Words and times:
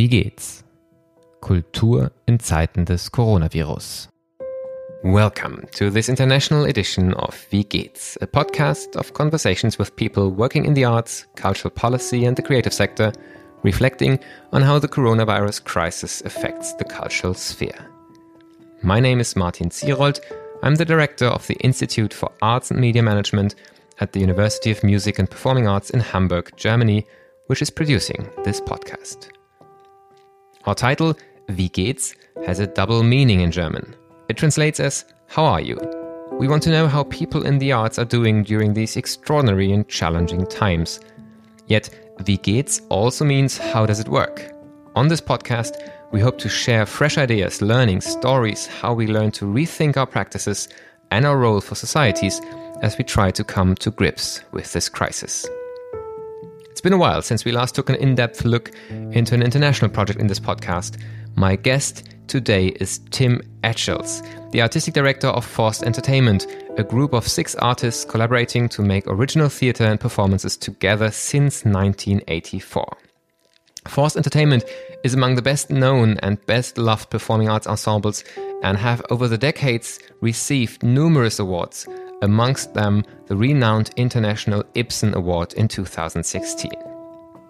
Wie 0.00 0.08
geht's? 0.08 0.64
Kultur 1.42 2.10
in 2.24 2.40
Zeiten 2.40 2.86
des 2.86 3.12
Coronavirus. 3.12 4.08
Welcome 5.02 5.66
to 5.72 5.90
this 5.90 6.08
international 6.08 6.64
edition 6.64 7.12
of 7.12 7.46
Wie 7.50 7.64
geht's, 7.64 8.16
a 8.22 8.26
podcast 8.26 8.96
of 8.96 9.12
conversations 9.12 9.78
with 9.78 9.94
people 9.96 10.30
working 10.30 10.64
in 10.64 10.72
the 10.72 10.86
arts, 10.86 11.26
cultural 11.36 11.70
policy, 11.70 12.24
and 12.24 12.34
the 12.34 12.40
creative 12.40 12.72
sector, 12.72 13.12
reflecting 13.62 14.18
on 14.54 14.62
how 14.62 14.78
the 14.78 14.88
coronavirus 14.88 15.64
crisis 15.64 16.22
affects 16.22 16.72
the 16.76 16.84
cultural 16.84 17.34
sphere. 17.34 17.86
My 18.82 19.00
name 19.00 19.20
is 19.20 19.36
Martin 19.36 19.68
Zierold. 19.68 20.20
I'm 20.62 20.76
the 20.76 20.86
director 20.86 21.26
of 21.26 21.46
the 21.46 21.58
Institute 21.60 22.14
for 22.14 22.32
Arts 22.40 22.70
and 22.70 22.80
Media 22.80 23.02
Management 23.02 23.54
at 23.98 24.14
the 24.14 24.20
University 24.20 24.70
of 24.70 24.82
Music 24.82 25.18
and 25.18 25.30
Performing 25.30 25.68
Arts 25.68 25.90
in 25.90 26.00
Hamburg, 26.00 26.52
Germany, 26.56 27.06
which 27.48 27.60
is 27.60 27.68
producing 27.68 28.30
this 28.44 28.62
podcast. 28.62 29.28
Our 30.66 30.74
title, 30.74 31.16
Wie 31.48 31.70
geht's, 31.70 32.14
has 32.44 32.58
a 32.58 32.66
double 32.66 33.02
meaning 33.02 33.40
in 33.40 33.50
German. 33.50 33.96
It 34.28 34.36
translates 34.36 34.78
as 34.78 35.06
How 35.28 35.44
are 35.44 35.60
you? 35.60 35.78
We 36.38 36.48
want 36.48 36.62
to 36.64 36.70
know 36.70 36.86
how 36.86 37.04
people 37.04 37.46
in 37.46 37.58
the 37.58 37.72
arts 37.72 37.98
are 37.98 38.04
doing 38.04 38.42
during 38.42 38.74
these 38.74 38.96
extraordinary 38.98 39.72
and 39.72 39.88
challenging 39.88 40.46
times. 40.46 41.00
Yet, 41.66 41.88
Wie 42.26 42.36
geht's 42.36 42.82
also 42.90 43.24
means 43.24 43.56
How 43.56 43.86
does 43.86 44.00
it 44.00 44.08
work? 44.08 44.52
On 44.96 45.08
this 45.08 45.20
podcast, 45.22 45.90
we 46.12 46.20
hope 46.20 46.36
to 46.38 46.48
share 46.50 46.84
fresh 46.84 47.16
ideas, 47.16 47.62
learning, 47.62 48.02
stories, 48.02 48.66
how 48.66 48.92
we 48.92 49.06
learn 49.06 49.30
to 49.32 49.46
rethink 49.46 49.96
our 49.96 50.06
practices 50.06 50.68
and 51.10 51.24
our 51.24 51.38
role 51.38 51.62
for 51.62 51.74
societies 51.74 52.38
as 52.82 52.98
we 52.98 53.04
try 53.04 53.30
to 53.30 53.44
come 53.44 53.74
to 53.76 53.90
grips 53.90 54.42
with 54.52 54.70
this 54.74 54.90
crisis. 54.90 55.48
It's 56.80 56.82
been 56.82 56.94
a 56.94 56.96
while 56.96 57.20
since 57.20 57.44
we 57.44 57.52
last 57.52 57.74
took 57.74 57.90
an 57.90 57.96
in 57.96 58.14
depth 58.14 58.46
look 58.46 58.70
into 58.88 59.34
an 59.34 59.42
international 59.42 59.90
project 59.90 60.18
in 60.18 60.28
this 60.28 60.40
podcast. 60.40 60.98
My 61.36 61.54
guest 61.54 62.08
today 62.26 62.68
is 62.68 63.00
Tim 63.10 63.42
Etchells, 63.62 64.22
the 64.52 64.62
artistic 64.62 64.94
director 64.94 65.26
of 65.26 65.44
Forced 65.44 65.82
Entertainment, 65.82 66.46
a 66.78 66.82
group 66.82 67.12
of 67.12 67.28
six 67.28 67.54
artists 67.56 68.06
collaborating 68.06 68.66
to 68.70 68.80
make 68.80 69.06
original 69.08 69.50
theatre 69.50 69.84
and 69.84 70.00
performances 70.00 70.56
together 70.56 71.10
since 71.10 71.66
1984. 71.66 72.96
Forced 73.86 74.16
Entertainment 74.16 74.64
is 75.04 75.12
among 75.12 75.34
the 75.34 75.42
best 75.42 75.68
known 75.68 76.16
and 76.22 76.46
best 76.46 76.78
loved 76.78 77.10
performing 77.10 77.50
arts 77.50 77.66
ensembles 77.66 78.24
and 78.62 78.78
have 78.78 79.02
over 79.10 79.28
the 79.28 79.36
decades 79.36 79.98
received 80.22 80.82
numerous 80.82 81.38
awards, 81.38 81.86
amongst 82.22 82.72
them 82.72 83.04
the 83.30 83.36
renowned 83.36 83.90
International 83.96 84.64
Ibsen 84.74 85.14
Award 85.14 85.52
in 85.52 85.68
2016. 85.68 86.72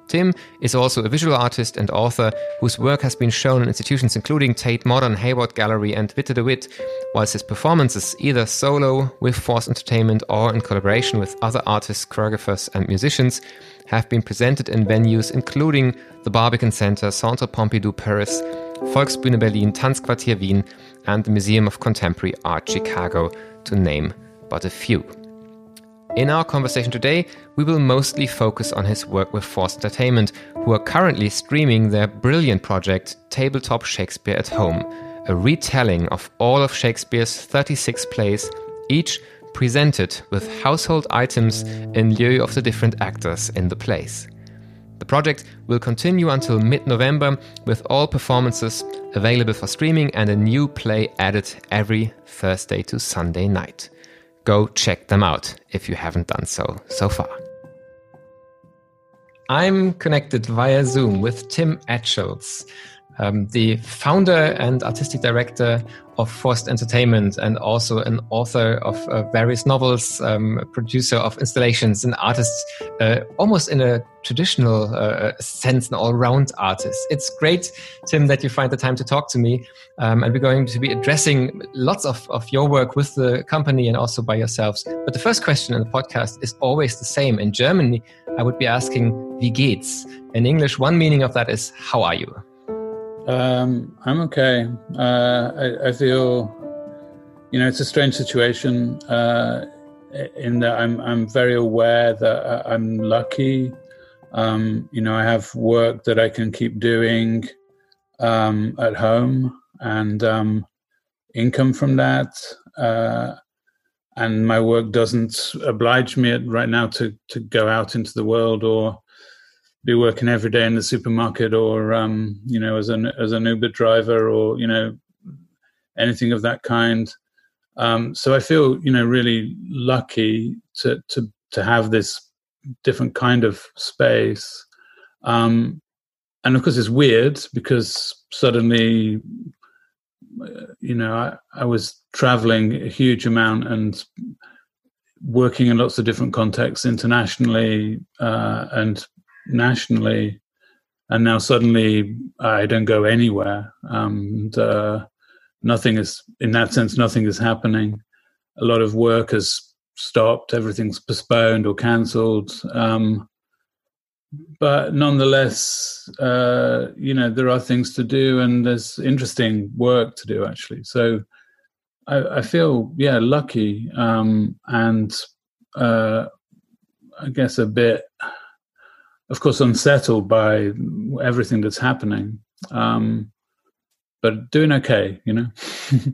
Tim 0.08 0.34
is 0.60 0.74
also 0.74 1.02
a 1.02 1.08
visual 1.08 1.34
artist 1.34 1.78
and 1.78 1.90
author 1.90 2.30
whose 2.60 2.78
work 2.78 3.00
has 3.00 3.14
been 3.14 3.30
shown 3.30 3.62
in 3.62 3.68
institutions 3.68 4.14
including 4.14 4.52
Tate 4.52 4.84
Modern, 4.84 5.16
Hayward 5.16 5.54
Gallery, 5.54 5.94
and 5.94 6.12
Witte 6.18 6.34
de 6.34 6.44
With, 6.44 6.68
whilst 7.14 7.32
his 7.32 7.42
performances, 7.42 8.14
either 8.18 8.44
solo, 8.44 9.10
with 9.20 9.34
Forced 9.34 9.68
Entertainment, 9.68 10.22
or 10.28 10.52
in 10.52 10.60
collaboration 10.60 11.18
with 11.18 11.34
other 11.40 11.62
artists, 11.64 12.04
choreographers, 12.04 12.68
and 12.74 12.86
musicians, 12.86 13.40
have 13.86 14.06
been 14.10 14.20
presented 14.20 14.68
in 14.68 14.84
venues 14.84 15.32
including 15.32 15.96
the 16.24 16.30
Barbican 16.30 16.72
Center, 16.72 17.10
Centre 17.10 17.46
Pompidou 17.46 17.96
Paris, 17.96 18.42
Volksbühne 18.92 19.40
Berlin, 19.40 19.72
Tanzquartier 19.72 20.38
Wien, 20.38 20.62
and 21.06 21.24
the 21.24 21.30
Museum 21.30 21.66
of 21.66 21.80
Contemporary 21.80 22.34
Art 22.44 22.68
Chicago, 22.68 23.30
to 23.64 23.76
name 23.76 24.12
but 24.50 24.66
a 24.66 24.70
few. 24.70 25.02
In 26.16 26.28
our 26.28 26.44
conversation 26.44 26.90
today, 26.90 27.24
we 27.54 27.62
will 27.62 27.78
mostly 27.78 28.26
focus 28.26 28.72
on 28.72 28.84
his 28.84 29.06
work 29.06 29.32
with 29.32 29.44
Forced 29.44 29.76
Entertainment, 29.76 30.32
who 30.64 30.72
are 30.72 30.78
currently 30.80 31.28
streaming 31.28 31.88
their 31.88 32.08
brilliant 32.08 32.64
project 32.64 33.14
Tabletop 33.30 33.84
Shakespeare 33.84 34.34
at 34.34 34.48
Home, 34.48 34.84
a 35.28 35.36
retelling 35.36 36.08
of 36.08 36.28
all 36.38 36.62
of 36.62 36.74
Shakespeare's 36.74 37.40
36 37.40 38.06
plays, 38.06 38.50
each 38.88 39.20
presented 39.54 40.20
with 40.30 40.62
household 40.62 41.06
items 41.10 41.62
in 41.62 42.14
lieu 42.16 42.42
of 42.42 42.54
the 42.54 42.62
different 42.62 42.96
actors 43.00 43.50
in 43.50 43.68
the 43.68 43.76
plays. 43.76 44.26
The 44.98 45.06
project 45.06 45.44
will 45.68 45.78
continue 45.78 46.30
until 46.30 46.58
mid 46.58 46.88
November 46.88 47.38
with 47.66 47.86
all 47.88 48.08
performances 48.08 48.82
available 49.14 49.54
for 49.54 49.68
streaming 49.68 50.12
and 50.16 50.28
a 50.28 50.36
new 50.36 50.66
play 50.66 51.08
added 51.20 51.54
every 51.70 52.12
Thursday 52.26 52.82
to 52.82 52.98
Sunday 52.98 53.46
night 53.46 53.90
go 54.44 54.66
check 54.68 55.08
them 55.08 55.22
out 55.22 55.54
if 55.70 55.88
you 55.88 55.94
haven't 55.94 56.26
done 56.26 56.46
so 56.46 56.76
so 56.88 57.08
far. 57.08 57.28
I'm 59.48 59.94
connected 59.94 60.46
via 60.46 60.84
Zoom 60.84 61.20
with 61.20 61.48
Tim 61.48 61.80
Etchells, 61.88 62.64
um, 63.20 63.46
the 63.48 63.76
founder 63.78 64.56
and 64.58 64.82
artistic 64.82 65.20
director 65.20 65.82
of 66.18 66.30
Forced 66.30 66.68
Entertainment 66.68 67.38
and 67.38 67.56
also 67.58 67.98
an 67.98 68.20
author 68.30 68.74
of 68.82 68.96
uh, 69.08 69.22
various 69.30 69.64
novels, 69.64 70.20
um, 70.20 70.60
producer 70.72 71.16
of 71.16 71.38
installations 71.38 72.04
and 72.04 72.14
artists, 72.18 72.64
uh, 73.00 73.20
almost 73.38 73.68
in 73.68 73.80
a 73.80 74.02
traditional 74.22 74.94
uh, 74.94 75.32
sense, 75.38 75.88
an 75.88 75.94
all 75.94 76.14
round 76.14 76.52
artist. 76.58 76.98
It's 77.10 77.30
great, 77.38 77.70
Tim, 78.06 78.26
that 78.26 78.42
you 78.42 78.48
find 78.48 78.70
the 78.70 78.76
time 78.76 78.96
to 78.96 79.04
talk 79.04 79.30
to 79.30 79.38
me. 79.38 79.66
Um, 79.98 80.22
and 80.22 80.32
we're 80.32 80.40
going 80.40 80.66
to 80.66 80.78
be 80.78 80.90
addressing 80.90 81.62
lots 81.74 82.04
of, 82.04 82.28
of 82.30 82.50
your 82.50 82.68
work 82.68 82.96
with 82.96 83.14
the 83.14 83.44
company 83.44 83.86
and 83.88 83.96
also 83.96 84.22
by 84.22 84.34
yourselves. 84.34 84.84
But 85.04 85.12
the 85.12 85.20
first 85.20 85.44
question 85.44 85.74
in 85.74 85.80
the 85.80 85.90
podcast 85.90 86.42
is 86.42 86.54
always 86.60 86.98
the 86.98 87.04
same. 87.04 87.38
In 87.38 87.52
Germany, 87.52 88.02
I 88.38 88.42
would 88.42 88.58
be 88.58 88.66
asking, 88.66 89.12
wie 89.38 89.50
geht's? 89.50 90.06
In 90.34 90.46
English, 90.46 90.78
one 90.78 90.96
meaning 90.96 91.22
of 91.22 91.34
that 91.34 91.50
is, 91.50 91.72
how 91.76 92.02
are 92.02 92.14
you? 92.14 92.49
Um, 93.30 93.96
I'm 94.06 94.20
okay. 94.22 94.68
Uh, 94.98 95.52
I, 95.56 95.88
I, 95.88 95.92
feel, 95.92 96.52
you 97.52 97.60
know, 97.60 97.68
it's 97.68 97.78
a 97.78 97.84
strange 97.84 98.16
situation 98.16 99.00
uh, 99.04 99.66
in 100.36 100.58
that 100.58 100.80
I'm 100.80 101.00
I'm 101.00 101.28
very 101.28 101.54
aware 101.54 102.12
that 102.14 102.66
I'm 102.66 102.98
lucky. 102.98 103.72
Um, 104.32 104.88
you 104.90 105.00
know, 105.00 105.14
I 105.14 105.22
have 105.22 105.54
work 105.54 106.02
that 106.04 106.18
I 106.18 106.28
can 106.28 106.50
keep 106.50 106.80
doing 106.80 107.44
um, 108.18 108.74
at 108.80 108.96
home 108.96 109.60
and 109.78 110.24
um, 110.24 110.66
income 111.32 111.72
from 111.72 111.94
that. 111.96 112.32
Uh, 112.76 113.36
and 114.16 114.44
my 114.44 114.58
work 114.58 114.90
doesn't 114.90 115.54
oblige 115.64 116.16
me 116.16 116.32
right 116.32 116.68
now 116.68 116.88
to 116.88 117.16
to 117.28 117.38
go 117.38 117.68
out 117.68 117.94
into 117.94 118.12
the 118.12 118.24
world 118.24 118.64
or 118.64 119.00
be 119.84 119.94
working 119.94 120.28
every 120.28 120.50
day 120.50 120.66
in 120.66 120.74
the 120.74 120.82
supermarket 120.82 121.54
or 121.54 121.94
um, 121.94 122.40
you 122.46 122.60
know 122.60 122.76
as 122.76 122.88
an 122.88 123.06
as 123.18 123.32
an 123.32 123.46
Uber 123.46 123.68
driver 123.68 124.28
or 124.28 124.58
you 124.58 124.66
know 124.66 124.96
anything 125.98 126.32
of 126.32 126.42
that 126.42 126.62
kind. 126.62 127.12
Um, 127.76 128.14
so 128.14 128.34
I 128.34 128.40
feel 128.40 128.78
you 128.84 128.92
know 128.92 129.04
really 129.04 129.56
lucky 129.68 130.56
to 130.76 131.02
to 131.08 131.28
to 131.52 131.64
have 131.64 131.90
this 131.90 132.20
different 132.84 133.14
kind 133.14 133.44
of 133.44 133.64
space. 133.76 134.66
Um, 135.22 135.80
and 136.44 136.56
of 136.56 136.62
course, 136.62 136.76
it's 136.76 136.88
weird 136.88 137.40
because 137.52 138.24
suddenly, 138.32 139.20
you 140.80 140.94
know, 140.94 141.14
I, 141.14 141.36
I 141.54 141.64
was 141.64 142.00
traveling 142.14 142.74
a 142.74 142.88
huge 142.88 143.26
amount 143.26 143.66
and 143.66 144.02
working 145.22 145.66
in 145.66 145.76
lots 145.76 145.98
of 145.98 146.06
different 146.06 146.32
contexts 146.32 146.86
internationally 146.86 148.00
uh, 148.20 148.68
and 148.72 149.06
nationally, 149.46 150.40
and 151.08 151.24
now 151.24 151.38
suddenly 151.38 152.16
I 152.38 152.66
don't 152.66 152.84
go 152.84 153.04
anywhere. 153.04 153.72
And 153.82 154.56
uh, 154.56 155.06
nothing 155.62 155.98
is, 155.98 156.22
in 156.40 156.52
that 156.52 156.72
sense, 156.72 156.96
nothing 156.96 157.26
is 157.26 157.38
happening. 157.38 158.00
A 158.58 158.64
lot 158.64 158.80
of 158.82 158.94
work 158.94 159.30
has 159.30 159.60
stopped, 159.96 160.54
everything's 160.54 161.00
postponed 161.00 161.66
or 161.66 161.74
cancelled. 161.74 162.52
Um, 162.72 163.28
but 164.60 164.94
nonetheless, 164.94 166.08
uh, 166.20 166.88
you 166.96 167.14
know, 167.14 167.30
there 167.30 167.48
are 167.48 167.58
things 167.60 167.94
to 167.94 168.04
do 168.04 168.40
and 168.40 168.64
there's 168.64 168.98
interesting 169.00 169.70
work 169.76 170.14
to 170.16 170.26
do 170.26 170.44
actually. 170.44 170.84
So 170.84 171.22
I, 172.06 172.38
I 172.38 172.42
feel, 172.42 172.92
yeah, 172.96 173.18
lucky 173.20 173.90
um, 173.96 174.56
and 174.66 175.12
uh, 175.74 176.26
I 177.20 177.28
guess 177.30 177.58
a 177.58 177.66
bit 177.66 178.04
of 179.30 179.40
course, 179.40 179.60
unsettled 179.60 180.28
by 180.28 180.72
everything 181.22 181.60
that's 181.60 181.78
happening, 181.78 182.40
um, 182.72 183.30
but 184.22 184.50
doing 184.50 184.72
okay, 184.72 185.20
you 185.24 185.32
know. 185.32 185.46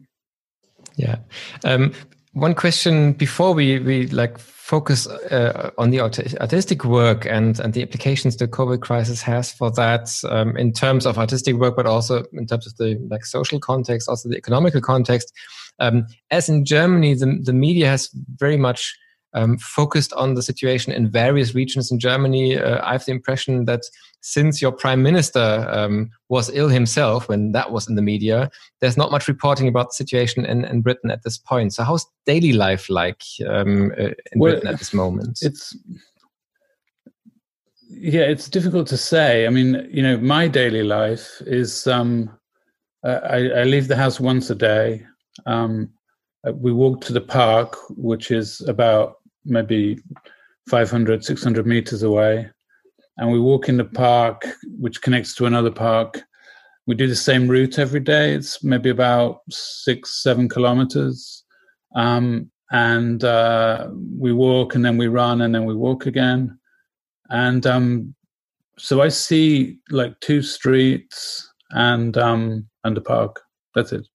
yeah. 0.97 1.17
Um, 1.65 1.93
one 2.33 2.55
question 2.55 3.15
before 3.15 3.55
we 3.55 3.79
we 3.79 4.07
like 4.09 4.39
focus 4.39 5.07
uh, 5.07 5.71
on 5.79 5.91
the 5.91 6.01
artistic 6.01 6.85
work 6.85 7.25
and 7.25 7.59
and 7.61 7.73
the 7.73 7.81
implications 7.81 8.37
the 8.37 8.47
COVID 8.47 8.83
crisis 8.83 9.23
has 9.23 9.51
for 9.53 9.71
that 9.73 10.11
um, 10.29 10.55
in 10.57 10.73
terms 10.73 11.07
of 11.07 11.19
artistic 11.19 11.57
work, 11.57 11.75
but 11.77 11.87
also 11.87 12.25
in 12.35 12.47
terms 12.47 12.67
of 12.67 12.77
the 12.77 12.99
like 13.11 13.25
social 13.25 13.59
context, 13.59 14.09
also 14.09 14.29
the 14.29 14.37
economical 14.37 14.83
context. 14.83 15.33
Um, 15.79 16.07
as 16.31 16.49
in 16.51 16.67
Germany, 16.67 17.15
the 17.15 17.39
the 17.43 17.55
media 17.55 17.89
has 17.89 18.11
very 18.37 18.59
much 18.59 18.95
um, 19.35 19.59
focused 19.59 20.13
on 20.15 20.35
the 20.35 20.43
situation 20.43 20.93
in 20.93 21.11
various 21.11 21.55
regions 21.55 21.91
in 21.91 21.99
Germany. 21.99 22.59
Uh, 22.59 22.81
I 22.87 22.93
have 22.93 23.05
the 23.05 23.13
impression 23.13 23.65
that 23.67 23.83
since 24.21 24.61
your 24.61 24.73
prime 24.73 25.03
minister 25.03 25.67
um, 25.71 26.11
was 26.29 26.51
ill 26.53 26.69
himself 26.69 27.29
when 27.29 27.53
that 27.53 27.71
was 27.71 27.89
in 27.89 27.95
the 27.95 28.03
media, 28.03 28.51
there's 28.81 28.97
not 28.97 29.11
much 29.11 29.29
reporting 29.29 29.69
about 29.69 29.91
the 29.91 29.95
situation 29.95 30.45
in, 30.45 30.65
in 30.65 30.81
Britain 30.81 31.11
at 31.11 31.23
this 31.23 31.39
point. 31.39 31.75
So, 31.75 31.85
how's 31.85 32.07
daily 32.25 32.53
life 32.53 32.91
like 32.91 33.23
um, 33.47 33.93
uh, 33.99 34.11
in 34.33 34.39
well, 34.39 34.53
Britain 34.55 34.69
at 34.69 34.79
this 34.79 34.95
moment? 34.95 35.39
It's 35.43 35.77
yeah, 37.89 38.23
it's 38.23 38.49
difficult 38.49 38.89
to 38.89 38.97
say. 38.97 39.47
I 39.47 39.51
mean, 39.51 39.89
you 39.91 40.03
know, 40.03 40.19
my 40.19 40.49
daily 40.49 40.83
life 40.83 41.41
is 41.47 41.87
um, 41.87 42.31
I, 43.05 43.51
I 43.51 43.63
leave 43.65 43.89
the 43.89 43.97
house 43.97 44.19
once 44.19 44.51
a 44.51 44.55
day. 44.55 45.07
Um, 45.45 45.91
we 46.55 46.73
walk 46.73 47.01
to 47.03 47.13
the 47.13 47.21
park, 47.21 47.77
which 47.91 48.31
is 48.31 48.61
about 48.63 49.17
maybe 49.45 49.99
500, 50.69 51.25
600 51.25 51.67
meters 51.67 52.03
away. 52.03 52.49
And 53.19 53.33
we 53.33 53.41
walk 53.41 53.69
in 53.69 53.77
the 53.77 53.85
park, 53.85 54.47
which 54.79 55.01
connects 55.01 55.35
to 55.37 55.47
another 55.47 55.71
park. 55.71 56.21
We 56.87 56.95
do 56.95 57.09
the 57.09 57.17
same 57.17 57.49
route 57.49 57.79
every 57.79 58.01
day. 58.01 58.35
It's 58.35 58.63
maybe 58.63 58.91
about 58.91 59.41
six, 59.51 60.23
seven 60.23 60.49
kilometers. 60.49 61.45
Um, 61.95 62.51
and 62.71 63.25
uh, 63.25 63.89
we 64.19 64.33
walk 64.33 64.75
and 64.75 64.85
then 64.85 64.99
we 64.99 65.07
run 65.07 65.41
and 65.41 65.55
then 65.55 65.65
we 65.65 65.75
walk 65.75 66.07
again. 66.07 66.59
And 67.31 67.67
um, 67.67 68.15
so 68.79 69.01
I 69.01 69.09
see 69.09 69.79
like 69.91 70.19
two 70.21 70.43
streets 70.43 71.51
and 71.71 72.17
um, 72.19 72.69
and 72.85 72.97
a 72.97 73.01
park. 73.01 73.41
That's 73.75 73.93
it. 73.93 74.07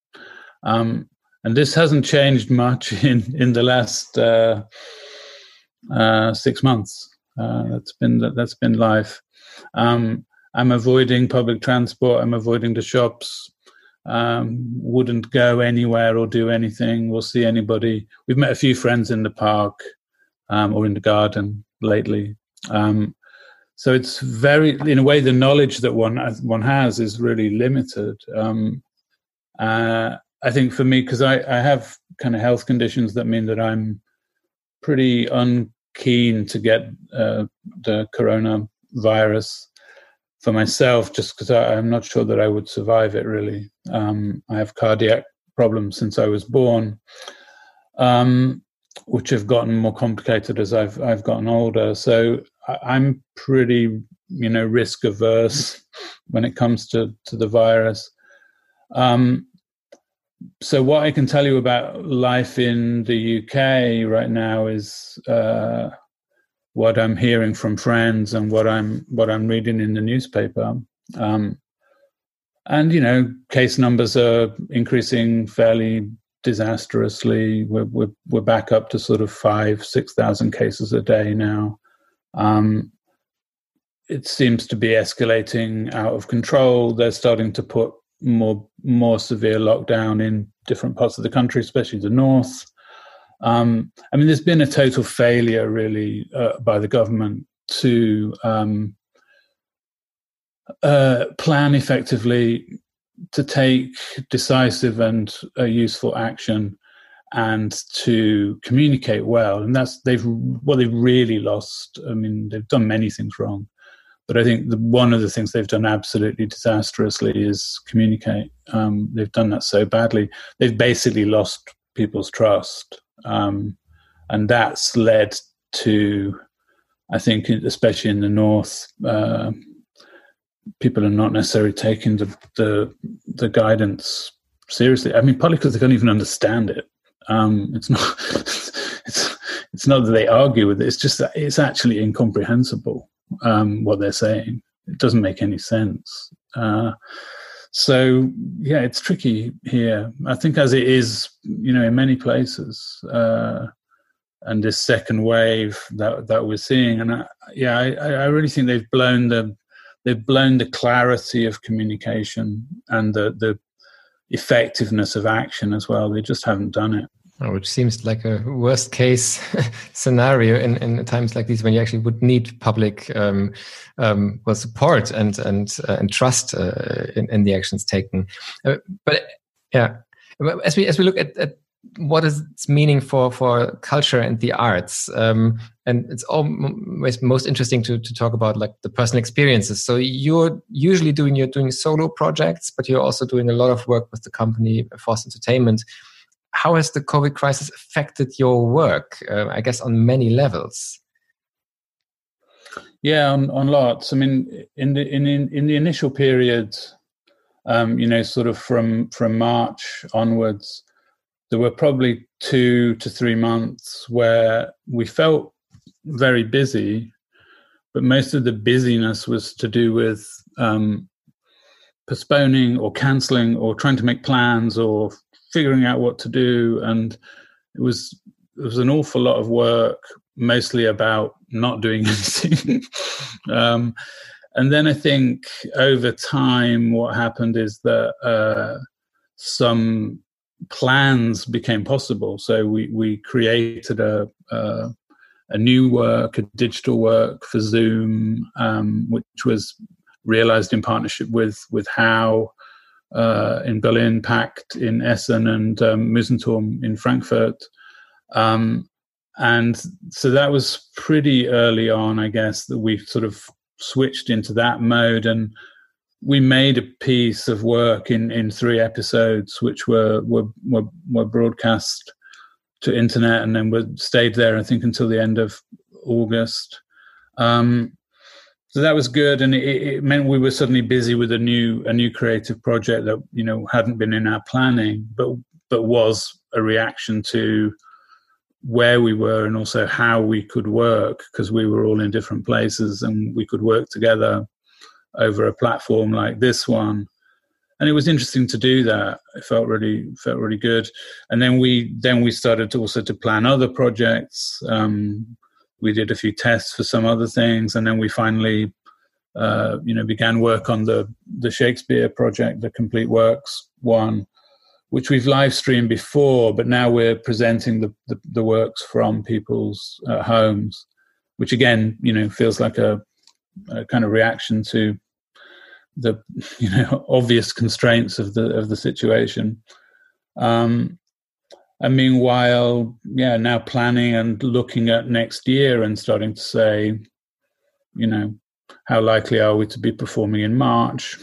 Um, 0.63 1.09
and 1.43 1.55
this 1.55 1.73
hasn't 1.73 2.05
changed 2.05 2.49
much 2.51 2.93
in 3.03 3.23
in 3.35 3.53
the 3.53 3.63
last 3.63 4.17
uh, 4.17 4.63
uh, 5.93 6.33
six 6.33 6.63
months. 6.63 7.09
Uh, 7.39 7.63
that's 7.69 7.93
been 7.93 8.33
that's 8.35 8.55
been 8.55 8.73
life. 8.73 9.21
Um, 9.73 10.25
I'm 10.53 10.71
avoiding 10.71 11.27
public 11.27 11.61
transport. 11.61 12.21
I'm 12.21 12.33
avoiding 12.33 12.73
the 12.73 12.81
shops. 12.81 13.51
Um, 14.05 14.71
wouldn't 14.81 15.29
go 15.31 15.59
anywhere 15.59 16.17
or 16.17 16.25
do 16.25 16.49
anything. 16.49 17.09
We'll 17.09 17.21
see 17.21 17.45
anybody. 17.45 18.07
We've 18.27 18.37
met 18.37 18.51
a 18.51 18.55
few 18.55 18.73
friends 18.73 19.11
in 19.11 19.23
the 19.23 19.29
park 19.29 19.79
um, 20.49 20.73
or 20.73 20.85
in 20.85 20.95
the 20.95 20.99
garden 20.99 21.63
lately. 21.81 22.35
Um, 22.69 23.15
so 23.75 23.93
it's 23.93 24.19
very, 24.19 24.77
in 24.91 24.99
a 24.99 25.03
way, 25.03 25.21
the 25.21 25.31
knowledge 25.31 25.79
that 25.79 25.93
one 25.93 26.17
one 26.43 26.61
has 26.61 26.99
is 26.99 27.21
really 27.21 27.51
limited. 27.51 28.15
Um, 28.35 28.83
uh, 29.59 30.17
I 30.43 30.51
think 30.51 30.73
for 30.73 30.83
me, 30.83 31.01
because 31.01 31.21
I, 31.21 31.35
I 31.35 31.61
have 31.61 31.95
kind 32.17 32.35
of 32.35 32.41
health 32.41 32.65
conditions 32.65 33.13
that 33.13 33.25
mean 33.25 33.45
that 33.45 33.59
I'm 33.59 34.01
pretty 34.81 35.27
unkeen 35.27 36.45
to 36.47 36.59
get 36.59 36.89
uh, 37.13 37.45
the 37.83 38.07
coronavirus 38.15 39.67
for 40.39 40.51
myself, 40.51 41.13
just 41.13 41.37
because 41.37 41.51
I'm 41.51 41.89
not 41.89 42.03
sure 42.03 42.25
that 42.25 42.39
I 42.39 42.47
would 42.47 42.67
survive 42.67 43.15
it. 43.15 43.25
Really, 43.25 43.69
um, 43.91 44.41
I 44.49 44.57
have 44.57 44.75
cardiac 44.75 45.23
problems 45.55 45.97
since 45.97 46.17
I 46.17 46.25
was 46.25 46.43
born, 46.43 46.99
um, 47.99 48.63
which 49.05 49.29
have 49.29 49.45
gotten 49.45 49.75
more 49.75 49.93
complicated 49.93 50.59
as 50.59 50.73
I've 50.73 50.99
I've 51.01 51.23
gotten 51.23 51.47
older. 51.47 51.93
So 51.93 52.41
I'm 52.83 53.23
pretty, 53.35 54.01
you 54.29 54.49
know, 54.49 54.65
risk 54.65 55.03
averse 55.03 55.83
when 56.27 56.45
it 56.45 56.55
comes 56.55 56.87
to 56.89 57.13
to 57.25 57.37
the 57.37 57.47
virus. 57.47 58.09
Um, 58.93 59.45
so 60.61 60.81
what 60.83 61.03
I 61.03 61.11
can 61.11 61.25
tell 61.25 61.45
you 61.45 61.57
about 61.57 62.05
life 62.05 62.59
in 62.59 63.03
the 63.03 63.39
UK 63.39 64.09
right 64.09 64.29
now 64.29 64.67
is 64.67 65.19
uh, 65.27 65.89
what 66.73 66.97
I'm 66.97 67.17
hearing 67.17 67.53
from 67.53 67.77
friends 67.77 68.33
and 68.33 68.51
what 68.51 68.67
I'm 68.67 69.05
what 69.09 69.29
I'm 69.29 69.47
reading 69.47 69.79
in 69.79 69.93
the 69.93 70.01
newspaper. 70.01 70.79
Um, 71.17 71.57
and 72.67 72.93
you 72.93 73.01
know, 73.01 73.33
case 73.49 73.77
numbers 73.77 74.15
are 74.15 74.55
increasing 74.69 75.47
fairly 75.47 76.09
disastrously. 76.43 77.65
We're 77.65 77.85
we're, 77.85 78.11
we're 78.29 78.41
back 78.41 78.71
up 78.71 78.89
to 78.89 78.99
sort 78.99 79.21
of 79.21 79.31
five 79.31 79.83
six 79.83 80.13
thousand 80.13 80.51
cases 80.51 80.93
a 80.93 81.01
day 81.01 81.33
now. 81.33 81.79
Um, 82.33 82.91
it 84.09 84.27
seems 84.27 84.67
to 84.67 84.75
be 84.75 84.89
escalating 84.89 85.93
out 85.93 86.13
of 86.13 86.27
control. 86.27 86.93
They're 86.93 87.11
starting 87.11 87.53
to 87.53 87.63
put 87.63 87.93
more 88.21 88.67
more 88.83 89.19
severe 89.19 89.59
lockdown 89.59 90.21
in 90.21 90.47
different 90.67 90.95
parts 90.95 91.17
of 91.17 91.23
the 91.23 91.29
country, 91.29 91.61
especially 91.61 91.99
the 91.99 92.09
north. 92.09 92.65
Um, 93.41 93.91
I 94.13 94.17
mean, 94.17 94.27
there's 94.27 94.41
been 94.41 94.61
a 94.61 94.67
total 94.67 95.03
failure, 95.03 95.69
really, 95.69 96.29
uh, 96.35 96.59
by 96.59 96.77
the 96.79 96.87
government 96.87 97.45
to 97.67 98.33
um, 98.43 98.95
uh, 100.83 101.25
plan 101.37 101.73
effectively, 101.75 102.79
to 103.31 103.43
take 103.43 103.89
decisive 104.29 104.99
and 104.99 105.35
uh, 105.57 105.63
useful 105.63 106.15
action, 106.15 106.77
and 107.33 107.83
to 107.93 108.59
communicate 108.63 109.25
well. 109.25 109.63
And 109.63 109.75
that's 109.75 110.01
they've 110.01 110.25
well, 110.25 110.77
they've 110.77 110.93
really 110.93 111.39
lost. 111.39 111.99
I 112.09 112.13
mean, 112.13 112.49
they've 112.49 112.67
done 112.67 112.87
many 112.87 113.09
things 113.09 113.39
wrong. 113.39 113.67
But 114.31 114.39
I 114.39 114.45
think 114.45 114.69
the, 114.69 114.77
one 114.77 115.11
of 115.11 115.19
the 115.19 115.29
things 115.29 115.51
they've 115.51 115.67
done 115.67 115.85
absolutely 115.85 116.45
disastrously 116.45 117.33
is 117.35 117.77
communicate. 117.85 118.49
Um, 118.71 119.09
they've 119.13 119.31
done 119.33 119.49
that 119.49 119.61
so 119.61 119.83
badly. 119.83 120.29
They've 120.57 120.77
basically 120.77 121.25
lost 121.25 121.75
people's 121.95 122.31
trust. 122.31 123.01
Um, 123.25 123.75
and 124.29 124.47
that's 124.47 124.95
led 124.95 125.37
to, 125.73 126.39
I 127.11 127.19
think, 127.19 127.49
especially 127.49 128.11
in 128.11 128.21
the 128.21 128.29
North, 128.29 128.87
uh, 129.05 129.51
people 130.79 131.05
are 131.05 131.09
not 131.09 131.33
necessarily 131.33 131.73
taking 131.73 132.15
the, 132.15 132.33
the, 132.55 132.95
the 133.27 133.49
guidance 133.49 134.31
seriously. 134.69 135.13
I 135.13 135.19
mean, 135.19 135.39
partly 135.39 135.57
because 135.57 135.73
they 135.73 135.79
don't 135.79 135.91
even 135.91 136.07
understand 136.07 136.69
it. 136.69 136.89
Um, 137.27 137.73
it's 137.75 137.89
not. 137.89 137.99
It's 139.03 139.35
it's 139.73 139.87
not 139.87 140.05
that 140.05 140.11
they 140.11 140.27
argue 140.27 140.67
with 140.67 140.81
it. 140.81 140.87
It's 140.87 140.97
just 140.97 141.17
that 141.19 141.31
it's 141.35 141.59
actually 141.59 141.99
incomprehensible 141.99 143.09
um, 143.43 143.83
what 143.83 143.99
they're 143.99 144.11
saying. 144.11 144.61
It 144.87 144.97
doesn't 144.97 145.21
make 145.21 145.41
any 145.41 145.57
sense. 145.57 146.31
Uh, 146.55 146.91
so 147.71 148.29
yeah, 148.59 148.81
it's 148.81 148.99
tricky 148.99 149.53
here. 149.63 150.11
I 150.27 150.35
think 150.35 150.57
as 150.57 150.73
it 150.73 150.83
is, 150.83 151.29
you 151.43 151.71
know, 151.71 151.83
in 151.83 151.95
many 151.95 152.17
places, 152.17 153.03
uh, 153.11 153.67
and 154.43 154.63
this 154.63 154.81
second 154.81 155.23
wave 155.23 155.79
that 155.91 156.27
that 156.27 156.45
we're 156.45 156.57
seeing, 156.57 156.99
and 156.99 157.13
I, 157.13 157.25
yeah, 157.53 157.77
I, 157.77 157.89
I 157.91 158.25
really 158.25 158.49
think 158.49 158.67
they've 158.67 158.89
blown 158.91 159.29
the 159.29 159.55
they've 160.03 160.25
blown 160.25 160.57
the 160.57 160.65
clarity 160.65 161.45
of 161.45 161.61
communication 161.61 162.67
and 162.89 163.13
the 163.13 163.35
the 163.39 163.57
effectiveness 164.31 165.15
of 165.15 165.25
action 165.25 165.73
as 165.73 165.87
well. 165.87 166.09
They 166.09 166.21
just 166.21 166.45
haven't 166.45 166.71
done 166.71 166.95
it. 166.95 167.09
Oh, 167.43 167.53
which 167.53 167.67
seems 167.67 168.05
like 168.05 168.23
a 168.23 168.43
worst 168.45 168.91
case 168.91 169.43
scenario 169.93 170.59
in, 170.59 170.77
in 170.77 171.03
times 171.05 171.35
like 171.35 171.47
these 171.47 171.63
when 171.63 171.73
you 171.73 171.81
actually 171.81 171.99
would 171.99 172.21
need 172.21 172.59
public 172.59 173.13
um, 173.15 173.51
um, 173.97 174.39
well 174.45 174.55
support 174.55 175.09
and 175.09 175.39
and 175.39 175.75
uh, 175.89 175.97
and 175.99 176.13
trust 176.13 176.53
uh, 176.53 177.07
in, 177.15 177.27
in, 177.31 177.43
the 177.43 177.55
actions 177.55 177.83
taken. 177.83 178.27
Uh, 178.63 178.75
but 179.07 179.23
yeah, 179.73 179.95
as 180.63 180.77
we 180.77 180.85
as 180.85 180.99
we 180.99 181.03
look 181.03 181.17
at, 181.17 181.35
at 181.37 181.57
what 181.97 182.23
is 182.23 182.41
its 182.51 182.69
meaning 182.69 183.01
for 183.01 183.31
for 183.31 183.75
culture 183.77 184.19
and 184.19 184.39
the 184.39 184.51
arts 184.51 185.09
um, 185.15 185.59
and 185.87 186.05
it's 186.11 186.23
always 186.25 187.23
most 187.23 187.47
interesting 187.47 187.81
to, 187.81 187.97
to 187.97 188.13
talk 188.13 188.33
about 188.33 188.55
like 188.55 188.73
the 188.83 188.89
personal 188.89 189.17
experiences 189.17 189.83
so 189.83 189.95
you're 189.95 190.61
usually 190.69 191.11
doing 191.11 191.35
you're 191.35 191.47
doing 191.47 191.71
solo 191.71 192.07
projects 192.07 192.69
but 192.69 192.87
you're 192.87 193.01
also 193.01 193.25
doing 193.25 193.49
a 193.49 193.53
lot 193.53 193.71
of 193.71 193.87
work 193.87 194.07
with 194.11 194.21
the 194.21 194.29
company 194.29 194.87
Forced 194.99 195.25
Entertainment 195.25 195.83
how 196.51 196.75
has 196.75 196.91
the 196.91 197.01
COVID 197.01 197.33
crisis 197.35 197.69
affected 197.69 198.37
your 198.37 198.65
work? 198.65 199.17
Uh, 199.29 199.47
I 199.47 199.61
guess 199.61 199.81
on 199.81 200.05
many 200.05 200.29
levels. 200.29 200.99
Yeah, 203.01 203.31
on, 203.31 203.49
on 203.49 203.67
lots. 203.67 204.13
I 204.13 204.17
mean, 204.17 204.65
in 204.77 204.93
the 204.93 205.07
in 205.07 205.25
in, 205.25 205.49
in 205.51 205.67
the 205.67 205.75
initial 205.75 206.11
period, 206.11 206.75
um, 207.65 207.97
you 207.97 208.07
know, 208.07 208.21
sort 208.21 208.47
of 208.47 208.57
from 208.57 209.09
from 209.09 209.37
March 209.37 210.05
onwards, 210.13 210.83
there 211.49 211.59
were 211.59 211.71
probably 211.71 212.27
two 212.39 212.95
to 212.95 213.09
three 213.09 213.35
months 213.35 214.07
where 214.09 214.71
we 214.87 215.05
felt 215.05 215.53
very 216.05 216.43
busy, 216.43 217.11
but 217.93 218.03
most 218.03 218.33
of 218.33 218.43
the 218.43 218.53
busyness 218.53 219.27
was 219.27 219.53
to 219.55 219.67
do 219.67 219.93
with 219.93 220.27
um, 220.57 221.07
postponing 222.07 222.77
or 222.77 222.91
cancelling 222.91 223.55
or 223.55 223.73
trying 223.73 223.97
to 223.97 224.05
make 224.05 224.23
plans 224.23 224.77
or 224.77 225.11
figuring 225.51 225.85
out 225.85 225.99
what 225.99 226.19
to 226.19 226.29
do, 226.29 226.79
and 226.83 227.17
it 227.75 227.81
was 227.81 228.19
it 228.57 228.61
was 228.61 228.77
an 228.77 228.89
awful 228.89 229.21
lot 229.21 229.39
of 229.39 229.47
work, 229.47 230.01
mostly 230.35 230.85
about 230.85 231.35
not 231.49 231.81
doing 231.81 232.01
anything. 232.05 232.83
um, 233.49 233.93
and 234.55 234.71
then 234.71 234.87
I 234.87 234.93
think 234.93 235.45
over 235.75 236.11
time, 236.11 236.91
what 236.91 237.15
happened 237.15 237.55
is 237.55 237.79
that 237.83 238.13
uh, 238.23 238.77
some 239.37 240.19
plans 240.69 241.45
became 241.45 241.83
possible. 241.83 242.37
So 242.37 242.65
we 242.65 242.89
we 242.91 243.17
created 243.17 243.99
a, 243.99 244.27
a 244.51 244.89
a 245.51 245.57
new 245.57 245.89
work, 245.89 246.37
a 246.37 246.43
digital 246.55 246.99
work 246.99 247.45
for 247.45 247.59
Zoom, 247.59 248.49
um, 248.57 249.05
which 249.09 249.45
was 249.45 249.75
realized 250.25 250.73
in 250.73 250.81
partnership 250.81 251.29
with 251.29 251.57
with 251.71 251.87
HAU 251.87 252.51
uh, 253.13 253.61
in 253.65 253.81
Berlin, 253.81 254.21
Pact 254.21 254.75
in 254.75 255.01
Essen, 255.01 255.47
and 255.47 255.81
um, 255.81 256.13
Mousonturm 256.13 256.83
in 256.83 256.95
Frankfurt. 256.95 257.61
Um, 258.33 258.89
and 259.37 259.81
so 260.09 260.29
that 260.31 260.51
was 260.51 260.89
pretty 260.95 261.47
early 261.47 261.89
on, 261.89 262.19
I 262.19 262.29
guess, 262.29 262.65
that 262.65 262.79
we 262.79 262.97
sort 262.97 263.23
of 263.23 263.43
switched 263.79 264.29
into 264.29 264.53
that 264.53 264.81
mode 264.81 265.25
and 265.25 265.51
we 266.23 266.39
made 266.39 266.77
a 266.77 266.83
piece 266.99 267.47
of 267.47 267.63
work 267.63 268.11
in, 268.11 268.29
in 268.31 268.51
three 268.51 268.79
episodes, 268.79 269.61
which 269.61 269.87
were, 269.87 270.21
were 270.21 270.45
were 270.67 270.83
were 271.09 271.25
broadcast 271.25 272.13
to 272.81 272.95
internet 272.95 273.41
and 273.41 273.55
then 273.55 273.71
were 273.71 273.87
stayed 273.95 274.35
there, 274.35 274.57
I 274.57 274.63
think, 274.63 274.83
until 274.83 275.07
the 275.07 275.21
end 275.21 275.39
of 275.39 275.59
August. 276.05 276.81
Um, 277.37 277.93
so 278.71 278.79
that 278.79 278.95
was 278.95 279.09
good, 279.09 279.41
and 279.41 279.53
it, 279.53 279.63
it, 279.63 280.03
meant 280.03 280.25
we 280.25 280.39
were 280.39 280.49
suddenly 280.49 280.79
busy 280.81 281.13
with 281.13 281.33
a 281.33 281.37
new 281.37 281.83
a 281.85 281.93
new 281.93 282.09
creative 282.09 282.63
project 282.63 283.05
that 283.05 283.21
you 283.33 283.43
know 283.43 283.67
hadn't 283.69 283.97
been 283.97 284.13
in 284.13 284.27
our 284.27 284.41
planning, 284.47 285.07
but 285.15 285.35
but 285.69 285.83
was 285.83 286.39
a 286.53 286.61
reaction 286.61 287.21
to 287.23 287.73
where 288.63 289.01
we 289.01 289.13
were 289.13 289.45
and 289.45 289.57
also 289.57 289.85
how 289.85 290.21
we 290.21 290.41
could 290.41 290.67
work 290.67 291.23
because 291.31 291.51
we 291.51 291.65
were 291.65 291.83
all 291.83 291.99
in 291.99 292.11
different 292.11 292.45
places 292.45 293.01
and 293.01 293.35
we 293.35 293.45
could 293.45 293.61
work 293.61 293.89
together 293.89 294.45
over 295.17 295.47
a 295.47 295.53
platform 295.53 296.11
like 296.11 296.39
this 296.39 296.67
one. 296.67 297.07
And 297.79 297.89
it 297.89 297.93
was 297.93 298.07
interesting 298.07 298.47
to 298.47 298.57
do 298.57 298.83
that. 298.83 299.19
It 299.35 299.43
felt 299.43 299.67
really 299.67 300.13
felt 300.23 300.37
really 300.37 300.57
good. 300.57 300.87
And 301.29 301.41
then 301.41 301.59
we 301.59 301.93
then 301.99 302.21
we 302.21 302.31
started 302.31 302.71
to 302.71 302.79
also 302.79 303.01
to 303.01 303.13
plan 303.13 303.45
other 303.45 303.67
projects 303.67 304.61
um, 304.69 305.35
we 305.81 305.93
did 305.93 306.11
a 306.11 306.15
few 306.15 306.31
tests 306.31 306.73
for 306.73 306.83
some 306.83 307.05
other 307.05 307.27
things 307.27 307.75
and 307.75 307.85
then 307.85 307.97
we 307.97 308.09
finally 308.09 308.71
uh, 309.35 309.77
you 309.83 309.93
know 309.93 310.05
began 310.05 310.39
work 310.39 310.69
on 310.69 310.83
the 310.85 311.07
the 311.39 311.51
shakespeare 311.51 312.09
project 312.09 312.61
the 312.61 312.69
complete 312.71 313.09
works 313.09 313.69
one 313.81 314.25
which 314.91 315.09
we've 315.09 315.25
live 315.25 315.53
streamed 315.53 315.87
before, 315.87 316.53
but 316.53 316.67
now 316.67 316.89
we're 316.89 317.15
presenting 317.15 317.79
the, 317.79 317.93
the, 318.07 318.19
the 318.33 318.43
works 318.43 318.83
from 318.83 319.23
people's 319.23 320.01
uh, 320.07 320.21
homes, 320.21 320.85
which 321.37 321.53
again, 321.53 321.97
you 322.01 322.11
know, 322.11 322.29
feels 322.29 322.59
like 322.59 322.77
a, 322.77 323.01
a, 323.69 323.85
kind 323.85 324.03
of 324.03 324.11
reaction 324.11 324.63
to 324.63 324.97
the 325.95 326.21
you 326.59 326.69
know 326.69 327.05
obvious 327.09 327.51
constraints 327.51 328.19
of 328.19 328.33
the 328.33 328.53
of 328.57 328.69
the 328.69 328.75
situation. 328.75 329.61
Um, 330.37 330.99
and 331.81 331.95
meanwhile, 331.95 332.95
yeah, 333.03 333.37
now 333.37 333.57
planning 333.57 334.15
and 334.15 334.41
looking 334.43 334.89
at 334.89 335.09
next 335.09 335.47
year 335.47 335.81
and 335.81 335.97
starting 335.97 336.35
to 336.35 336.41
say, 336.41 336.99
you 337.95 338.07
know, 338.07 338.35
how 338.85 339.01
likely 339.01 339.39
are 339.39 339.55
we 339.55 339.65
to 339.67 339.79
be 339.79 339.91
performing 339.91 340.41
in 340.41 340.55
March? 340.55 341.17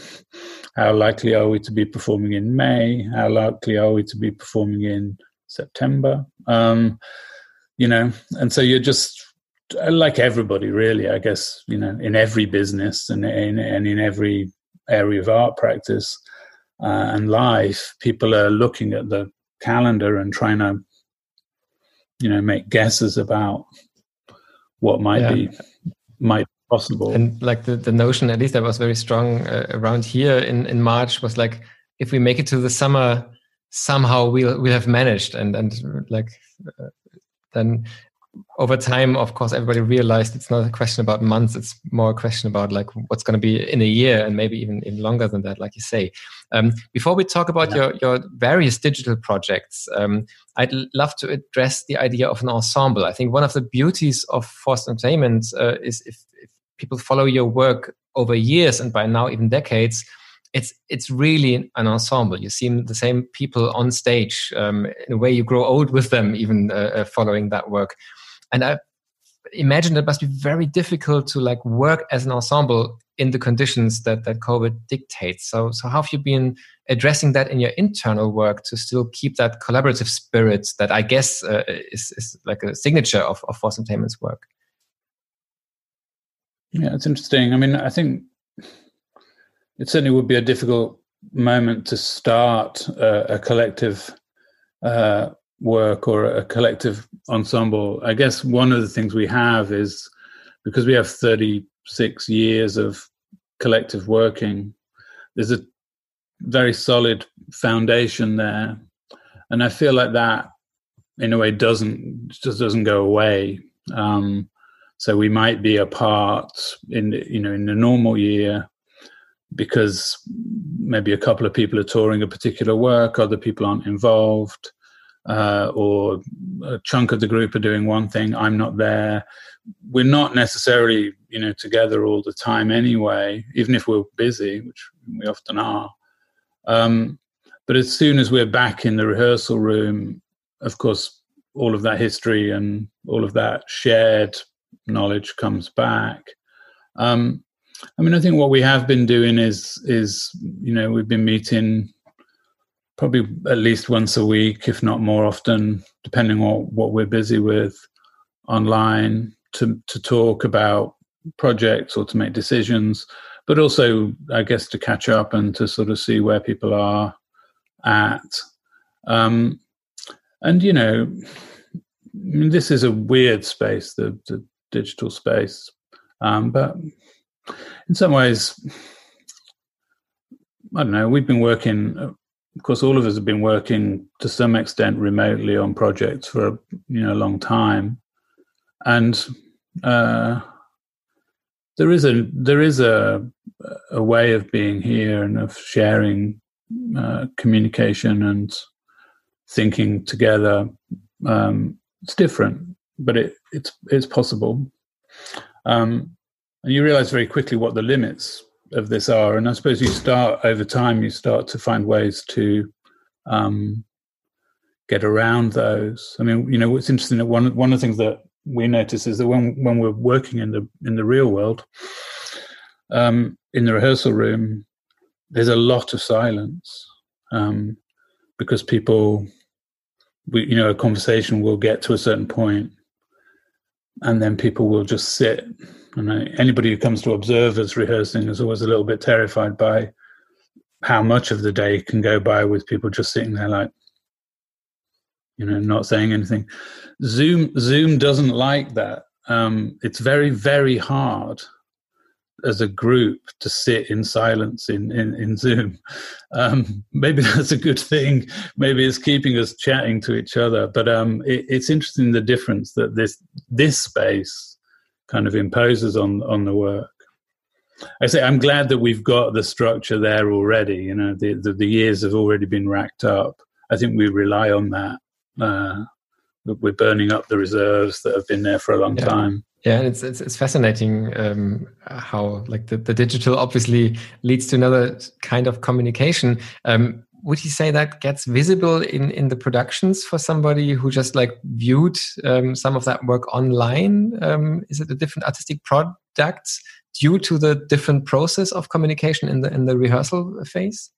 How 0.75 0.93
likely 0.93 1.33
are 1.33 1.47
we 1.47 1.59
to 1.59 1.71
be 1.71 1.85
performing 1.85 2.33
in 2.33 2.55
May? 2.55 3.07
How 3.15 3.29
likely 3.29 3.77
are 3.77 3.93
we 3.93 4.03
to 4.03 4.17
be 4.17 4.31
performing 4.31 4.83
in 4.83 5.17
September? 5.47 6.25
Um, 6.47 6.99
you 7.77 7.87
know, 7.87 8.11
and 8.31 8.51
so 8.51 8.61
you're 8.61 8.79
just 8.79 9.25
like 9.89 10.19
everybody, 10.19 10.67
really. 10.67 11.09
I 11.09 11.19
guess 11.19 11.63
you 11.67 11.77
know, 11.77 11.97
in 12.01 12.15
every 12.15 12.45
business 12.45 13.09
and 13.09 13.23
in 13.23 13.59
and 13.59 13.87
in 13.87 13.99
every 13.99 14.51
area 14.89 15.21
of 15.21 15.29
art 15.29 15.55
practice 15.55 16.17
uh, 16.83 17.11
and 17.13 17.29
life, 17.29 17.95
people 18.01 18.35
are 18.35 18.49
looking 18.49 18.93
at 18.93 19.07
the 19.07 19.31
calendar 19.61 20.17
and 20.17 20.33
trying 20.33 20.59
to, 20.59 20.79
you 22.19 22.29
know, 22.29 22.41
make 22.41 22.69
guesses 22.69 23.17
about 23.17 23.65
what 24.79 25.01
might 25.01 25.21
yeah. 25.21 25.33
be 25.33 25.49
might 26.19 26.45
be 26.45 26.53
possible. 26.69 27.11
And 27.11 27.41
like 27.41 27.65
the, 27.65 27.75
the 27.75 27.91
notion, 27.91 28.29
at 28.29 28.39
least 28.39 28.53
that 28.53 28.63
was 28.63 28.77
very 28.77 28.95
strong 28.95 29.47
uh, 29.47 29.67
around 29.71 30.05
here 30.05 30.37
in, 30.37 30.65
in 30.65 30.81
March, 30.81 31.21
was 31.21 31.37
like 31.37 31.61
if 31.99 32.11
we 32.11 32.19
make 32.19 32.39
it 32.39 32.47
to 32.47 32.57
the 32.57 32.69
summer, 32.69 33.25
somehow 33.69 34.29
we'll 34.29 34.61
we'll 34.61 34.73
have 34.73 34.87
managed. 34.87 35.35
And 35.35 35.55
and 35.55 35.73
like 36.09 36.29
uh, 36.79 36.89
then 37.53 37.85
over 38.57 38.77
time, 38.77 39.15
of 39.15 39.33
course, 39.33 39.53
everybody 39.53 39.79
realized 39.79 40.35
it's 40.35 40.51
not 40.51 40.65
a 40.65 40.69
question 40.69 41.01
about 41.01 41.21
months; 41.21 41.55
it's 41.55 41.79
more 41.91 42.11
a 42.11 42.13
question 42.13 42.47
about 42.47 42.71
like 42.71 42.87
what's 43.07 43.23
going 43.23 43.33
to 43.33 43.39
be 43.39 43.71
in 43.71 43.81
a 43.81 43.85
year, 43.85 44.25
and 44.25 44.35
maybe 44.35 44.57
even 44.59 44.81
even 44.85 45.01
longer 45.01 45.27
than 45.27 45.41
that, 45.43 45.59
like 45.59 45.75
you 45.75 45.81
say. 45.81 46.11
Um, 46.51 46.73
before 46.93 47.15
we 47.15 47.23
talk 47.23 47.49
about 47.49 47.69
yeah. 47.69 47.75
your 47.75 47.93
your 48.01 48.23
various 48.35 48.77
digital 48.77 49.15
projects, 49.15 49.87
um, 49.95 50.25
I'd 50.57 50.73
love 50.93 51.15
to 51.17 51.29
address 51.29 51.85
the 51.85 51.97
idea 51.97 52.27
of 52.27 52.41
an 52.41 52.49
ensemble. 52.49 53.05
I 53.05 53.13
think 53.13 53.33
one 53.33 53.43
of 53.43 53.53
the 53.53 53.61
beauties 53.61 54.25
of 54.29 54.45
forced 54.45 54.87
entertainment 54.87 55.47
uh, 55.57 55.75
is 55.81 56.03
if 56.05 56.17
people 56.77 56.97
follow 56.97 57.25
your 57.25 57.45
work 57.45 57.95
over 58.15 58.35
years 58.35 58.79
and 58.79 58.91
by 58.91 59.05
now 59.05 59.29
even 59.29 59.49
decades, 59.49 60.05
it's 60.53 60.73
it's 60.89 61.09
really 61.09 61.71
an 61.75 61.87
ensemble. 61.87 62.39
You 62.39 62.49
see 62.49 62.69
the 62.69 62.95
same 62.95 63.27
people 63.33 63.71
on 63.71 63.91
stage. 63.91 64.51
Um, 64.55 64.87
in 65.07 65.13
a 65.13 65.17
way, 65.17 65.31
you 65.31 65.43
grow 65.43 65.65
old 65.65 65.91
with 65.91 66.09
them, 66.09 66.35
even 66.35 66.71
uh, 66.71 66.91
uh, 66.95 67.05
following 67.05 67.49
that 67.49 67.69
work. 67.69 67.95
And 68.51 68.63
I 68.63 68.79
imagine 69.53 69.95
it 69.97 70.05
must 70.05 70.21
be 70.21 70.27
very 70.27 70.65
difficult 70.65 71.27
to 71.27 71.39
like 71.39 71.63
work 71.65 72.05
as 72.11 72.25
an 72.25 72.31
ensemble 72.31 72.97
in 73.17 73.31
the 73.31 73.39
conditions 73.39 74.03
that 74.03 74.23
that 74.23 74.39
COVID 74.39 74.79
dictates. 74.87 75.49
So, 75.49 75.71
so 75.71 75.87
how 75.87 76.01
have 76.01 76.11
you 76.11 76.19
been 76.19 76.55
addressing 76.87 77.33
that 77.33 77.51
in 77.51 77.59
your 77.59 77.71
internal 77.71 78.31
work 78.31 78.63
to 78.63 78.77
still 78.77 79.05
keep 79.13 79.35
that 79.35 79.61
collaborative 79.61 80.07
spirit 80.07 80.67
that 80.79 80.91
I 80.91 81.03
guess 81.03 81.43
uh, 81.43 81.63
is 81.91 82.13
is 82.17 82.37
like 82.45 82.63
a 82.63 82.75
signature 82.75 83.21
of 83.21 83.43
of 83.47 83.57
Forced 83.57 83.79
Entertainment's 83.79 84.19
work? 84.19 84.43
Yeah, 86.71 86.93
it's 86.93 87.05
interesting. 87.05 87.53
I 87.53 87.57
mean, 87.57 87.75
I 87.75 87.89
think 87.89 88.23
it 89.79 89.89
certainly 89.89 90.11
would 90.11 90.27
be 90.27 90.35
a 90.35 90.41
difficult 90.41 90.99
moment 91.33 91.87
to 91.87 91.97
start 91.97 92.87
a, 92.89 93.35
a 93.35 93.39
collective 93.39 94.13
uh, 94.83 95.29
work 95.61 96.07
or 96.07 96.25
a 96.25 96.45
collective 96.45 97.07
ensemble. 97.29 98.01
I 98.03 98.13
guess 98.13 98.43
one 98.43 98.71
of 98.71 98.81
the 98.81 98.87
things 98.87 99.15
we 99.15 99.27
have 99.27 99.71
is 99.71 100.09
because 100.63 100.85
we 100.85 100.93
have 100.93 101.09
36 101.09 102.29
years 102.29 102.77
of 102.77 103.03
collective 103.59 104.07
working, 104.07 104.73
there's 105.35 105.51
a 105.51 105.65
very 106.41 106.73
solid 106.73 107.25
foundation 107.51 108.35
there. 108.35 108.79
And 109.49 109.63
I 109.63 109.69
feel 109.69 109.93
like 109.93 110.13
that, 110.13 110.49
in 111.17 111.33
a 111.33 111.37
way, 111.37 111.51
doesn't 111.51 112.29
just 112.29 112.59
doesn't 112.59 112.83
go 112.83 113.03
away. 113.03 113.59
Um, 113.93 114.49
so 114.97 115.17
we 115.17 115.29
might 115.29 115.61
be 115.61 115.77
apart 115.77 116.51
in 116.89 117.11
you 117.11 117.39
know 117.39 117.51
in 117.51 117.65
the 117.65 117.75
normal 117.75 118.17
year 118.17 118.69
because 119.55 120.17
maybe 120.79 121.13
a 121.13 121.17
couple 121.17 121.45
of 121.45 121.53
people 121.53 121.79
are 121.79 121.83
touring 121.83 122.21
a 122.21 122.27
particular 122.27 122.75
work, 122.75 123.19
other 123.19 123.37
people 123.37 123.65
aren't 123.65 123.87
involved, 123.87 124.71
uh, 125.27 125.71
or 125.75 126.21
a 126.63 126.79
chunk 126.83 127.11
of 127.11 127.19
the 127.19 127.27
group 127.27 127.55
are 127.55 127.59
doing 127.59 127.85
one 127.85 128.07
thing. 128.07 128.35
I'm 128.35 128.57
not 128.57 128.77
there. 128.77 129.25
We're 129.89 130.05
not 130.05 130.35
necessarily 130.35 131.13
you 131.29 131.39
know 131.39 131.53
together 131.53 132.05
all 132.05 132.21
the 132.23 132.33
time 132.33 132.71
anyway, 132.71 133.45
even 133.55 133.75
if 133.75 133.87
we're 133.87 134.03
busy, 134.15 134.61
which 134.61 134.89
we 135.07 135.25
often 135.25 135.57
are. 135.57 135.91
Um, 136.65 137.19
but 137.67 137.75
as 137.75 137.95
soon 137.95 138.17
as 138.17 138.31
we're 138.31 138.45
back 138.45 138.85
in 138.85 138.95
the 138.95 139.05
rehearsal 139.05 139.59
room, 139.59 140.21
of 140.61 140.77
course, 140.77 141.21
all 141.53 141.75
of 141.75 141.81
that 141.83 141.99
history 141.99 142.51
and 142.51 142.87
all 143.07 143.23
of 143.23 143.33
that 143.33 143.63
shared 143.67 144.35
knowledge 144.87 145.35
comes 145.35 145.69
back. 145.69 146.25
Um, 146.95 147.43
I 147.97 148.01
mean, 148.01 148.13
I 148.13 148.19
think 148.19 148.35
what 148.35 148.49
we 148.49 148.61
have 148.61 148.87
been 148.87 149.05
doing 149.05 149.37
is 149.37 149.81
is 149.85 150.29
you 150.61 150.73
know 150.73 150.91
we've 150.91 151.07
been 151.07 151.25
meeting 151.25 151.89
probably 152.97 153.25
at 153.49 153.57
least 153.57 153.89
once 153.89 154.17
a 154.17 154.25
week, 154.25 154.67
if 154.67 154.83
not 154.83 154.99
more 154.99 155.25
often, 155.25 155.83
depending 156.03 156.41
on 156.41 156.63
what 156.75 156.91
we're 156.91 157.05
busy 157.05 157.39
with 157.39 157.75
online 158.47 159.33
to 159.53 159.81
to 159.87 160.01
talk 160.01 160.43
about 160.43 160.95
projects 161.37 161.95
or 161.95 162.05
to 162.05 162.17
make 162.17 162.33
decisions, 162.33 163.05
but 163.47 163.59
also 163.59 164.13
I 164.33 164.43
guess 164.43 164.67
to 164.69 164.79
catch 164.79 165.09
up 165.09 165.33
and 165.33 165.55
to 165.55 165.67
sort 165.67 165.89
of 165.89 165.99
see 165.99 166.19
where 166.19 166.39
people 166.39 166.73
are 166.73 167.15
at. 167.85 168.21
Um, 169.07 169.59
and 170.41 170.61
you 170.63 170.73
know, 170.73 171.11
this 172.13 172.71
is 172.71 172.83
a 172.83 172.91
weird 172.91 173.45
space, 173.45 173.93
the, 173.93 174.17
the 174.27 174.43
digital 174.71 175.09
space. 175.09 175.69
Um, 176.21 176.51
but 176.51 176.75
in 177.87 177.95
some 177.95 178.11
ways, 178.11 178.59
I 180.75 180.83
don't 180.83 180.91
know, 180.91 181.09
we've 181.09 181.27
been 181.27 181.39
working, 181.39 181.97
of 181.97 182.63
course, 182.63 182.83
all 182.83 182.97
of 182.97 183.05
us 183.05 183.15
have 183.15 183.25
been 183.25 183.41
working 183.41 184.07
to 184.19 184.29
some 184.29 184.55
extent 184.55 184.97
remotely 184.97 185.57
on 185.57 185.73
projects 185.73 186.27
for 186.27 186.47
a 186.47 186.59
you 186.87 187.01
know, 187.01 187.13
a 187.13 187.15
long 187.15 187.39
time. 187.39 187.99
And 188.85 189.25
uh, 189.83 190.41
there 191.77 191.91
is 191.91 192.05
a 192.05 192.27
there 192.33 192.61
is 192.61 192.79
a 192.79 193.27
a 193.91 194.01
way 194.01 194.33
of 194.33 194.49
being 194.51 194.81
here 194.81 195.23
and 195.23 195.37
of 195.37 195.57
sharing 195.57 196.39
uh, 196.97 197.27
communication 197.37 198.23
and 198.23 198.53
thinking 199.49 200.05
together. 200.05 200.69
Um, 201.25 201.77
it's 202.01 202.15
different 202.15 202.69
but 202.99 203.17
it, 203.17 203.33
it's 203.51 203.71
it's 203.87 204.05
possible. 204.05 204.69
Um, 205.65 206.15
and 206.63 206.73
you 206.73 206.83
realize 206.83 207.11
very 207.11 207.27
quickly 207.27 207.57
what 207.57 207.73
the 207.73 207.81
limits 207.81 208.43
of 208.73 208.89
this 208.89 209.09
are. 209.09 209.37
And 209.37 209.47
I 209.49 209.53
suppose 209.53 209.81
you 209.81 209.87
start 209.87 210.39
over 210.43 210.63
time, 210.63 211.03
you 211.03 211.09
start 211.09 211.47
to 211.49 211.59
find 211.59 211.85
ways 211.85 212.23
to 212.29 212.71
um, 213.25 213.83
get 214.89 215.03
around 215.03 215.53
those. 215.53 216.15
I 216.19 216.23
mean, 216.23 216.51
you 216.51 216.59
know, 216.59 216.69
what's 216.69 216.89
interesting 216.89 217.17
that 217.19 217.25
one 217.25 217.55
one 217.55 217.71
of 217.71 217.79
the 217.79 217.85
things 217.85 217.97
that 217.97 218.23
we 218.45 218.67
notice 218.67 219.07
is 219.07 219.17
that 219.19 219.27
when 219.27 219.63
when 219.63 219.79
we're 219.79 219.91
working 219.91 220.39
in 220.39 220.51
the 220.51 220.67
in 220.85 220.95
the 220.95 221.05
real 221.05 221.27
world, 221.27 221.65
um, 222.91 223.37
in 223.53 223.65
the 223.65 223.73
rehearsal 223.73 224.13
room, 224.13 224.65
there's 225.29 225.47
a 225.47 225.55
lot 225.55 225.93
of 225.93 226.01
silence 226.01 226.85
um, 227.31 227.77
because 228.37 228.63
people, 228.63 229.27
we, 230.27 230.45
you 230.45 230.55
know, 230.55 230.69
a 230.69 230.75
conversation 230.75 231.41
will 231.41 231.57
get 231.57 231.81
to 231.83 231.93
a 231.93 231.97
certain 231.97 232.27
point, 232.27 232.71
and 234.01 234.21
then 234.21 234.35
people 234.35 234.67
will 234.67 234.83
just 234.83 235.15
sit. 235.15 235.45
And 235.95 236.11
anybody 236.39 236.69
who 236.69 236.77
comes 236.77 237.01
to 237.03 237.13
observe 237.13 237.57
us 237.57 237.75
rehearsing 237.75 238.27
is 238.27 238.41
always 238.41 238.61
a 238.61 238.67
little 238.67 238.83
bit 238.83 239.01
terrified 239.01 239.57
by 239.57 239.91
how 240.83 241.01
much 241.03 241.31
of 241.31 241.41
the 241.41 241.51
day 241.51 241.81
can 241.81 242.01
go 242.01 242.19
by 242.19 242.45
with 242.45 242.67
people 242.67 242.89
just 242.89 243.11
sitting 243.11 243.33
there 243.33 243.49
like 243.49 243.71
you 245.37 245.45
know 245.45 245.59
not 245.59 245.85
saying 245.85 246.13
anything. 246.13 246.47
Zoom 247.03 247.51
zoom 247.59 247.97
doesn't 247.97 248.29
like 248.29 248.73
that. 248.75 249.03
Um, 249.27 249.77
it's 249.81 249.99
very 249.99 250.29
very 250.29 250.77
hard 250.77 251.41
as 252.45 252.61
a 252.61 252.67
group 252.67 253.19
to 253.39 253.49
sit 253.49 253.89
in 253.89 254.03
silence 254.03 254.69
in 254.69 254.91
in, 254.91 255.15
in 255.15 255.37
zoom. 255.37 255.79
Um, 256.33 256.83
maybe 256.93 257.21
that's 257.35 257.51
a 257.51 257.57
good 257.57 257.79
thing. 257.79 258.27
Maybe 258.57 258.85
it's 258.85 258.97
keeping 258.97 259.37
us 259.37 259.55
chatting 259.55 260.01
to 260.01 260.15
each 260.15 260.37
other. 260.37 260.67
But 260.67 260.87
um, 260.87 261.23
it, 261.25 261.45
it's 261.49 261.69
interesting 261.69 262.11
the 262.11 262.21
difference 262.21 262.73
that 262.73 262.95
this 262.95 263.21
this 263.49 263.79
space 263.79 264.48
kind 265.11 265.27
of 265.27 265.35
imposes 265.35 265.97
on 265.97 266.21
on 266.23 266.45
the 266.45 266.53
work 266.53 266.89
I 268.01 268.07
say 268.07 268.21
I'm 268.21 268.39
glad 268.39 268.69
that 268.69 268.79
we've 268.79 269.03
got 269.03 269.33
the 269.33 269.43
structure 269.43 269.97
there 269.97 270.31
already. 270.31 270.75
You 270.75 270.95
know, 270.95 271.15
the, 271.15 271.35
the, 271.35 271.53
the 271.53 271.65
years 271.65 272.01
have 272.03 272.13
already 272.13 272.45
been 272.45 272.67
racked 272.67 273.03
up. 273.03 273.41
I 273.71 273.77
think 273.77 273.97
we 273.97 274.09
rely 274.09 274.51
on 274.51 274.69
that 274.71 274.99
uh, 275.39 275.85
we're 276.45 276.73
burning 276.73 277.11
up 277.11 277.27
the 277.27 277.37
reserves 277.37 278.01
that 278.01 278.15
have 278.15 278.27
been 278.27 278.43
there 278.43 278.59
for 278.59 278.73
a 278.73 278.77
long 278.77 278.97
yeah. 278.97 279.05
time. 279.05 279.45
Yeah, 279.65 279.81
it's 279.81 280.03
it's, 280.03 280.21
it's 280.21 280.37
fascinating 280.37 281.15
um, 281.19 281.67
how 281.85 282.45
like 282.47 282.67
the, 282.67 282.77
the 282.77 282.93
digital 282.93 283.37
obviously 283.37 283.97
leads 284.23 284.47
to 284.47 284.55
another 284.55 284.97
kind 285.21 285.47
of 285.47 285.59
communication. 285.59 286.39
Um, 286.63 287.03
would 287.23 287.43
you 287.43 287.49
say 287.49 287.71
that 287.71 288.01
gets 288.01 288.25
visible 288.25 288.81
in 288.81 289.11
in 289.11 289.27
the 289.27 289.35
productions 289.35 290.03
for 290.03 290.17
somebody 290.17 290.73
who 290.73 290.89
just 290.89 291.15
like 291.15 291.31
viewed 291.43 291.97
um, 292.23 292.55
some 292.55 292.75
of 292.75 292.85
that 292.85 293.03
work 293.05 293.33
online? 293.33 294.17
Um, 294.21 294.63
is 294.69 294.79
it 294.79 294.91
a 294.91 294.95
different 294.95 295.25
artistic 295.25 295.63
product 295.63 296.49
due 296.93 297.19
to 297.19 297.37
the 297.37 297.55
different 297.69 298.05
process 298.05 298.51
of 298.51 298.69
communication 298.69 299.29
in 299.29 299.41
the 299.41 299.53
in 299.53 299.65
the 299.65 299.77
rehearsal 299.77 300.43
phase? 300.45 300.91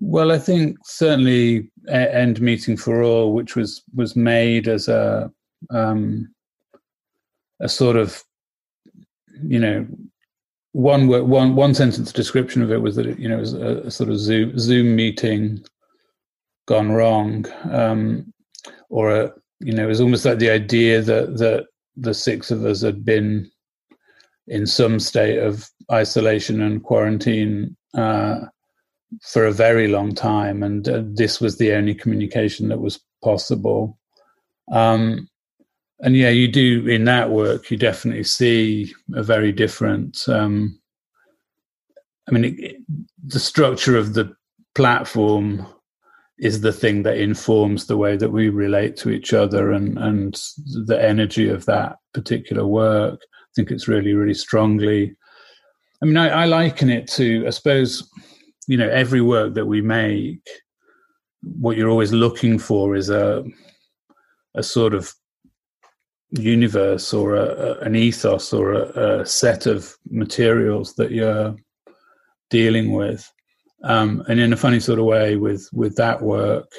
Well, 0.00 0.32
I 0.32 0.38
think 0.38 0.78
certainly 0.84 1.70
end 1.88 2.40
meeting 2.40 2.76
for 2.76 3.02
all, 3.02 3.32
which 3.32 3.54
was 3.54 3.82
was 3.94 4.16
made 4.16 4.66
as 4.66 4.88
a 4.88 5.30
um, 5.70 6.34
a 7.60 7.68
sort 7.68 7.96
of 7.96 8.24
you 9.44 9.60
know 9.60 9.86
one 10.72 11.08
word, 11.08 11.24
one 11.24 11.54
one 11.54 11.74
sentence 11.74 12.12
description 12.12 12.62
of 12.62 12.72
it 12.72 12.82
was 12.82 12.96
that 12.96 13.06
it, 13.06 13.18
you 13.18 13.28
know 13.28 13.36
it 13.36 13.40
was 13.40 13.54
a, 13.54 13.78
a 13.78 13.90
sort 13.90 14.10
of 14.10 14.18
Zoom 14.18 14.58
Zoom 14.58 14.96
meeting 14.96 15.62
gone 16.66 16.92
wrong, 16.92 17.46
um, 17.70 18.32
or 18.88 19.10
a 19.10 19.32
you 19.60 19.72
know 19.72 19.84
it 19.84 19.88
was 19.88 20.00
almost 20.00 20.24
like 20.24 20.38
the 20.38 20.50
idea 20.50 21.02
that 21.02 21.38
that 21.38 21.66
the 21.96 22.14
six 22.14 22.50
of 22.50 22.64
us 22.64 22.80
had 22.80 23.04
been 23.04 23.50
in 24.48 24.66
some 24.66 24.98
state 24.98 25.38
of 25.38 25.70
isolation 25.90 26.60
and 26.60 26.82
quarantine. 26.82 27.76
Uh, 27.94 28.40
for 29.20 29.44
a 29.44 29.52
very 29.52 29.88
long 29.88 30.14
time, 30.14 30.62
and 30.62 30.88
uh, 30.88 31.02
this 31.04 31.38
was 31.38 31.58
the 31.58 31.72
only 31.74 31.94
communication 31.94 32.68
that 32.68 32.80
was 32.80 32.98
possible. 33.22 33.98
Um, 34.70 35.28
and 36.02 36.16
yeah, 36.16 36.30
you 36.30 36.48
do 36.48 36.86
in 36.86 37.04
that 37.04 37.30
work, 37.30 37.70
you 37.70 37.76
definitely 37.76 38.24
see 38.24 38.92
a 39.14 39.22
very 39.22 39.52
different. 39.52 40.28
Um, 40.28 40.80
I 42.28 42.32
mean, 42.32 42.56
it, 42.58 42.76
the 43.24 43.40
structure 43.40 43.96
of 43.96 44.14
the 44.14 44.34
platform 44.74 45.66
is 46.38 46.60
the 46.60 46.72
thing 46.72 47.04
that 47.04 47.18
informs 47.18 47.86
the 47.86 47.96
way 47.96 48.16
that 48.16 48.30
we 48.30 48.48
relate 48.48 48.96
to 48.96 49.10
each 49.10 49.32
other 49.32 49.70
and 49.70 49.96
and 49.98 50.40
the 50.86 50.98
energy 51.00 51.48
of 51.48 51.64
that 51.66 51.96
particular 52.12 52.66
work. 52.66 53.20
I 53.22 53.50
think 53.54 53.70
it's 53.70 53.88
really, 53.88 54.14
really 54.14 54.34
strongly. 54.34 55.14
I 56.02 56.06
mean, 56.06 56.16
I, 56.16 56.28
I 56.28 56.44
liken 56.46 56.90
it 56.90 57.06
to, 57.12 57.46
I 57.46 57.50
suppose, 57.50 58.02
you 58.66 58.76
know 58.76 58.88
every 58.88 59.20
work 59.20 59.54
that 59.54 59.66
we 59.66 59.80
make 59.80 60.48
what 61.42 61.76
you're 61.76 61.90
always 61.90 62.12
looking 62.12 62.58
for 62.58 62.94
is 62.94 63.10
a 63.10 63.44
a 64.54 64.62
sort 64.62 64.94
of 64.94 65.12
universe 66.32 67.12
or 67.12 67.34
a, 67.36 67.44
a, 67.44 67.78
an 67.80 67.94
ethos 67.94 68.52
or 68.52 68.72
a, 68.72 69.20
a, 69.20 69.26
set 69.26 69.66
of 69.66 69.94
materials 70.10 70.94
that 70.94 71.10
you're 71.10 71.54
dealing 72.50 72.92
with. 72.92 73.30
Um, 73.84 74.24
and 74.28 74.40
in 74.40 74.52
a 74.52 74.56
funny 74.56 74.80
sort 74.80 74.98
of 74.98 75.04
way 75.04 75.36
with 75.36 75.68
with 75.72 75.96
that 75.96 76.22
work 76.22 76.70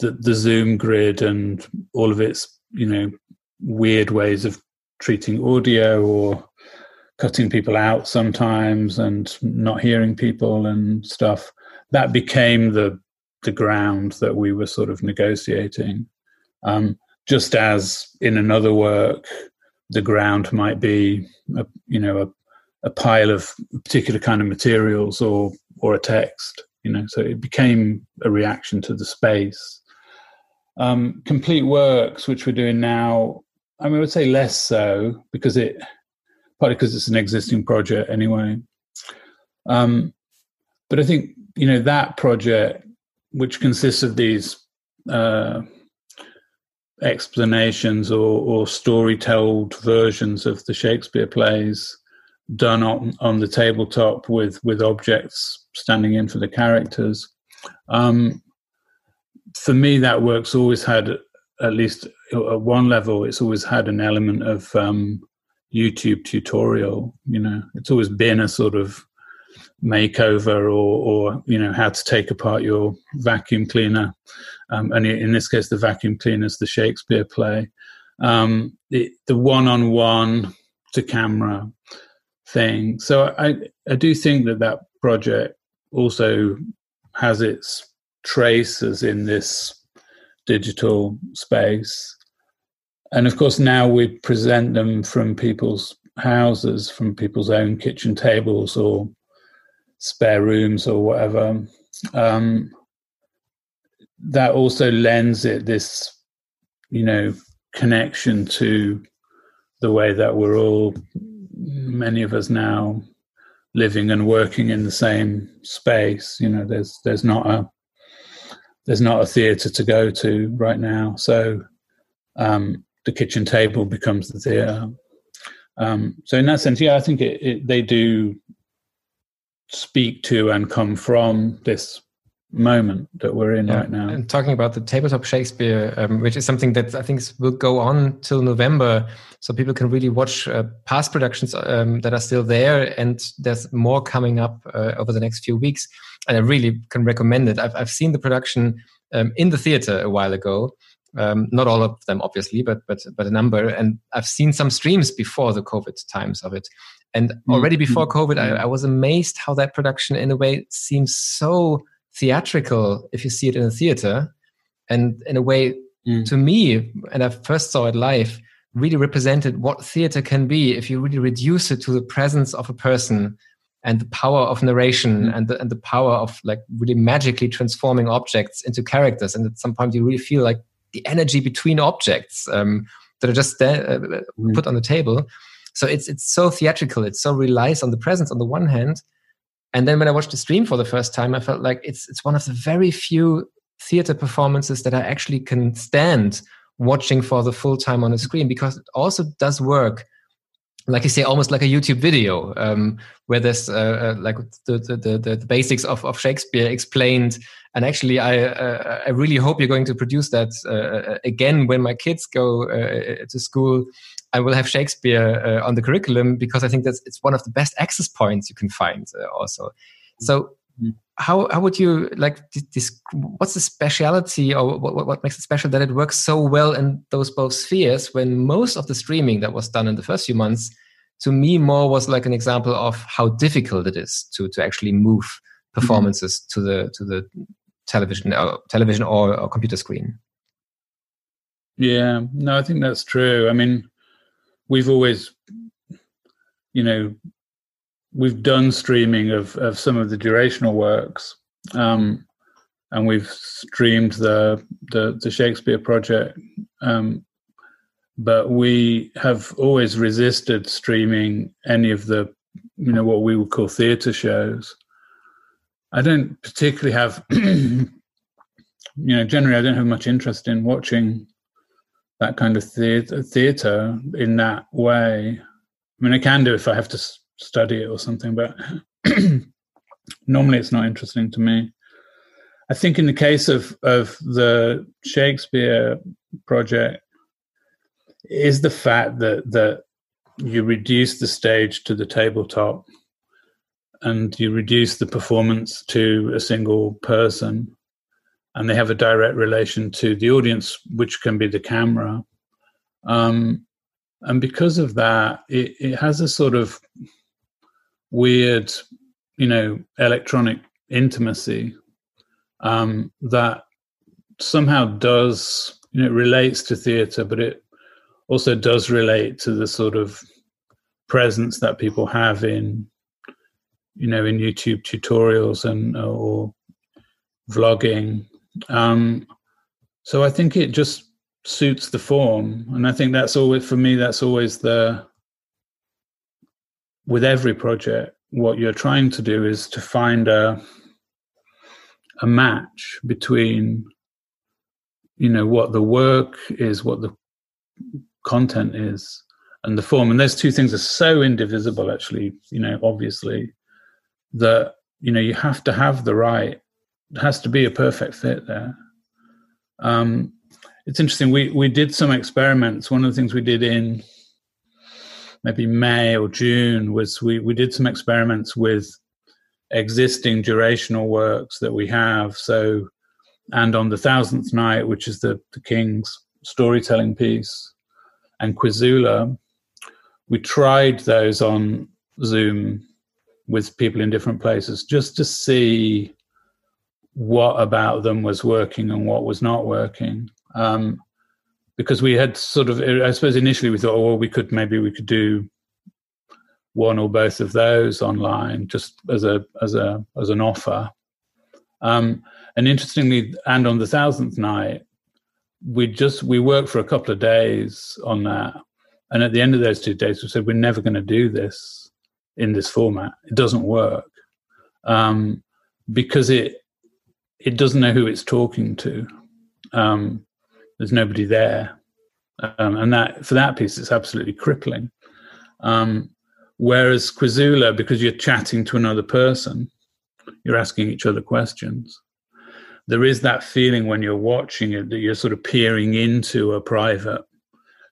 the, 0.00 0.12
the 0.12 0.34
zoom 0.34 0.76
grid 0.76 1.22
and 1.22 1.66
all 1.94 2.10
of 2.10 2.20
its 2.20 2.58
you 2.70 2.86
know 2.86 3.10
weird 3.60 4.10
ways 4.10 4.44
of 4.44 4.60
treating 5.00 5.44
audio 5.44 6.04
or 6.04 6.44
cutting 7.18 7.48
people 7.48 7.76
out 7.76 8.08
sometimes 8.08 8.98
and 8.98 9.38
not 9.42 9.80
hearing 9.80 10.16
people 10.16 10.66
and 10.66 11.06
stuff 11.06 11.52
that 11.92 12.12
became 12.12 12.72
the 12.72 12.98
the 13.42 13.52
ground 13.52 14.12
that 14.12 14.36
we 14.36 14.52
were 14.52 14.66
sort 14.66 14.88
of 14.88 15.02
negotiating. 15.02 16.06
Um, 16.62 16.98
just 17.28 17.54
as 17.54 18.08
in 18.20 18.36
another 18.36 18.72
work 18.72 19.26
the 19.90 20.02
ground 20.02 20.52
might 20.52 20.80
be 20.80 21.26
a, 21.56 21.66
you 21.86 22.00
know 22.00 22.22
a, 22.22 22.86
a 22.86 22.90
pile 22.90 23.30
of 23.30 23.52
particular 23.84 24.20
kind 24.20 24.40
of 24.40 24.48
materials 24.48 25.20
or 25.20 25.50
or 25.78 25.94
a 25.94 25.98
text 25.98 26.62
you 26.82 26.90
know 26.90 27.04
so 27.08 27.20
it 27.20 27.40
became 27.40 28.04
a 28.22 28.30
reaction 28.30 28.80
to 28.80 28.94
the 28.94 29.04
space 29.04 29.80
um, 30.78 31.22
complete 31.26 31.62
works 31.62 32.26
which 32.26 32.46
we're 32.46 32.52
doing 32.52 32.80
now 32.80 33.40
i 33.80 33.84
mean 33.84 33.96
i 33.96 34.00
would 34.00 34.10
say 34.10 34.26
less 34.26 34.58
so 34.58 35.22
because 35.32 35.56
it 35.56 35.76
partly 36.62 36.76
because 36.76 36.94
it's 36.94 37.08
an 37.08 37.16
existing 37.16 37.64
project 37.64 38.08
anyway. 38.08 38.56
Um, 39.68 40.14
but 40.88 41.00
I 41.00 41.02
think 41.02 41.30
you 41.56 41.66
know 41.66 41.80
that 41.80 42.16
project, 42.16 42.86
which 43.32 43.60
consists 43.60 44.04
of 44.04 44.14
these 44.14 44.64
uh, 45.10 45.62
explanations 47.02 48.10
or, 48.10 48.40
or 48.40 48.66
story-told 48.66 49.76
versions 49.82 50.46
of 50.46 50.64
the 50.66 50.74
Shakespeare 50.74 51.26
plays, 51.26 51.98
done 52.56 52.82
on 52.82 53.12
on 53.20 53.38
the 53.38 53.48
tabletop 53.48 54.28
with 54.28 54.62
with 54.64 54.82
objects 54.82 55.66
standing 55.74 56.14
in 56.14 56.28
for 56.28 56.38
the 56.38 56.48
characters. 56.48 57.28
Um, 57.88 58.42
for 59.56 59.74
me, 59.74 59.98
that 59.98 60.22
work's 60.22 60.54
always 60.54 60.84
had 60.84 61.18
at 61.60 61.74
least 61.74 62.06
at 62.32 62.60
one 62.60 62.88
level, 62.88 63.24
it's 63.24 63.40
always 63.40 63.64
had 63.64 63.88
an 63.88 64.00
element 64.00 64.42
of 64.42 64.74
um, 64.74 65.20
YouTube 65.74 66.24
tutorial. 66.24 67.14
You 67.28 67.40
know, 67.40 67.62
it's 67.74 67.90
always 67.90 68.08
been 68.08 68.40
a 68.40 68.48
sort 68.48 68.74
of 68.74 69.04
makeover 69.82 70.64
or, 70.64 70.70
or 70.70 71.42
you 71.46 71.58
know, 71.58 71.72
how 71.72 71.90
to 71.90 72.04
take 72.04 72.30
apart 72.30 72.62
your 72.62 72.94
vacuum 73.14 73.66
cleaner. 73.66 74.12
Um, 74.72 74.90
and 74.92 75.06
in 75.06 75.32
this 75.32 75.48
case, 75.48 75.68
the 75.68 75.76
vacuum 75.76 76.18
cleaners, 76.18 76.58
the 76.58 76.66
Shakespeare 76.66 77.24
play. 77.24 77.70
Um, 78.20 78.76
the, 78.90 79.10
the 79.26 79.36
one-on-one 79.36 80.54
to 80.94 81.02
camera 81.02 81.70
thing. 82.48 82.98
So 82.98 83.34
I, 83.38 83.54
I 83.90 83.94
do 83.96 84.14
think 84.14 84.46
that 84.46 84.58
that 84.58 84.80
project 85.00 85.56
also 85.92 86.56
has 87.14 87.40
its 87.40 87.86
traces 88.24 89.02
in 89.02 89.26
this 89.26 89.74
digital 90.46 91.18
space 91.34 92.16
and 93.12 93.26
of 93.26 93.36
course, 93.36 93.58
now 93.58 93.86
we 93.86 94.08
present 94.08 94.72
them 94.72 95.02
from 95.02 95.36
people's 95.36 95.94
houses, 96.16 96.90
from 96.90 97.14
people's 97.14 97.50
own 97.50 97.76
kitchen 97.76 98.14
tables 98.14 98.76
or 98.76 99.08
spare 99.98 100.42
rooms 100.42 100.86
or 100.86 101.04
whatever. 101.04 101.64
Um, 102.14 102.70
that 104.30 104.52
also 104.52 104.90
lends 104.90 105.44
it 105.44 105.66
this, 105.66 106.12
you 106.90 107.04
know, 107.04 107.34
connection 107.74 108.46
to 108.46 109.02
the 109.80 109.90
way 109.90 110.12
that 110.12 110.36
we're 110.36 110.56
all, 110.56 110.94
many 111.54 112.22
of 112.22 112.32
us 112.32 112.48
now, 112.48 113.02
living 113.74 114.10
and 114.10 114.26
working 114.26 114.70
in 114.70 114.84
the 114.84 114.90
same 114.90 115.48
space. 115.62 116.36
You 116.40 116.48
know, 116.48 116.64
there's 116.64 116.98
there's 117.04 117.24
not 117.24 117.46
a 117.46 117.68
there's 118.86 119.00
not 119.00 119.22
a 119.22 119.26
theatre 119.26 119.70
to 119.70 119.84
go 119.84 120.10
to 120.10 120.54
right 120.56 120.78
now, 120.78 121.14
so 121.16 121.62
um, 122.36 122.84
the 123.04 123.12
kitchen 123.12 123.44
table 123.44 123.84
becomes 123.84 124.28
the 124.28 124.40
theatre. 124.40 124.88
Um, 125.78 126.16
so 126.24 126.36
in 126.36 126.46
that 126.46 126.60
sense, 126.60 126.80
yeah, 126.80 126.96
I 126.96 127.00
think 127.00 127.20
it, 127.20 127.42
it, 127.42 127.66
they 127.66 127.82
do 127.82 128.36
speak 129.68 130.22
to 130.24 130.50
and 130.50 130.70
come 130.70 130.94
from 130.96 131.58
this 131.64 132.02
moment 132.52 133.08
that 133.20 133.34
we're 133.34 133.54
in 133.54 133.68
yeah. 133.68 133.76
right 133.76 133.90
now. 133.90 134.08
And 134.08 134.28
talking 134.28 134.52
about 134.52 134.74
the 134.74 134.80
tabletop 134.80 135.24
Shakespeare, 135.24 135.94
um, 135.96 136.20
which 136.20 136.36
is 136.36 136.44
something 136.44 136.74
that 136.74 136.94
I 136.94 137.02
think 137.02 137.22
will 137.38 137.50
go 137.50 137.78
on 137.78 138.20
till 138.20 138.42
November, 138.42 139.06
so 139.40 139.54
people 139.54 139.74
can 139.74 139.90
really 139.90 140.08
watch 140.08 140.46
uh, 140.46 140.64
past 140.84 141.12
productions 141.12 141.54
um, 141.54 142.00
that 142.02 142.12
are 142.12 142.20
still 142.20 142.42
there, 142.42 142.98
and 142.98 143.22
there's 143.38 143.72
more 143.72 144.02
coming 144.02 144.38
up 144.38 144.60
uh, 144.74 144.92
over 144.98 145.12
the 145.12 145.20
next 145.20 145.44
few 145.44 145.56
weeks. 145.56 145.88
And 146.28 146.36
I 146.36 146.40
really 146.40 146.80
can 146.90 147.04
recommend 147.04 147.48
it. 147.48 147.58
I've 147.58 147.74
I've 147.74 147.90
seen 147.90 148.12
the 148.12 148.18
production 148.18 148.82
um, 149.12 149.32
in 149.36 149.50
the 149.50 149.58
theater 149.58 150.00
a 150.00 150.10
while 150.10 150.32
ago. 150.32 150.72
Um, 151.16 151.48
not 151.52 151.68
all 151.68 151.82
of 151.82 152.02
them, 152.06 152.22
obviously, 152.22 152.62
but 152.62 152.80
but 152.86 153.00
but 153.16 153.26
a 153.26 153.30
number. 153.30 153.68
And 153.68 153.98
I've 154.12 154.26
seen 154.26 154.52
some 154.52 154.70
streams 154.70 155.10
before 155.10 155.52
the 155.52 155.62
COVID 155.62 155.98
times 156.10 156.42
of 156.42 156.54
it. 156.54 156.68
And 157.14 157.34
already 157.50 157.76
mm-hmm. 157.76 157.80
before 157.80 158.08
COVID, 158.08 158.38
I, 158.38 158.62
I 158.62 158.64
was 158.64 158.84
amazed 158.84 159.36
how 159.36 159.52
that 159.54 159.74
production, 159.74 160.16
in 160.16 160.30
a 160.30 160.36
way, 160.36 160.66
seems 160.70 161.14
so 161.14 161.82
theatrical 162.14 163.08
if 163.12 163.24
you 163.24 163.30
see 163.30 163.48
it 163.48 163.56
in 163.56 163.62
a 163.62 163.70
theater 163.70 164.32
and 164.88 165.22
in 165.26 165.36
a 165.36 165.42
way 165.42 165.74
mm. 166.06 166.24
to 166.26 166.36
me 166.36 166.92
and 167.12 167.22
i 167.22 167.28
first 167.28 167.70
saw 167.70 167.86
it 167.86 167.94
live 167.94 168.40
really 168.74 168.96
represented 168.96 169.62
what 169.62 169.84
theater 169.84 170.22
can 170.22 170.46
be 170.46 170.76
if 170.76 170.88
you 170.88 171.00
really 171.00 171.18
reduce 171.18 171.70
it 171.70 171.80
to 171.80 171.90
the 171.92 172.02
presence 172.02 172.54
of 172.54 172.68
a 172.70 172.74
person 172.74 173.36
and 173.84 174.00
the 174.00 174.06
power 174.06 174.40
of 174.40 174.62
narration 174.62 175.24
mm. 175.24 175.36
and, 175.36 175.48
the, 175.48 175.60
and 175.60 175.70
the 175.70 175.76
power 175.76 176.12
of 176.12 176.40
like 176.44 176.60
really 176.78 176.94
magically 176.94 177.48
transforming 177.48 178.08
objects 178.08 178.62
into 178.62 178.82
characters 178.82 179.34
and 179.34 179.46
at 179.46 179.58
some 179.58 179.74
point 179.74 179.94
you 179.94 180.04
really 180.04 180.18
feel 180.18 180.42
like 180.42 180.58
the 180.92 181.04
energy 181.06 181.40
between 181.40 181.80
objects 181.80 182.46
um, 182.48 182.86
that 183.20 183.30
are 183.30 183.34
just 183.34 183.58
there, 183.58 183.88
uh, 183.88 183.98
mm. 184.38 184.54
put 184.54 184.66
on 184.66 184.74
the 184.74 184.80
table 184.80 185.24
so 185.74 185.86
it's 185.86 186.08
it's 186.08 186.32
so 186.32 186.50
theatrical 186.50 187.04
it 187.04 187.16
so 187.16 187.32
relies 187.32 187.82
on 187.82 187.90
the 187.90 187.96
presence 187.96 188.30
on 188.30 188.38
the 188.38 188.44
one 188.44 188.66
hand 188.66 189.02
and 189.74 189.88
then 189.88 189.98
when 189.98 190.08
I 190.08 190.12
watched 190.12 190.30
the 190.30 190.36
stream 190.36 190.66
for 190.66 190.76
the 190.76 190.84
first 190.84 191.14
time, 191.14 191.34
I 191.34 191.40
felt 191.40 191.62
like 191.62 191.80
it's 191.82 192.08
it's 192.08 192.24
one 192.24 192.34
of 192.34 192.44
the 192.44 192.52
very 192.52 192.90
few 192.90 193.50
theater 193.80 194.14
performances 194.14 194.82
that 194.82 194.94
I 194.94 195.00
actually 195.00 195.40
can 195.40 195.74
stand 195.74 196.42
watching 196.78 197.22
for 197.22 197.42
the 197.42 197.52
full 197.52 197.76
time 197.76 198.04
on 198.04 198.12
a 198.12 198.18
screen 198.18 198.48
because 198.48 198.76
it 198.76 198.84
also 198.94 199.24
does 199.38 199.60
work 199.60 200.06
like 200.86 201.04
you 201.04 201.08
say, 201.08 201.22
almost 201.22 201.50
like 201.50 201.62
a 201.62 201.66
YouTube 201.66 201.98
video, 201.98 202.52
um, 202.56 202.98
where 203.26 203.40
there's 203.40 203.68
uh, 203.68 204.14
uh, 204.16 204.20
like 204.20 204.36
the, 204.66 204.78
the, 204.78 204.96
the, 204.96 205.36
the, 205.36 205.46
basics 205.46 205.84
of, 205.84 206.04
of 206.04 206.18
Shakespeare 206.18 206.68
explained. 206.68 207.38
And 207.74 207.84
actually, 207.84 208.18
I 208.18 208.44
uh, 208.44 209.00
I 209.06 209.10
really 209.10 209.36
hope 209.36 209.60
you're 209.60 209.68
going 209.68 209.84
to 209.86 209.94
produce 209.94 210.30
that 210.30 210.50
uh, 210.66 211.12
uh 211.12 211.18
again 211.24 211.66
when 211.66 211.80
my 211.80 211.94
kids 211.94 212.26
go 212.26 212.68
uh, 212.68 213.24
to 213.28 213.38
school. 213.38 213.84
I 214.32 214.40
will 214.40 214.54
have 214.54 214.68
Shakespeare 214.68 215.42
uh, 215.44 215.66
on 215.66 215.74
the 215.74 215.82
curriculum 215.82 216.36
because 216.36 216.64
I 216.64 216.68
think 216.68 216.84
that's 216.84 217.02
it's 217.04 217.22
one 217.22 217.34
of 217.34 217.44
the 217.44 217.50
best 217.50 217.74
access 217.78 218.08
points 218.08 218.48
you 218.48 218.56
can 218.56 218.68
find 218.68 219.06
uh, 219.18 219.26
also. 219.38 219.70
So 220.20 220.50
mm-hmm. 220.80 220.90
how 221.16 221.48
how 221.52 221.60
would 221.60 221.78
you 221.78 222.08
like 222.16 222.40
this 222.74 223.00
what's 223.12 223.54
the 223.54 223.60
speciality 223.60 224.54
or 224.54 224.78
what, 224.78 225.06
what 225.06 225.22
makes 225.22 225.38
it 225.38 225.42
special 225.42 225.70
that 225.70 225.82
it 225.82 225.94
works 225.94 226.18
so 226.18 226.40
well 226.40 226.72
in 226.72 227.04
those 227.10 227.30
both 227.30 227.52
spheres 227.52 228.14
when 228.14 228.38
most 228.38 228.76
of 228.76 228.86
the 228.86 228.94
streaming 228.94 229.40
that 229.40 229.52
was 229.52 229.68
done 229.68 229.88
in 229.88 229.96
the 229.96 230.02
first 230.02 230.26
few 230.26 230.34
months 230.34 230.70
to 231.20 231.30
me 231.30 231.58
more 231.58 231.88
was 231.88 232.08
like 232.08 232.26
an 232.26 232.32
example 232.32 232.74
of 232.74 232.96
how 233.02 233.28
difficult 233.28 233.86
it 233.86 233.96
is 233.96 234.26
to 234.34 234.48
to 234.48 234.64
actually 234.64 234.92
move 234.92 235.24
mm-hmm. 235.24 235.80
performances 235.80 236.40
mm 236.40 236.44
-hmm. 236.44 236.54
to 236.54 236.60
the 236.66 236.90
to 236.96 237.04
the 237.04 237.28
television 237.86 238.32
or 238.32 238.52
uh, 238.52 238.56
television 238.68 239.02
or, 239.06 239.38
or 239.38 239.48
computer 239.48 239.76
screen 239.76 240.18
yeah 241.76 242.20
no 242.32 242.58
i 242.58 242.62
think 242.62 242.80
that's 242.80 243.04
true 243.04 243.48
i 243.50 243.52
mean 243.52 243.90
we've 244.68 244.88
always, 244.88 245.34
you 246.72 246.82
know, 246.82 247.14
we've 248.14 248.42
done 248.42 248.72
streaming 248.72 249.30
of 249.30 249.56
of 249.56 249.78
some 249.78 249.96
of 249.96 250.10
the 250.10 250.18
durational 250.18 250.74
works, 250.74 251.36
um, 251.74 252.26
and 252.90 253.06
we've 253.06 253.28
streamed 253.28 254.12
the 254.12 254.64
the, 254.92 255.18
the 255.22 255.30
Shakespeare 255.30 255.78
project. 255.78 256.38
Um, 256.80 257.24
but 258.18 258.50
we 258.50 259.10
have 259.16 259.52
always 259.56 259.98
resisted 259.98 260.68
streaming 260.68 261.52
any 261.66 261.90
of 261.90 262.06
the, 262.06 262.32
you 262.76 262.92
know, 262.92 263.04
what 263.04 263.22
we 263.22 263.36
would 263.36 263.50
call 263.50 263.68
theatre 263.68 264.12
shows. 264.12 264.76
I 265.92 266.02
don't 266.02 266.40
particularly 266.42 266.92
have, 266.92 267.24
you 267.30 267.88
know, 268.96 269.24
generally 269.24 269.56
I 269.56 269.62
don't 269.62 269.76
have 269.76 269.86
much 269.86 270.06
interest 270.06 270.46
in 270.48 270.64
watching 270.64 271.26
that 272.22 272.36
kind 272.36 272.56
of 272.56 272.62
theater, 272.62 273.98
in 274.14 274.36
that 274.36 274.66
way. 274.72 275.40
I 275.40 275.98
mean, 275.98 276.12
I 276.12 276.20
can 276.20 276.44
do 276.44 276.54
if 276.54 276.68
I 276.68 276.74
have 276.74 276.88
to 276.90 276.98
study 277.36 277.82
it 277.82 277.88
or 277.88 277.98
something, 277.98 278.36
but 278.36 278.54
normally 280.28 280.58
it's 280.58 280.70
not 280.70 280.86
interesting 280.86 281.32
to 281.32 281.40
me. 281.40 281.72
I 282.70 282.74
think 282.74 282.98
in 282.98 283.06
the 283.06 283.12
case 283.12 283.48
of 283.48 283.76
of 283.82 284.16
the 284.20 284.86
Shakespeare 285.04 285.98
project 286.46 287.02
is 288.24 288.60
the 288.60 288.70
fact 288.70 289.18
that 289.18 289.50
that 289.50 289.82
you 290.38 290.62
reduce 290.62 291.18
the 291.18 291.26
stage 291.26 291.82
to 291.84 291.94
the 291.94 292.06
tabletop 292.06 292.86
and 294.02 294.38
you 294.38 294.52
reduce 294.52 294.98
the 294.98 295.06
performance 295.06 295.84
to 295.86 296.32
a 296.34 296.40
single 296.40 296.94
person 297.02 297.76
and 298.54 298.68
they 298.68 298.74
have 298.74 298.90
a 298.90 298.94
direct 298.94 299.36
relation 299.36 299.90
to 299.90 300.14
the 300.14 300.30
audience, 300.30 300.78
which 300.94 301.22
can 301.22 301.38
be 301.38 301.48
the 301.48 301.60
camera. 301.60 302.22
Um, 303.06 303.66
and 304.22 304.40
because 304.40 304.78
of 304.78 304.94
that, 304.94 305.40
it, 305.48 305.74
it 305.80 305.96
has 305.96 306.20
a 306.20 306.28
sort 306.28 306.54
of 306.54 306.78
weird, 308.10 308.72
you 309.36 309.46
know, 309.46 309.80
electronic 309.98 310.58
intimacy 310.90 311.74
um, 312.60 313.10
that 313.22 313.64
somehow 314.38 314.84
does, 314.84 315.78
you 315.92 316.02
know, 316.02 316.10
relates 316.10 316.62
to 316.64 316.76
theatre, 316.76 317.24
but 317.24 317.40
it 317.40 317.64
also 318.28 318.54
does 318.54 318.90
relate 318.90 319.38
to 319.38 319.54
the 319.54 319.66
sort 319.66 319.96
of 319.96 320.20
presence 321.08 321.60
that 321.60 321.78
people 321.78 322.06
have 322.06 322.44
in, 322.44 322.86
you 323.96 324.06
know, 324.06 324.24
in 324.24 324.38
YouTube 324.38 324.82
tutorials 324.82 325.64
and 325.64 325.96
or 325.96 326.54
vlogging 327.50 328.24
um, 328.68 329.26
so 330.02 330.22
I 330.22 330.30
think 330.30 330.56
it 330.56 330.72
just 330.72 331.04
suits 331.44 331.90
the 331.90 331.98
form, 331.98 332.66
and 332.72 332.86
I 332.86 332.92
think 332.92 333.12
that's 333.12 333.36
always 333.36 333.66
for 333.66 333.76
me. 333.76 333.94
That's 333.94 334.22
always 334.22 334.58
the 334.58 335.06
with 337.06 337.24
every 337.24 337.54
project. 337.54 338.16
What 338.30 338.58
you're 338.58 338.72
trying 338.72 339.10
to 339.10 339.22
do 339.22 339.44
is 339.46 339.68
to 339.68 339.80
find 339.80 340.28
a 340.28 340.62
a 342.20 342.26
match 342.26 343.00
between 343.06 343.84
you 345.16 345.28
know 345.28 345.46
what 345.46 345.72
the 345.72 345.82
work 345.82 346.36
is, 346.50 346.84
what 346.84 347.00
the 347.00 347.14
content 348.24 348.74
is, 348.74 349.22
and 349.64 349.76
the 349.76 349.82
form. 349.82 350.10
And 350.10 350.18
those 350.18 350.36
two 350.36 350.50
things 350.50 350.72
are 350.72 350.78
so 350.78 351.22
indivisible, 351.22 351.90
actually. 351.90 352.32
You 352.50 352.60
know, 352.60 352.78
obviously, 352.82 353.52
that 354.34 354.74
you 355.00 355.12
know 355.12 355.20
you 355.20 355.34
have 355.34 355.62
to 355.64 355.72
have 355.72 356.04
the 356.04 356.14
right 356.14 356.61
has 357.20 357.40
to 357.40 357.48
be 357.48 357.64
a 357.64 357.70
perfect 357.70 358.14
fit 358.14 358.46
there. 358.46 358.76
Um, 359.80 360.32
it's 360.86 361.00
interesting. 361.00 361.30
We 361.30 361.50
we 361.50 361.68
did 361.68 361.94
some 361.94 362.10
experiments. 362.10 362.90
One 362.90 363.04
of 363.04 363.10
the 363.10 363.20
things 363.20 363.34
we 363.34 363.40
did 363.40 363.62
in 363.62 364.02
maybe 365.44 365.66
May 365.66 366.16
or 366.16 366.28
June 366.28 366.92
was 366.92 367.22
we 367.22 367.38
we 367.38 367.54
did 367.54 367.74
some 367.74 367.86
experiments 367.86 368.56
with 368.56 368.88
existing 369.70 370.42
durational 370.42 371.06
works 371.06 371.58
that 371.60 371.72
we 371.72 371.86
have. 371.86 372.36
So, 372.36 372.88
and 373.52 373.74
on 373.74 373.88
the 373.88 373.98
thousandth 373.98 374.52
night, 374.52 374.86
which 374.88 375.08
is 375.08 375.20
the 375.20 375.40
the 375.52 375.60
king's 375.60 376.12
storytelling 376.44 377.14
piece, 377.14 377.72
and 378.40 378.56
Quizoola, 378.56 379.36
we 380.28 380.38
tried 380.38 381.00
those 381.00 381.40
on 381.42 381.88
Zoom 382.24 382.86
with 383.48 383.76
people 383.76 384.00
in 384.00 384.10
different 384.10 384.40
places 384.40 384.84
just 384.84 385.16
to 385.16 385.24
see 385.24 386.14
what 387.14 387.54
about 387.54 388.02
them 388.02 388.22
was 388.22 388.42
working 388.42 388.90
and 388.90 389.06
what 389.06 389.24
was 389.24 389.42
not 389.42 389.66
working. 389.66 390.30
Um, 390.54 391.00
because 391.76 392.02
we 392.02 392.12
had 392.12 392.36
sort 392.36 392.68
of, 392.68 392.80
I 392.80 393.10
suppose 393.10 393.36
initially 393.36 393.70
we 393.70 393.78
thought, 393.78 393.94
oh, 393.94 394.06
well, 394.06 394.18
we 394.18 394.28
could 394.28 394.52
maybe 394.52 394.78
we 394.78 394.92
could 394.92 395.06
do 395.06 395.48
one 396.74 396.98
or 396.98 397.08
both 397.08 397.40
of 397.40 397.52
those 397.52 398.00
online 398.02 398.66
just 398.66 398.94
as 399.10 399.24
a 399.24 399.44
as 399.60 399.74
a 399.74 400.04
as 400.20 400.30
an 400.30 400.40
offer. 400.40 400.90
Um, 401.80 402.22
and 402.56 402.68
interestingly, 402.68 403.34
and 403.46 403.66
on 403.66 403.78
the 403.78 403.86
thousandth 403.86 404.38
night, 404.38 404.82
we 405.66 405.86
just 405.86 406.22
we 406.22 406.38
worked 406.38 406.68
for 406.68 406.78
a 406.78 406.84
couple 406.84 407.12
of 407.12 407.18
days 407.18 407.98
on 408.04 408.22
that, 408.24 408.54
and 409.10 409.22
at 409.22 409.32
the 409.32 409.40
end 409.40 409.54
of 409.54 409.60
those 409.60 409.80
two 409.80 409.94
days, 409.94 410.22
we 410.22 410.28
said 410.28 410.46
we're 410.46 410.54
never 410.54 410.80
going 410.80 410.94
to 410.94 411.02
do 411.02 411.28
this 411.28 411.90
in 412.36 412.52
this 412.52 412.70
format. 412.70 413.12
It 413.24 413.34
doesn't 413.34 413.62
work 413.62 414.10
um, 414.84 415.42
because 415.92 416.30
it 416.30 416.61
it 417.44 417.56
doesn't 417.56 417.80
know 417.80 417.92
who 417.92 418.06
it's 418.06 418.24
talking 418.24 418.76
to. 418.76 419.06
Um, 419.72 420.24
there's 420.78 420.92
nobody 420.92 421.24
there. 421.24 421.78
um, 422.58 422.76
and 422.76 422.92
that 422.92 423.24
for 423.24 423.34
that 423.34 423.56
piece, 423.56 423.78
it's 423.78 423.92
absolutely 423.92 424.32
crippling. 424.32 424.90
Um, 425.60 426.10
whereas 426.56 427.10
Quizoola, 427.10 427.76
because 427.76 428.02
you're 428.02 428.12
chatting 428.12 428.64
to 428.66 428.76
another 428.76 429.02
person, 429.02 429.70
you're 430.44 430.56
asking 430.56 430.88
each 430.88 431.06
other 431.06 431.20
questions. 431.20 432.00
There 432.88 433.04
is 433.04 433.20
that 433.20 433.44
feeling 433.44 433.86
when 433.86 434.02
you're 434.02 434.16
watching 434.16 434.72
it 434.72 434.90
that 434.90 434.98
you're 434.98 435.14
sort 435.14 435.32
of 435.32 435.42
peering 435.44 435.94
into 435.94 436.52
a 436.52 436.60
private 436.60 437.22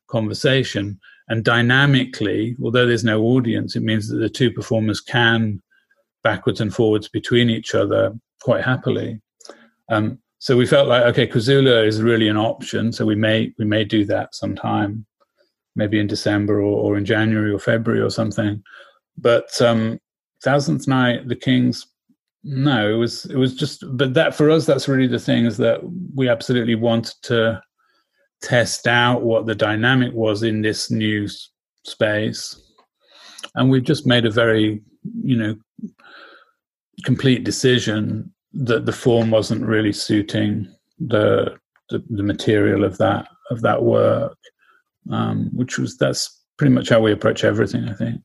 conversation. 0.08 0.98
And 1.28 1.44
dynamically, 1.44 2.56
although 2.62 2.86
there's 2.86 3.04
no 3.04 3.22
audience, 3.22 3.76
it 3.76 3.82
means 3.82 4.08
that 4.08 4.18
the 4.18 4.28
two 4.28 4.50
performers 4.50 5.00
can 5.00 5.62
backwards 6.24 6.60
and 6.60 6.74
forwards 6.74 7.08
between 7.08 7.48
each 7.50 7.74
other 7.74 8.12
quite 8.42 8.64
happily. 8.64 9.20
Um, 9.90 10.18
so 10.38 10.56
we 10.56 10.64
felt 10.64 10.88
like 10.88 11.04
okay, 11.04 11.26
Quizoola 11.26 11.86
is 11.86 12.00
really 12.00 12.28
an 12.28 12.38
option. 12.38 12.92
So 12.92 13.04
we 13.04 13.14
may 13.14 13.52
we 13.58 13.66
may 13.66 13.84
do 13.84 14.06
that 14.06 14.34
sometime, 14.34 15.04
maybe 15.76 15.98
in 15.98 16.06
December 16.06 16.60
or, 16.60 16.92
or 16.94 16.96
in 16.96 17.04
January 17.04 17.52
or 17.52 17.58
February 17.58 18.00
or 18.00 18.10
something. 18.10 18.62
But 19.18 19.60
um, 19.60 20.00
Thousandth 20.42 20.88
Night, 20.88 21.28
The 21.28 21.36
Kings, 21.36 21.86
no, 22.42 22.94
it 22.94 22.96
was 22.96 23.26
it 23.26 23.36
was 23.36 23.54
just. 23.54 23.84
But 23.98 24.14
that 24.14 24.34
for 24.34 24.50
us, 24.50 24.64
that's 24.64 24.88
really 24.88 25.08
the 25.08 25.18
thing 25.18 25.44
is 25.44 25.58
that 25.58 25.80
we 26.14 26.28
absolutely 26.28 26.76
wanted 26.76 27.16
to 27.24 27.62
test 28.40 28.86
out 28.86 29.22
what 29.22 29.44
the 29.44 29.54
dynamic 29.54 30.14
was 30.14 30.42
in 30.42 30.62
this 30.62 30.90
new 30.90 31.28
space, 31.84 32.58
and 33.56 33.68
we've 33.68 33.84
just 33.84 34.06
made 34.06 34.24
a 34.24 34.30
very 34.30 34.80
you 35.22 35.36
know 35.36 35.54
complete 37.04 37.44
decision 37.44 38.32
that 38.52 38.86
the 38.86 38.92
form 38.92 39.30
wasn't 39.30 39.64
really 39.64 39.92
suiting 39.92 40.68
the 40.98 41.56
the, 41.88 42.02
the 42.08 42.22
material 42.22 42.84
of 42.84 42.98
that 42.98 43.28
of 43.50 43.62
that 43.62 43.82
work, 43.82 44.38
um, 45.10 45.50
which 45.52 45.78
was 45.78 45.96
that's 45.96 46.40
pretty 46.56 46.72
much 46.72 46.88
how 46.88 47.00
we 47.00 47.12
approach 47.12 47.44
everything. 47.44 47.88
I 47.88 47.94
think. 47.94 48.20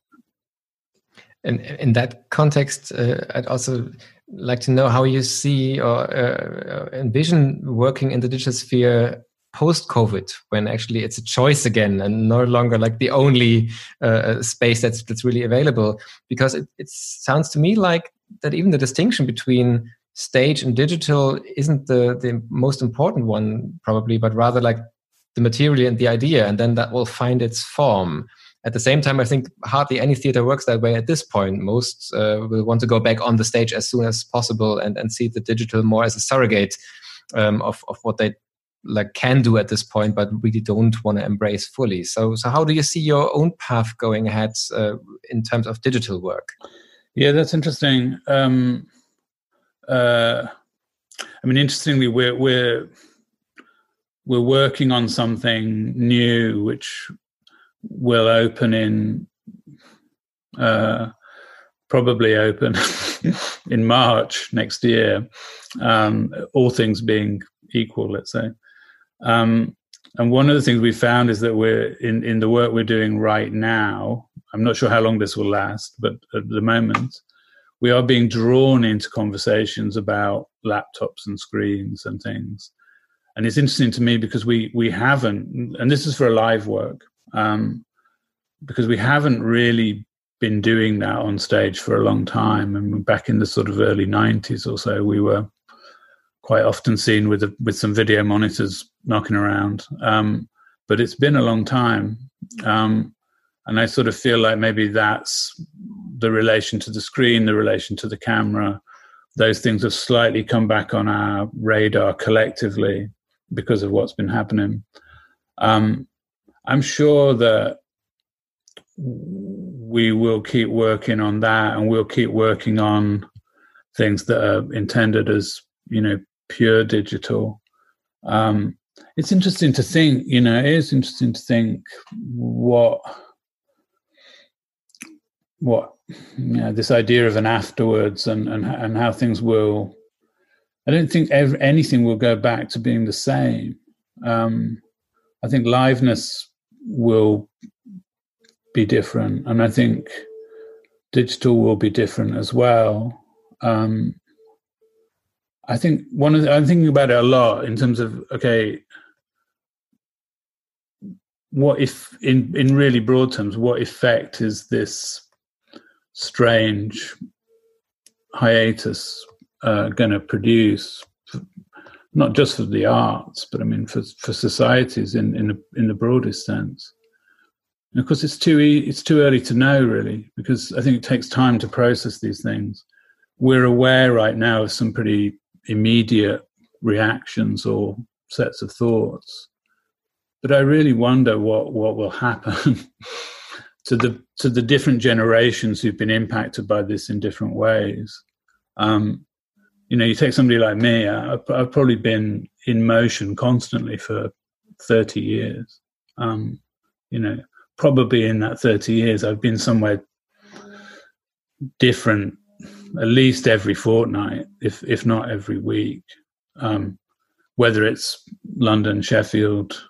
And 1.44 1.60
in 1.60 1.92
that 1.92 2.28
context, 2.30 2.92
uh, 2.92 3.20
I'd 3.34 3.46
also 3.46 3.90
like 4.28 4.58
to 4.60 4.72
know 4.72 4.88
how 4.88 5.04
you 5.04 5.22
see 5.22 5.80
or 5.80 6.12
uh, 6.12 6.88
envision 6.92 7.60
working 7.64 8.10
in 8.10 8.20
the 8.20 8.28
digital 8.28 8.52
sphere 8.52 9.24
post 9.54 9.88
COVID, 9.88 10.34
when 10.50 10.68
actually 10.68 11.02
it's 11.02 11.18
a 11.18 11.24
choice 11.24 11.64
again 11.64 12.00
and 12.00 12.28
no 12.28 12.44
longer 12.44 12.76
like 12.76 12.98
the 12.98 13.10
only 13.10 13.70
uh, 14.02 14.42
space 14.42 14.82
that's 14.82 15.02
that's 15.04 15.24
really 15.24 15.44
available. 15.44 16.00
Because 16.28 16.54
it, 16.54 16.68
it 16.78 16.88
sounds 16.88 17.48
to 17.50 17.58
me 17.58 17.76
like 17.76 18.12
that 18.42 18.54
even 18.54 18.72
the 18.72 18.78
distinction 18.78 19.24
between 19.24 19.90
stage 20.16 20.62
and 20.62 20.74
digital 20.74 21.38
isn't 21.56 21.86
the 21.86 22.18
the 22.20 22.42
most 22.48 22.80
important 22.80 23.26
one 23.26 23.78
probably 23.84 24.16
but 24.16 24.34
rather 24.34 24.62
like 24.62 24.78
the 25.34 25.42
material 25.42 25.86
and 25.86 25.98
the 25.98 26.08
idea 26.08 26.46
and 26.46 26.58
then 26.58 26.74
that 26.74 26.90
will 26.90 27.04
find 27.04 27.42
its 27.42 27.62
form. 27.62 28.26
At 28.64 28.72
the 28.72 28.80
same 28.80 29.02
time 29.02 29.20
i 29.20 29.24
think 29.24 29.48
hardly 29.66 30.00
any 30.00 30.14
theater 30.14 30.42
works 30.42 30.64
that 30.64 30.80
way 30.80 30.94
at 30.94 31.06
this 31.06 31.22
point. 31.22 31.58
Most 31.60 32.12
uh, 32.14 32.46
will 32.48 32.64
want 32.64 32.80
to 32.80 32.86
go 32.86 32.98
back 32.98 33.20
on 33.20 33.36
the 33.36 33.44
stage 33.44 33.74
as 33.74 33.88
soon 33.90 34.06
as 34.06 34.24
possible 34.24 34.78
and 34.78 34.96
and 34.96 35.12
see 35.12 35.28
the 35.28 35.40
digital 35.40 35.82
more 35.82 36.02
as 36.04 36.16
a 36.16 36.20
surrogate 36.20 36.74
um, 37.34 37.60
of 37.60 37.84
of 37.88 37.98
what 38.02 38.16
they 38.16 38.32
like 38.84 39.12
can 39.14 39.42
do 39.42 39.58
at 39.58 39.68
this 39.68 39.82
point 39.82 40.14
but 40.14 40.30
really 40.42 40.60
don't 40.60 40.96
want 41.04 41.18
to 41.18 41.24
embrace 41.24 41.68
fully. 41.68 42.04
So 42.04 42.34
so 42.36 42.48
how 42.48 42.64
do 42.64 42.72
you 42.72 42.82
see 42.82 43.00
your 43.00 43.36
own 43.36 43.52
path 43.58 43.96
going 43.98 44.28
ahead 44.28 44.52
uh, 44.74 44.94
in 45.28 45.42
terms 45.42 45.66
of 45.66 45.82
digital 45.82 46.22
work? 46.22 46.48
Yeah 47.14 47.32
that's 47.32 47.52
interesting. 47.52 48.18
Um 48.26 48.86
uh, 49.88 50.46
I 51.20 51.46
mean, 51.46 51.56
interestingly, 51.56 52.08
we're 52.08 52.34
we're 52.34 52.88
we're 54.24 54.40
working 54.40 54.92
on 54.92 55.08
something 55.08 55.92
new, 55.96 56.64
which 56.64 57.10
will 57.88 58.26
open 58.26 58.74
in 58.74 59.26
uh, 60.58 61.10
probably 61.88 62.34
open 62.34 62.74
in 63.70 63.84
March 63.84 64.52
next 64.52 64.82
year. 64.84 65.28
Um, 65.80 66.34
all 66.54 66.70
things 66.70 67.00
being 67.00 67.42
equal, 67.72 68.10
let's 68.10 68.32
say. 68.32 68.50
Um, 69.22 69.76
and 70.18 70.30
one 70.30 70.48
of 70.48 70.56
the 70.56 70.62
things 70.62 70.80
we 70.80 70.92
found 70.92 71.30
is 71.30 71.40
that 71.40 71.54
we're 71.54 71.92
in, 72.00 72.24
in 72.24 72.40
the 72.40 72.48
work 72.48 72.72
we're 72.72 72.84
doing 72.84 73.18
right 73.18 73.52
now. 73.52 74.28
I'm 74.54 74.64
not 74.64 74.76
sure 74.76 74.88
how 74.88 75.00
long 75.00 75.18
this 75.18 75.36
will 75.36 75.50
last, 75.50 75.94
but 75.98 76.14
at 76.34 76.48
the 76.48 76.62
moment, 76.62 77.20
we 77.80 77.90
are 77.90 78.02
being 78.02 78.28
drawn 78.28 78.84
into 78.84 79.10
conversations 79.10 79.96
about 79.96 80.46
laptops 80.64 81.26
and 81.26 81.38
screens 81.38 82.06
and 82.06 82.20
things. 82.20 82.72
And 83.36 83.46
it's 83.46 83.58
interesting 83.58 83.90
to 83.92 84.02
me 84.02 84.16
because 84.16 84.46
we 84.46 84.70
we 84.74 84.90
haven't, 84.90 85.76
and 85.78 85.90
this 85.90 86.06
is 86.06 86.16
for 86.16 86.28
a 86.28 86.34
live 86.34 86.66
work, 86.66 87.02
um, 87.34 87.84
because 88.64 88.86
we 88.86 88.96
haven't 88.96 89.42
really 89.42 90.06
been 90.40 90.60
doing 90.60 90.98
that 91.00 91.16
on 91.16 91.38
stage 91.38 91.78
for 91.80 91.96
a 91.96 92.04
long 92.04 92.24
time. 92.24 92.76
And 92.76 93.04
back 93.04 93.28
in 93.28 93.38
the 93.38 93.46
sort 93.46 93.68
of 93.68 93.78
early 93.78 94.06
'90s 94.06 94.70
or 94.70 94.78
so, 94.78 95.04
we 95.04 95.20
were 95.20 95.46
quite 96.42 96.64
often 96.64 96.96
seen 96.96 97.28
with 97.28 97.42
a, 97.42 97.54
with 97.60 97.76
some 97.76 97.92
video 97.92 98.22
monitors 98.22 98.88
knocking 99.04 99.36
around. 99.36 99.84
Um, 100.00 100.48
but 100.88 101.00
it's 101.00 101.16
been 101.16 101.34
a 101.34 101.42
long 101.42 101.64
time, 101.64 102.16
um, 102.64 103.15
and 103.66 103.80
I 103.80 103.86
sort 103.86 104.08
of 104.08 104.16
feel 104.16 104.38
like 104.38 104.58
maybe 104.58 104.88
that's 104.88 105.60
the 106.18 106.30
relation 106.30 106.78
to 106.80 106.90
the 106.90 107.00
screen, 107.00 107.46
the 107.46 107.54
relation 107.54 107.96
to 107.96 108.08
the 108.08 108.16
camera, 108.16 108.80
those 109.36 109.60
things 109.60 109.82
have 109.82 109.92
slightly 109.92 110.42
come 110.42 110.66
back 110.66 110.94
on 110.94 111.08
our 111.08 111.50
radar 111.60 112.14
collectively 112.14 113.10
because 113.52 113.82
of 113.82 113.90
what's 113.90 114.14
been 114.14 114.28
happening. 114.28 114.82
Um, 115.58 116.06
I'm 116.66 116.82
sure 116.82 117.34
that 117.34 117.78
we 118.96 120.12
will 120.12 120.40
keep 120.40 120.68
working 120.68 121.20
on 121.20 121.40
that 121.40 121.76
and 121.76 121.88
we'll 121.88 122.04
keep 122.04 122.30
working 122.30 122.80
on 122.80 123.26
things 123.96 124.24
that 124.24 124.42
are 124.42 124.72
intended 124.72 125.28
as, 125.28 125.60
you 125.88 126.00
know, 126.00 126.18
pure 126.48 126.84
digital. 126.84 127.60
Um, 128.24 128.76
it's 129.16 129.32
interesting 129.32 129.72
to 129.74 129.82
think, 129.82 130.24
you 130.26 130.40
know, 130.40 130.58
it 130.58 130.66
is 130.66 130.92
interesting 130.92 131.32
to 131.34 131.40
think 131.40 131.84
what 132.34 133.00
what 135.60 135.94
you 136.08 136.24
know, 136.38 136.72
this 136.72 136.90
idea 136.90 137.26
of 137.26 137.36
an 137.36 137.46
afterwards 137.46 138.26
and, 138.26 138.48
and 138.48 138.64
and 138.64 138.96
how 138.96 139.12
things 139.12 139.42
will. 139.42 139.94
I 140.88 140.92
don't 140.92 141.10
think 141.10 141.30
anything 141.32 142.04
will 142.04 142.16
go 142.16 142.36
back 142.36 142.68
to 142.70 142.78
being 142.78 143.04
the 143.04 143.12
same. 143.12 143.76
Um, 144.24 144.80
I 145.42 145.48
think 145.48 145.66
liveness 145.66 146.44
will 146.86 147.48
be 148.72 148.86
different, 148.86 149.46
and 149.48 149.62
I 149.62 149.68
think 149.68 150.08
digital 151.12 151.60
will 151.60 151.76
be 151.76 151.90
different 151.90 152.36
as 152.36 152.52
well. 152.54 153.24
Um, 153.62 154.14
I 155.68 155.76
think 155.76 156.02
one 156.12 156.34
of 156.34 156.42
the, 156.42 156.52
I'm 156.52 156.66
thinking 156.66 156.88
about 156.88 157.10
it 157.10 157.16
a 157.16 157.22
lot 157.22 157.64
in 157.64 157.74
terms 157.74 157.98
of 157.98 158.22
okay, 158.30 158.80
what 161.50 161.80
if 161.80 162.16
in 162.22 162.54
in 162.56 162.76
really 162.76 163.00
broad 163.00 163.32
terms, 163.32 163.56
what 163.56 163.82
effect 163.82 164.40
is 164.40 164.68
this 164.68 165.25
strange 166.16 167.14
hiatus 168.34 169.24
uh, 169.62 169.90
going 169.90 170.10
to 170.10 170.20
produce, 170.20 171.04
not 172.14 172.34
just 172.34 172.56
for 172.56 172.64
the 172.64 172.86
arts, 172.86 173.46
but 173.50 173.60
I 173.60 173.64
mean 173.64 173.86
for 173.86 174.02
for 174.18 174.32
societies 174.32 175.14
in 175.14 175.36
in, 175.36 175.62
in 175.76 175.88
the 175.88 175.94
broadest 175.94 176.46
sense. 176.46 176.92
And 177.92 178.00
of 178.00 178.06
course, 178.08 178.24
it's 178.24 178.38
too 178.38 178.58
it's 178.58 179.02
too 179.02 179.20
early 179.20 179.40
to 179.42 179.54
know 179.54 179.84
really, 179.84 180.30
because 180.36 180.72
I 180.72 180.80
think 180.80 180.96
it 180.96 181.02
takes 181.02 181.28
time 181.28 181.58
to 181.60 181.68
process 181.68 182.18
these 182.18 182.42
things. 182.42 182.84
We're 183.38 183.64
aware 183.64 184.12
right 184.12 184.36
now 184.36 184.62
of 184.62 184.72
some 184.72 184.92
pretty 184.94 185.38
immediate 185.68 186.42
reactions 186.80 187.66
or 187.66 187.96
sets 188.30 188.62
of 188.62 188.72
thoughts, 188.72 189.48
but 190.42 190.52
I 190.52 190.60
really 190.60 190.94
wonder 190.94 191.38
what 191.38 191.74
what 191.74 191.96
will 191.96 192.10
happen. 192.10 192.80
to 193.86 193.96
the 193.96 194.22
to 194.38 194.50
the 194.50 194.62
different 194.62 195.00
generations 195.00 195.80
who've 195.80 195.96
been 195.96 196.10
impacted 196.10 196.68
by 196.68 196.82
this 196.82 197.08
in 197.08 197.20
different 197.20 197.54
ways. 197.54 198.22
Um, 198.76 199.24
you 199.88 199.96
know, 199.96 200.04
you 200.04 200.14
take 200.14 200.32
somebody 200.32 200.58
like 200.58 200.76
me. 200.76 201.08
I've, 201.08 201.48
I've, 201.48 201.70
probably 201.70 201.94
been 201.94 202.48
in 202.66 202.84
motion 202.84 203.36
constantly 203.36 203.96
for 203.96 204.30
thirty 204.82 205.20
years. 205.20 205.80
Um, 206.18 206.60
you 207.10 207.20
know, 207.20 207.38
probably 207.78 208.26
in 208.26 208.40
that 208.40 208.60
thirty 208.60 208.94
years, 208.94 209.22
I've 209.22 209.40
been 209.40 209.58
somewhere 209.58 210.04
different 211.78 212.34
at 213.00 213.08
least 213.08 213.46
every 213.46 213.74
fortnight, 213.74 214.46
if 214.60 214.82
if 214.84 215.06
not 215.06 215.30
every 215.30 215.58
week. 215.58 216.02
Um, 216.56 216.98
whether 217.54 217.84
it's 217.84 218.22
London, 218.56 219.00
Sheffield, 219.00 219.80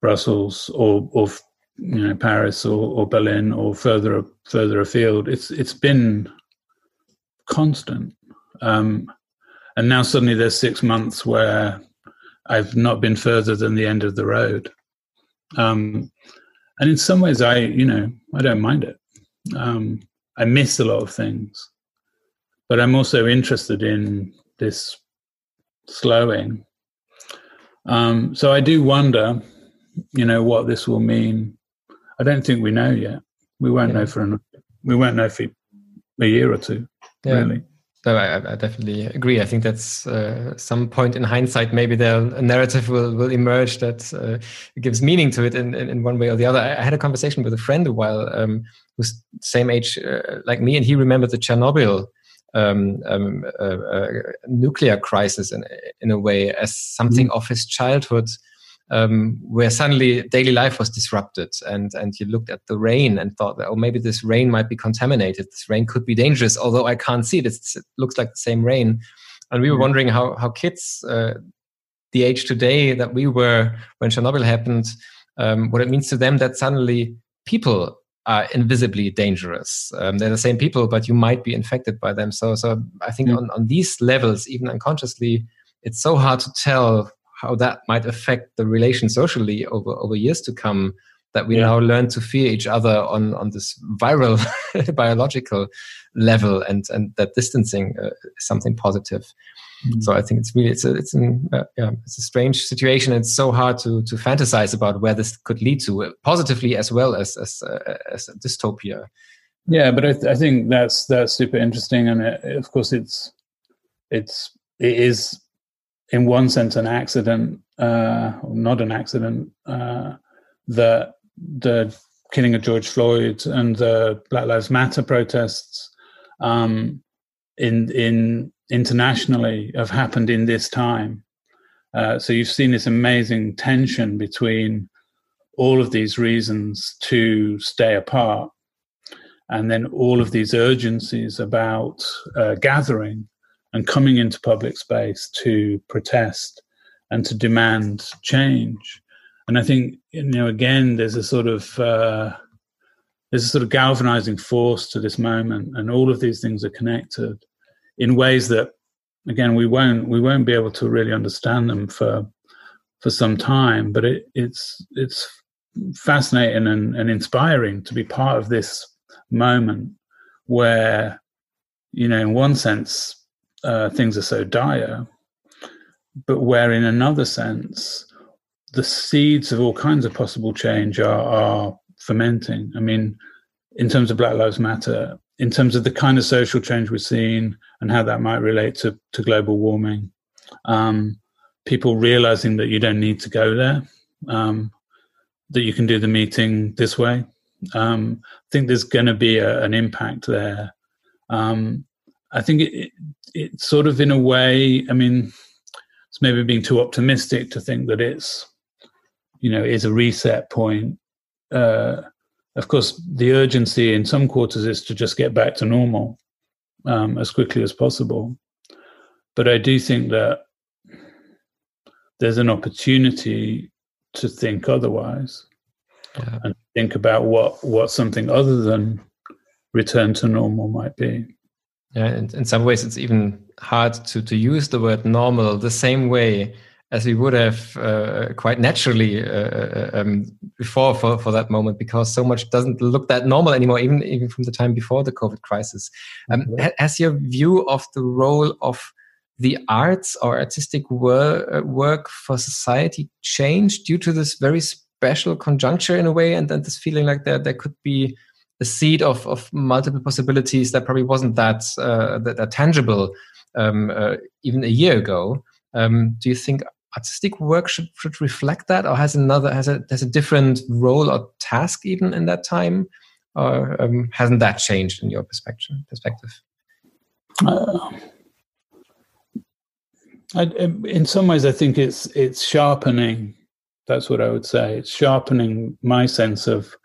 Brussels, 0.00 0.70
or 0.74 1.08
or 1.12 1.28
you 1.76 2.08
know 2.08 2.14
Paris 2.14 2.64
or, 2.64 2.94
or 2.94 3.08
Berlin 3.08 3.52
or 3.52 3.74
further 3.74 4.24
further 4.44 4.80
afield. 4.80 5.28
It's 5.28 5.50
it's 5.50 5.74
been 5.74 6.30
constant, 7.48 8.14
um, 8.60 9.10
and 9.76 9.88
now 9.88 10.02
suddenly 10.02 10.34
there's 10.34 10.58
six 10.58 10.82
months 10.82 11.26
where 11.26 11.80
I've 12.46 12.76
not 12.76 13.00
been 13.00 13.16
further 13.16 13.56
than 13.56 13.74
the 13.74 13.86
end 13.86 14.04
of 14.04 14.16
the 14.16 14.26
road. 14.26 14.70
Um, 15.56 16.10
and 16.80 16.90
in 16.90 16.96
some 16.96 17.20
ways, 17.20 17.40
I, 17.40 17.58
you 17.58 17.84
know, 17.84 18.10
I 18.34 18.42
don't 18.42 18.60
mind 18.60 18.84
it. 18.84 18.98
Um, 19.56 20.00
I 20.36 20.44
miss 20.44 20.80
a 20.80 20.84
lot 20.84 21.02
of 21.02 21.14
things, 21.14 21.70
but 22.68 22.80
I'm 22.80 22.94
also 22.94 23.26
interested 23.26 23.82
in 23.82 24.32
this 24.58 24.96
slowing. 25.86 26.64
Um, 27.86 28.34
so 28.34 28.52
I 28.52 28.60
do 28.60 28.82
wonder, 28.82 29.40
you 30.14 30.24
know, 30.24 30.42
what 30.42 30.66
this 30.66 30.88
will 30.88 31.00
mean. 31.00 31.56
I 32.22 32.24
don't 32.24 32.46
think 32.46 32.62
we 32.62 32.70
know 32.70 32.90
yet. 32.90 33.18
We 33.58 33.72
won't 33.72 33.92
yeah. 33.92 33.98
know 33.98 34.06
for 34.06 34.22
an, 34.22 34.40
we 34.84 34.94
won't 34.94 35.16
know 35.16 35.28
for 35.28 35.46
a 36.20 36.26
year 36.26 36.52
or 36.52 36.56
two, 36.56 36.86
yeah. 37.24 37.32
really. 37.32 37.62
No, 38.06 38.16
I, 38.16 38.36
I, 38.36 38.54
definitely 38.54 39.06
agree. 39.06 39.40
I 39.40 39.44
think 39.44 39.64
that's 39.64 40.06
uh, 40.06 40.56
some 40.56 40.88
point 40.88 41.16
in 41.16 41.24
hindsight. 41.24 41.72
Maybe 41.72 41.96
the 41.96 42.20
narrative 42.40 42.88
will, 42.88 43.14
will 43.14 43.30
emerge 43.30 43.78
that 43.78 44.12
uh, 44.14 44.38
gives 44.80 45.02
meaning 45.02 45.30
to 45.32 45.44
it 45.44 45.56
in, 45.56 45.74
in, 45.74 45.88
in, 45.88 46.02
one 46.04 46.18
way 46.20 46.28
or 46.28 46.36
the 46.36 46.46
other. 46.46 46.60
I, 46.60 46.82
had 46.82 46.94
a 46.94 46.98
conversation 46.98 47.42
with 47.42 47.52
a 47.52 47.58
friend 47.58 47.86
a 47.88 47.92
while 47.92 48.28
um, 48.32 48.62
who's 48.96 49.20
same 49.40 49.68
age 49.68 49.98
uh, 49.98 50.38
like 50.46 50.60
me, 50.60 50.76
and 50.76 50.86
he 50.86 50.94
remembered 50.94 51.30
the 51.30 51.38
Chernobyl 51.38 52.06
um, 52.54 53.00
um, 53.06 53.44
uh, 53.58 53.78
uh, 53.78 54.08
nuclear 54.46 54.96
crisis 54.96 55.50
in, 55.50 55.64
in 56.00 56.12
a 56.12 56.18
way 56.18 56.52
as 56.54 56.76
something 56.76 57.28
mm. 57.28 57.36
of 57.36 57.48
his 57.48 57.66
childhood 57.66 58.28
um, 58.92 59.38
where 59.40 59.70
suddenly 59.70 60.22
daily 60.28 60.52
life 60.52 60.78
was 60.78 60.90
disrupted 60.90 61.48
and 61.66 61.92
and 61.94 62.20
you 62.20 62.26
looked 62.26 62.50
at 62.50 62.60
the 62.68 62.78
rain 62.78 63.18
and 63.18 63.36
thought 63.36 63.56
oh 63.66 63.74
maybe 63.74 63.98
this 63.98 64.22
rain 64.22 64.50
might 64.50 64.68
be 64.68 64.76
contaminated. 64.76 65.46
This 65.46 65.64
rain 65.68 65.86
could 65.86 66.04
be 66.04 66.14
dangerous 66.14 66.58
although 66.58 66.86
i 66.86 66.94
can't 66.94 67.26
see 67.26 67.38
it. 67.38 67.46
It's, 67.46 67.74
it 67.74 67.84
looks 67.98 68.18
like 68.18 68.28
the 68.28 68.36
same 68.36 68.62
rain. 68.62 69.00
And 69.50 69.62
we 69.62 69.70
were 69.70 69.78
wondering 69.78 70.08
how 70.08 70.36
how 70.36 70.50
kids 70.50 71.02
uh, 71.08 71.34
the 72.12 72.22
age 72.22 72.44
today 72.44 72.92
that 72.92 73.14
we 73.14 73.26
were 73.26 73.74
when 73.98 74.10
chernobyl 74.10 74.44
happened 74.44 74.86
um, 75.38 75.70
what 75.70 75.80
it 75.80 75.88
means 75.88 76.08
to 76.10 76.18
them 76.18 76.36
that 76.38 76.56
suddenly 76.56 77.16
people 77.46 77.98
are 78.26 78.46
invisibly 78.54 79.10
dangerous. 79.10 79.90
Um, 79.98 80.18
they're 80.18 80.28
the 80.28 80.38
same 80.38 80.58
people 80.58 80.86
but 80.86 81.08
you 81.08 81.14
might 81.14 81.42
be 81.42 81.54
infected 81.54 81.98
by 81.98 82.12
them. 82.12 82.30
So 82.30 82.54
so 82.56 82.82
i 83.00 83.10
think 83.10 83.30
mm. 83.30 83.38
on, 83.38 83.50
on 83.52 83.68
these 83.68 83.98
levels 84.02 84.46
even 84.48 84.68
unconsciously 84.68 85.46
it's 85.82 86.00
so 86.02 86.16
hard 86.16 86.40
to 86.40 86.52
tell 86.52 87.10
how 87.42 87.56
that 87.56 87.80
might 87.88 88.06
affect 88.06 88.56
the 88.56 88.66
relation 88.66 89.08
socially 89.08 89.66
over 89.66 89.90
over 89.90 90.14
years 90.14 90.40
to 90.40 90.52
come 90.52 90.94
that 91.34 91.46
we 91.46 91.56
yeah. 91.56 91.62
now 91.62 91.78
learn 91.78 92.08
to 92.08 92.20
fear 92.20 92.50
each 92.50 92.66
other 92.66 93.02
on 93.14 93.34
on 93.34 93.50
this 93.50 93.78
viral 94.00 94.38
biological 94.94 95.66
level 96.14 96.62
and 96.62 96.84
and 96.90 97.12
that 97.16 97.34
distancing 97.34 97.94
uh, 98.00 98.06
is 98.06 98.46
something 98.46 98.76
positive 98.76 99.24
mm. 99.86 100.02
so 100.02 100.12
i 100.12 100.22
think 100.22 100.38
it's 100.38 100.54
really 100.54 100.70
it's 100.70 100.84
a 100.84 100.94
it's 100.94 101.14
an 101.14 101.48
uh, 101.52 101.64
yeah 101.76 101.90
it's 102.04 102.18
a 102.18 102.22
strange 102.22 102.62
situation 102.62 103.12
it's 103.12 103.34
so 103.34 103.50
hard 103.50 103.76
to 103.76 104.02
to 104.04 104.16
fantasize 104.16 104.72
about 104.72 105.00
where 105.00 105.14
this 105.14 105.36
could 105.38 105.60
lead 105.62 105.80
to 105.80 106.04
uh, 106.04 106.10
positively 106.22 106.76
as 106.76 106.92
well 106.92 107.14
as 107.16 107.36
as 107.36 107.62
uh, 107.62 107.96
as 108.12 108.28
a 108.28 108.34
dystopia 108.38 109.06
yeah 109.66 109.90
but 109.90 110.04
I, 110.04 110.12
th- 110.12 110.26
I 110.26 110.34
think 110.34 110.68
that's 110.68 111.06
that's 111.06 111.32
super 111.32 111.56
interesting 111.56 112.08
and 112.08 112.22
it, 112.22 112.56
of 112.56 112.70
course 112.70 112.92
it's 112.92 113.32
it's 114.10 114.50
it 114.78 114.98
is 114.98 115.41
in 116.12 116.26
one 116.26 116.48
sense, 116.48 116.76
an 116.76 116.86
accident, 116.86 117.58
uh, 117.78 118.32
not 118.46 118.80
an 118.80 118.92
accident, 118.92 119.50
uh, 119.66 120.14
the 120.68 121.12
the 121.58 121.96
killing 122.32 122.54
of 122.54 122.62
George 122.62 122.88
Floyd 122.88 123.44
and 123.46 123.76
the 123.76 124.22
Black 124.30 124.46
Lives 124.46 124.70
Matter 124.70 125.02
protests 125.02 125.90
um, 126.40 127.02
in 127.56 127.90
in 127.90 128.52
internationally 128.70 129.72
have 129.74 129.90
happened 129.90 130.30
in 130.30 130.46
this 130.46 130.68
time. 130.68 131.24
Uh, 131.94 132.18
so 132.18 132.32
you've 132.32 132.48
seen 132.48 132.70
this 132.70 132.86
amazing 132.86 133.56
tension 133.56 134.16
between 134.16 134.88
all 135.58 135.80
of 135.80 135.90
these 135.90 136.18
reasons 136.18 136.96
to 137.00 137.58
stay 137.58 137.94
apart, 137.96 138.50
and 139.48 139.70
then 139.70 139.86
all 139.86 140.20
of 140.20 140.30
these 140.30 140.54
urgencies 140.54 141.40
about 141.40 142.02
uh, 142.36 142.54
gathering 142.56 143.28
and 143.72 143.86
coming 143.86 144.18
into 144.18 144.40
public 144.40 144.76
space 144.76 145.30
to 145.42 145.80
protest 145.88 146.62
and 147.10 147.24
to 147.26 147.34
demand 147.34 148.08
change. 148.22 149.02
And 149.48 149.58
I 149.58 149.62
think 149.62 149.96
you 150.10 150.22
know 150.22 150.46
again, 150.46 150.96
there's 150.96 151.16
a 151.16 151.22
sort 151.22 151.46
of 151.46 151.78
uh, 151.78 152.32
there's 153.30 153.44
a 153.44 153.48
sort 153.48 153.62
of 153.62 153.70
galvanizing 153.70 154.36
force 154.36 154.88
to 154.90 155.00
this 155.00 155.18
moment, 155.18 155.76
and 155.76 155.90
all 155.90 156.10
of 156.10 156.20
these 156.20 156.40
things 156.40 156.64
are 156.64 156.70
connected 156.70 157.44
in 157.98 158.16
ways 158.16 158.48
that 158.48 158.70
again 159.28 159.54
we 159.54 159.66
won't 159.66 160.08
we 160.08 160.20
won't 160.20 160.46
be 160.46 160.54
able 160.54 160.70
to 160.70 160.88
really 160.88 161.12
understand 161.12 161.68
them 161.68 161.88
for 161.88 162.26
for 163.00 163.10
some 163.10 163.36
time. 163.36 163.92
But 163.92 164.04
it, 164.04 164.26
it's 164.34 164.84
it's 164.92 165.28
fascinating 165.94 166.66
and, 166.66 166.94
and 166.96 167.10
inspiring 167.10 167.82
to 167.84 167.94
be 167.94 168.04
part 168.04 168.38
of 168.38 168.48
this 168.48 168.86
moment 169.30 169.90
where 170.46 171.20
you 171.92 172.08
know 172.08 172.20
in 172.20 172.32
one 172.32 172.54
sense 172.54 173.21
uh, 173.64 173.90
things 173.90 174.16
are 174.18 174.22
so 174.22 174.44
dire, 174.44 175.06
but 176.26 176.40
where 176.40 176.72
in 176.72 176.84
another 176.84 177.24
sense, 177.24 178.06
the 178.72 178.84
seeds 178.84 179.52
of 179.52 179.60
all 179.60 179.74
kinds 179.74 180.04
of 180.04 180.14
possible 180.14 180.52
change 180.52 180.98
are, 180.98 181.20
are 181.20 181.78
fermenting. 181.98 182.72
I 182.76 182.80
mean, 182.80 183.18
in 183.76 183.88
terms 183.88 184.10
of 184.10 184.16
Black 184.16 184.34
Lives 184.34 184.58
Matter, 184.58 185.18
in 185.38 185.50
terms 185.50 185.76
of 185.76 185.84
the 185.84 185.90
kind 185.90 186.18
of 186.18 186.24
social 186.24 186.60
change 186.60 186.90
we're 186.90 186.98
seeing 186.98 187.56
and 187.80 187.90
how 187.90 188.02
that 188.02 188.20
might 188.20 188.36
relate 188.36 188.74
to, 188.76 188.98
to 189.12 189.22
global 189.22 189.58
warming, 189.58 190.10
um, 190.66 191.18
people 191.64 191.96
realizing 191.96 192.56
that 192.56 192.68
you 192.68 192.78
don't 192.78 193.00
need 193.00 193.20
to 193.20 193.30
go 193.30 193.54
there, 193.54 193.82
um, 194.28 194.70
that 195.50 195.62
you 195.62 195.72
can 195.72 195.86
do 195.86 195.98
the 195.98 196.08
meeting 196.08 196.74
this 196.74 196.98
way. 196.98 197.24
Um, 197.74 198.22
I 198.24 198.48
think 198.50 198.66
there's 198.66 198.84
going 198.84 199.06
to 199.06 199.14
be 199.14 199.38
a, 199.38 199.62
an 199.62 199.74
impact 199.74 200.26
there. 200.26 200.74
Um, 201.30 201.84
I 202.32 202.40
think 202.40 202.62
it, 202.62 202.92
it's 203.34 203.68
sort 203.68 203.86
of 203.86 204.00
in 204.00 204.10
a 204.10 204.18
way, 204.18 204.84
I 204.88 204.92
mean, 204.92 205.32
it's 206.08 206.22
maybe 206.22 206.42
being 206.42 206.62
too 206.62 206.80
optimistic 206.80 207.50
to 207.50 207.60
think 207.60 207.88
that 207.88 208.00
it's, 208.00 208.46
you 209.40 209.50
know, 209.50 209.62
is 209.62 209.84
a 209.84 209.92
reset 209.92 210.50
point. 210.50 210.98
Uh, 211.50 212.02
of 212.56 212.68
course, 212.68 213.00
the 213.14 213.32
urgency 213.32 213.94
in 213.94 214.04
some 214.04 214.28
quarters 214.28 214.66
is 214.66 214.84
to 214.84 214.94
just 214.94 215.16
get 215.16 215.32
back 215.34 215.54
to 215.56 215.64
normal 215.64 216.18
um, 216.84 217.18
as 217.18 217.30
quickly 217.30 217.62
as 217.62 217.72
possible. 217.72 218.36
But 219.34 219.48
I 219.48 219.58
do 219.58 219.78
think 219.78 220.10
that 220.10 220.40
there's 222.20 222.38
an 222.38 222.50
opportunity 222.50 223.70
to 224.14 224.28
think 224.28 224.68
otherwise 224.68 225.46
yeah. 226.18 226.38
and 226.44 226.54
think 226.74 226.94
about 226.94 227.24
what 227.24 227.62
what 227.64 227.90
something 227.90 228.28
other 228.30 228.60
than 228.62 229.00
return 229.72 230.12
to 230.14 230.28
normal 230.28 230.68
might 230.68 230.94
be. 230.96 231.26
Yeah, 231.94 232.06
and 232.06 232.32
in 232.32 232.44
some 232.44 232.64
ways, 232.64 232.84
it's 232.84 232.98
even 232.98 233.38
hard 233.60 233.92
to, 233.92 234.22
to 234.22 234.36
use 234.36 234.68
the 234.68 234.80
word 234.80 235.04
normal 235.04 235.58
the 235.58 235.70
same 235.70 236.08
way 236.08 236.54
as 236.90 237.06
we 237.06 237.14
would 237.14 237.32
have 237.32 237.74
uh, 237.78 238.34
quite 238.36 238.60
naturally 238.60 239.22
uh, 239.22 239.30
uh, 239.30 239.90
um, 239.94 240.26
before 240.58 240.94
for, 240.94 241.18
for 241.18 241.32
that 241.32 241.50
moment, 241.50 241.78
because 241.78 242.12
so 242.12 242.22
much 242.22 242.50
doesn't 242.50 242.82
look 242.82 243.08
that 243.08 243.26
normal 243.26 243.54
anymore, 243.54 243.78
even 243.78 244.02
even 244.02 244.28
from 244.28 244.44
the 244.44 244.52
time 244.52 244.74
before 244.74 245.02
the 245.02 245.12
COVID 245.12 245.40
crisis. 245.40 245.90
Um, 246.30 246.42
mm-hmm. 246.42 246.66
Has 246.78 247.00
your 247.00 247.12
view 247.12 247.66
of 247.68 247.86
the 247.94 248.02
role 248.02 248.54
of 248.60 248.92
the 249.38 249.58
arts 249.68 250.16
or 250.16 250.38
artistic 250.38 250.90
wor- 250.90 251.52
uh, 251.52 251.62
work 251.62 252.08
for 252.08 252.36
society 252.36 253.08
changed 253.22 253.86
due 253.86 253.98
to 253.98 254.12
this 254.12 254.38
very 254.38 254.60
special 254.60 255.34
conjuncture 255.34 255.96
in 255.96 256.06
a 256.06 256.12
way, 256.12 256.34
and 256.34 256.48
then 256.48 256.62
this 256.62 256.78
feeling 256.78 257.06
like 257.06 257.24
there 257.24 257.38
there 257.38 257.54
could 257.54 257.74
be 257.82 258.16
a 258.62 258.64
seed 258.64 259.02
of, 259.02 259.26
of 259.26 259.52
multiple 259.52 260.00
possibilities 260.00 260.72
that 260.72 260.84
probably 260.86 261.02
wasn't 261.02 261.34
that 261.36 261.62
uh, 261.78 262.18
that, 262.20 262.36
that, 262.38 262.50
tangible 262.50 263.12
um, 263.56 263.90
uh, 263.90 264.14
even 264.42 264.64
a 264.64 264.68
year 264.82 264.96
ago. 264.96 265.44
Um, 265.74 266.16
do 266.18 266.28
you 266.28 266.34
think 266.34 266.62
artistic 266.96 267.40
work 267.40 267.68
should, 267.68 267.88
should 267.94 268.20
reflect 268.20 268.68
that, 268.68 268.86
or 268.86 268.96
has 268.96 269.14
another 269.14 269.52
has 269.52 269.68
a 269.68 269.82
has 269.90 270.02
a 270.02 270.06
different 270.18 270.60
role 270.68 271.10
or 271.10 271.28
task 271.40 271.84
even 271.84 272.14
in 272.14 272.26
that 272.26 272.44
time, 272.44 272.86
or 273.34 273.80
um, 273.82 274.08
hasn't 274.12 274.40
that 274.40 274.58
changed 274.58 275.02
in 275.02 275.10
your 275.10 275.24
perspective? 275.24 275.76
Perspective. 275.88 276.30
Uh, 277.46 277.90
I, 280.34 280.42
in 280.84 281.04
some 281.04 281.26
ways, 281.26 281.44
I 281.44 281.52
think 281.52 281.78
it's 281.78 282.06
it's 282.14 282.42
sharpening. 282.46 283.34
That's 283.86 284.08
what 284.08 284.20
I 284.20 284.30
would 284.30 284.46
say. 284.46 284.78
It's 284.78 284.90
sharpening 284.90 285.76
my 285.82 286.06
sense 286.06 286.46
of 286.46 286.76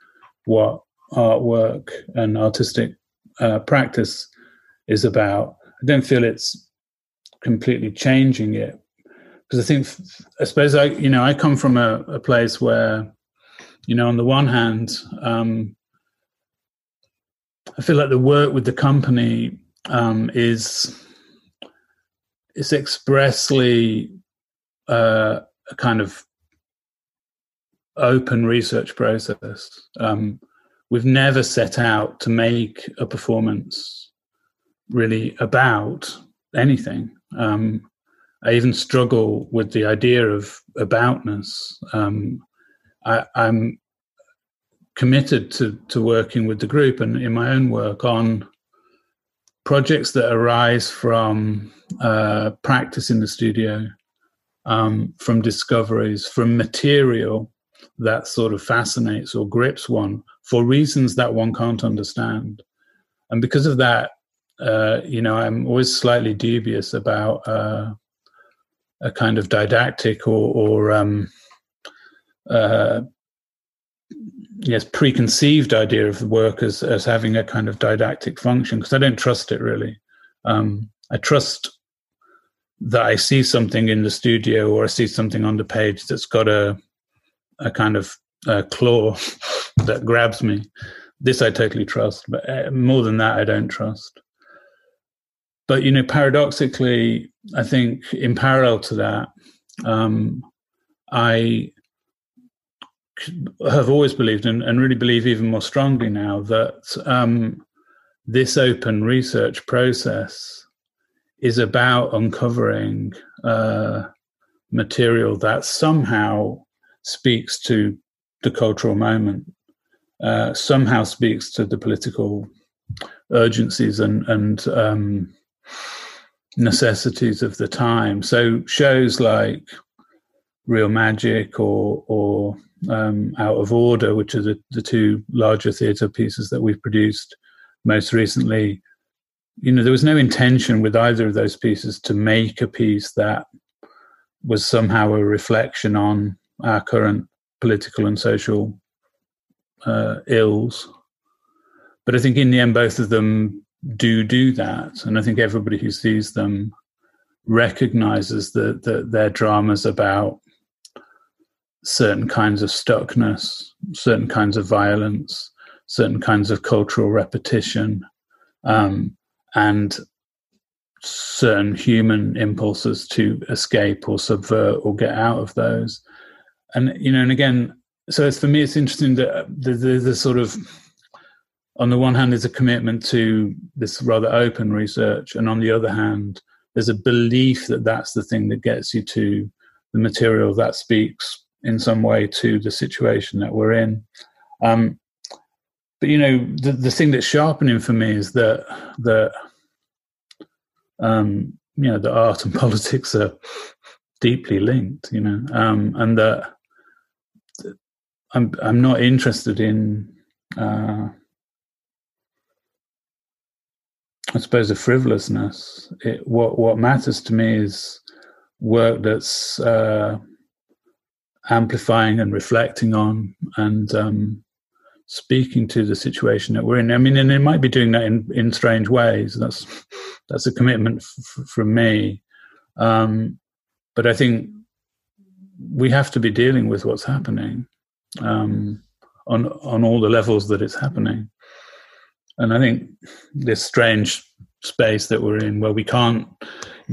what 0.46 0.82
artwork 1.14 1.90
and 2.16 2.38
artistic 2.38 2.94
uh, 3.40 3.60
practice 3.60 4.28
is 4.88 5.06
about. 5.06 5.58
I 5.82 5.86
don't 5.86 6.06
feel 6.06 6.24
it's 6.24 6.68
completely 7.42 7.92
changing 7.92 8.56
it 8.56 8.80
because 9.48 9.64
I 9.64 9.68
think 9.68 9.88
I 10.40 10.44
suppose 10.44 10.76
I 10.76 10.86
you 10.86 11.10
know 11.10 11.24
I 11.24 11.34
come 11.34 11.56
from 11.56 11.78
a, 11.78 12.00
a 12.08 12.20
place 12.20 12.60
where 12.60 13.12
you 13.86 13.96
know 13.96 14.08
on 14.08 14.18
the 14.18 14.26
one 14.26 14.48
hand 14.48 14.92
um, 15.22 15.76
I 17.78 17.82
feel 17.82 17.96
like 17.96 18.10
the 18.10 18.18
work 18.18 18.54
with 18.54 18.66
the 18.66 18.74
company 18.74 19.58
um, 19.86 20.32
is 20.34 21.04
is 22.56 22.74
expressly 22.74 24.12
uh, 24.88 25.42
a 25.70 25.76
kind 25.76 26.02
of 26.02 26.26
open 27.98 28.46
research 28.46 28.96
process. 28.96 29.70
Um, 30.00 30.40
we've 30.90 31.06
never 31.06 31.44
set 31.44 31.80
out 31.80 32.20
to 32.22 32.30
make 32.30 32.90
a 32.98 33.06
performance 33.06 34.12
really 34.90 35.36
about 35.40 36.16
anything. 36.56 37.12
Um, 37.38 37.82
I 38.44 38.54
even 38.54 38.74
struggle 38.74 39.50
with 39.52 39.72
the 39.72 39.86
idea 39.86 40.26
of 40.26 40.60
aboutness. 40.78 41.74
Um, 41.94 42.42
I, 43.06 43.26
am 43.36 43.80
committed 44.96 45.52
to, 45.52 45.78
to 45.90 46.02
working 46.02 46.48
with 46.48 46.60
the 46.60 46.68
group 46.68 47.00
and 47.00 47.18
in 47.18 47.34
my 47.34 47.50
own 47.50 47.70
work 47.70 48.06
on 48.06 48.48
projects 49.66 50.12
that 50.14 50.32
arise 50.32 50.90
from 50.90 51.72
uh, 52.02 52.52
practice 52.62 53.10
in 53.10 53.20
the 53.20 53.28
studio, 53.28 53.86
um, 54.66 55.14
from 55.20 55.42
discoveries, 55.42 56.26
from 56.28 56.56
material 56.56 57.52
that 58.00 58.28
sort 58.28 58.54
of 58.54 58.62
fascinates 58.62 59.34
or 59.36 59.48
grips 59.48 59.90
one 59.90 60.24
for 60.44 60.64
reasons 60.64 61.16
that 61.16 61.34
one 61.34 61.54
can't 61.54 61.84
understand. 61.84 62.64
And 63.30 63.42
because 63.42 63.66
of 63.66 63.78
that, 63.78 64.12
uh, 64.60 65.02
you 65.06 65.22
know, 65.22 65.36
I'm 65.36 65.68
always 65.68 65.96
slightly 65.96 66.34
dubious 66.34 66.94
about 66.94 67.48
uh, 67.48 67.94
a 69.02 69.12
kind 69.12 69.38
of 69.38 69.50
didactic 69.50 70.28
or, 70.28 70.54
or 70.54 70.92
um, 70.92 71.30
uh, 72.50 73.02
yes, 74.60 74.84
preconceived 74.84 75.74
idea 75.74 76.08
of 76.08 76.20
the 76.20 76.28
work 76.28 76.64
as, 76.64 76.82
as 76.82 77.06
having 77.06 77.36
a 77.36 77.44
kind 77.44 77.68
of 77.68 77.80
didactic 77.80 78.40
function 78.40 78.80
because 78.80 78.94
I 78.94 78.98
don't 78.98 79.20
trust 79.20 79.52
it 79.52 79.62
really. 79.62 80.00
Um, 80.46 80.90
I 81.12 81.18
trust 81.18 81.78
that 82.80 83.04
I 83.04 83.16
see 83.16 83.44
something 83.44 83.90
in 83.90 84.04
the 84.04 84.12
studio 84.12 84.72
or 84.72 84.84
I 84.84 84.88
see 84.88 85.08
something 85.08 85.44
on 85.44 85.58
the 85.58 85.66
page 85.66 86.06
that's 86.06 86.26
got 86.26 86.48
a 86.48 86.78
a 87.60 87.72
kind 87.72 87.96
of 87.98 88.12
claw 88.72 89.16
that 89.86 90.04
grabs 90.06 90.44
me. 90.44 90.64
This 91.20 91.42
I 91.42 91.50
totally 91.50 91.86
trust, 91.86 92.26
but 92.28 92.48
uh, 92.48 92.70
more 92.72 93.02
than 93.02 93.18
that, 93.18 93.40
I 93.40 93.44
don't 93.44 93.68
trust. 93.68 94.20
But 95.68 95.84
you 95.84 95.92
know, 95.92 96.04
paradoxically, 96.04 97.32
I 97.56 97.64
think 97.64 98.14
in 98.14 98.36
parallel 98.36 98.80
to 98.82 98.96
that, 98.96 99.28
um, 99.86 100.44
I 101.12 101.72
have 103.70 103.90
always 103.90 104.14
believed 104.14 104.46
and, 104.46 104.62
and, 104.62 104.80
really 104.80 104.96
believe 104.96 105.26
even 105.26 105.48
more 105.48 105.62
strongly 105.62 106.10
now 106.10 106.42
that 106.42 106.84
um, 107.06 107.66
this 108.28 108.58
open 108.58 109.04
research 109.04 109.66
process 109.66 110.66
is 111.40 111.58
about 111.58 112.14
uncovering 112.14 113.12
uh, 113.44 114.04
material 114.72 115.36
that 115.38 115.66
somehow 115.66 116.62
speaks 117.08 117.58
to 117.60 117.98
the 118.44 118.52
cultural 118.52 118.96
moment, 118.96 119.52
uh, 120.22 120.54
somehow 120.54 121.04
speaks 121.04 121.52
to 121.54 121.66
the 121.66 121.78
political 121.78 122.48
urgencies 123.32 124.00
and, 124.00 124.28
and 124.28 124.68
um, 124.68 125.34
necessities 126.58 127.42
of 127.42 127.58
the 127.58 127.68
time. 127.68 128.22
So 128.22 128.64
shows 128.66 129.20
like 129.20 129.64
Real 130.66 130.90
Magic 130.90 131.60
or 131.60 132.04
or 132.08 132.58
um, 132.90 133.34
Out 133.40 133.58
of 133.58 133.72
Order, 133.72 134.14
which 134.14 134.36
are 134.36 134.42
the, 134.42 134.60
the 134.72 134.82
two 134.82 135.24
larger 135.32 135.72
theatre 135.72 136.10
pieces 136.10 136.50
that 136.50 136.62
we've 136.62 136.82
produced 136.82 137.36
most 137.86 138.12
recently, 138.14 138.82
you 139.62 139.72
know, 139.72 139.82
there 139.82 139.92
was 139.92 140.04
no 140.04 140.18
intention 140.18 140.82
with 140.82 140.96
either 140.96 141.28
of 141.28 141.34
those 141.34 141.56
pieces 141.56 142.00
to 142.02 142.14
make 142.14 142.62
a 142.62 142.68
piece 142.68 143.14
that 143.14 143.48
was 144.46 144.68
somehow 144.68 145.14
a 145.14 145.24
reflection 145.24 145.96
on 145.96 146.38
our 146.64 146.82
current 146.82 147.28
political 147.62 148.08
and 148.08 148.20
social 148.20 148.80
uh, 149.86 150.18
ills. 150.28 150.90
But 152.06 152.16
I 152.16 152.20
think 152.20 152.38
in 152.38 152.52
the 152.52 152.60
end, 152.60 152.74
both 152.74 153.00
of 153.00 153.10
them 153.10 153.66
do 153.96 154.24
do 154.24 154.52
that, 154.54 155.06
and 155.06 155.18
I 155.18 155.22
think 155.22 155.40
everybody 155.40 155.78
who 155.78 155.92
sees 155.92 156.34
them 156.34 156.74
recognizes 157.46 158.52
that, 158.52 158.84
that 158.84 159.12
their 159.12 159.30
dramas 159.30 159.86
about 159.86 160.40
certain 161.84 162.28
kinds 162.28 162.62
of 162.62 162.70
stuckness, 162.70 163.64
certain 163.94 164.28
kinds 164.28 164.58
of 164.58 164.66
violence, 164.66 165.52
certain 165.86 166.20
kinds 166.20 166.52
of 166.52 166.64
cultural 166.64 167.10
repetition, 167.10 168.04
um, 168.66 169.16
and 169.56 169.98
certain 171.02 171.76
human 171.76 172.36
impulses 172.36 173.08
to 173.08 173.40
escape 173.50 174.10
or 174.10 174.20
subvert 174.20 174.80
or 174.84 174.96
get 174.96 175.14
out 175.14 175.40
of 175.40 175.54
those. 175.54 176.02
And 176.76 176.94
you 177.00 177.12
know, 177.12 177.22
and 177.22 177.32
again, 177.32 177.76
so 178.10 178.28
it's 178.28 178.40
for 178.40 178.48
me, 178.48 178.62
it's 178.62 178.78
interesting 178.78 179.16
that 179.16 179.46
there's 179.50 179.82
the, 179.82 180.00
the 180.00 180.16
sort 180.16 180.38
of 180.38 180.56
on 181.80 181.90
the 181.90 181.98
one 181.98 182.16
hand, 182.16 182.32
there's 182.32 182.46
a 182.46 182.50
commitment 182.50 183.06
to 183.08 183.54
this 183.76 184.02
rather 184.02 184.34
open 184.34 184.74
research, 184.74 185.36
and 185.36 185.48
on 185.48 185.60
the 185.60 185.72
other 185.72 185.92
hand, 185.92 186.42
there's 186.74 186.90
a 186.90 186.96
belief 186.96 187.68
that 187.68 187.84
that's 187.84 188.14
the 188.14 188.24
thing 188.24 188.50
that 188.50 188.62
gets 188.62 188.94
you 188.94 189.02
to 189.04 189.50
the 189.94 190.00
material 190.00 190.54
that 190.56 190.76
speaks 190.76 191.46
in 191.64 191.80
some 191.80 192.04
way 192.04 192.28
to 192.28 192.60
the 192.60 192.72
situation 192.72 193.40
that 193.40 193.54
we're 193.54 193.74
in. 193.74 194.04
Um, 194.64 195.00
but 196.00 196.10
you 196.10 196.18
know, 196.18 196.38
the, 196.62 196.72
the 196.72 196.92
thing 196.92 197.12
that's 197.12 197.26
sharpening 197.26 197.80
for 197.80 197.94
me 197.94 198.12
is 198.12 198.34
that 198.34 198.66
that 199.00 199.34
um, 201.00 201.58
you 201.76 201.92
know, 201.92 202.00
the 202.00 202.14
art 202.14 202.44
and 202.46 202.54
politics 202.64 203.14
are 203.16 203.34
deeply 204.20 204.60
linked. 204.60 205.12
You 205.12 205.22
know, 205.22 205.46
um, 205.54 205.96
and 205.96 206.18
that 206.18 206.57
I'm 208.34 208.52
I'm 208.62 208.82
not 208.82 209.02
interested 209.02 209.60
in. 209.60 210.14
Uh, 210.58 211.10
I 214.36 214.40
suppose 214.40 214.70
the 214.70 214.76
frivolousness. 214.76 215.92
It, 216.02 216.28
what 216.28 216.60
what 216.60 216.78
matters 216.78 217.22
to 217.22 217.34
me 217.34 217.58
is 217.58 218.02
work 218.60 219.02
that's 219.02 219.60
uh, 219.60 220.18
amplifying 221.50 222.20
and 222.20 222.34
reflecting 222.34 222.94
on 222.94 223.34
and 223.56 223.94
um, 223.96 224.44
speaking 225.06 225.68
to 225.70 225.86
the 225.86 225.96
situation 225.96 226.56
that 226.56 226.66
we're 226.66 226.80
in. 226.80 226.92
I 226.92 226.98
mean, 226.98 227.16
and 227.18 227.32
it 227.32 227.40
might 227.40 227.62
be 227.62 227.70
doing 227.70 227.92
that 227.92 228.04
in, 228.04 228.30
in 228.34 228.52
strange 228.52 228.90
ways. 228.90 229.38
That's 229.40 229.86
that's 230.30 230.48
a 230.48 230.52
commitment 230.52 231.02
f- 231.02 231.46
from 231.48 231.74
me. 231.74 232.22
Um, 232.76 233.40
but 233.96 234.06
I 234.06 234.14
think 234.14 234.50
we 235.74 235.90
have 235.90 236.12
to 236.12 236.20
be 236.20 236.30
dealing 236.30 236.68
with 236.68 236.86
what's 236.86 237.04
happening 237.06 237.66
um, 238.22 238.82
on 239.28 239.48
on 239.48 239.84
all 239.84 240.00
the 240.00 240.10
levels 240.10 240.48
that 240.48 240.62
it's 240.62 240.80
happening. 240.80 241.30
And 242.38 242.54
I 242.54 242.60
think 242.60 242.90
this 243.34 243.64
strange 243.64 244.24
space 244.64 245.08
that 245.08 245.22
we're 245.22 245.40
in, 245.40 245.60
where 245.60 245.74
we 245.74 245.84
can't 245.84 246.28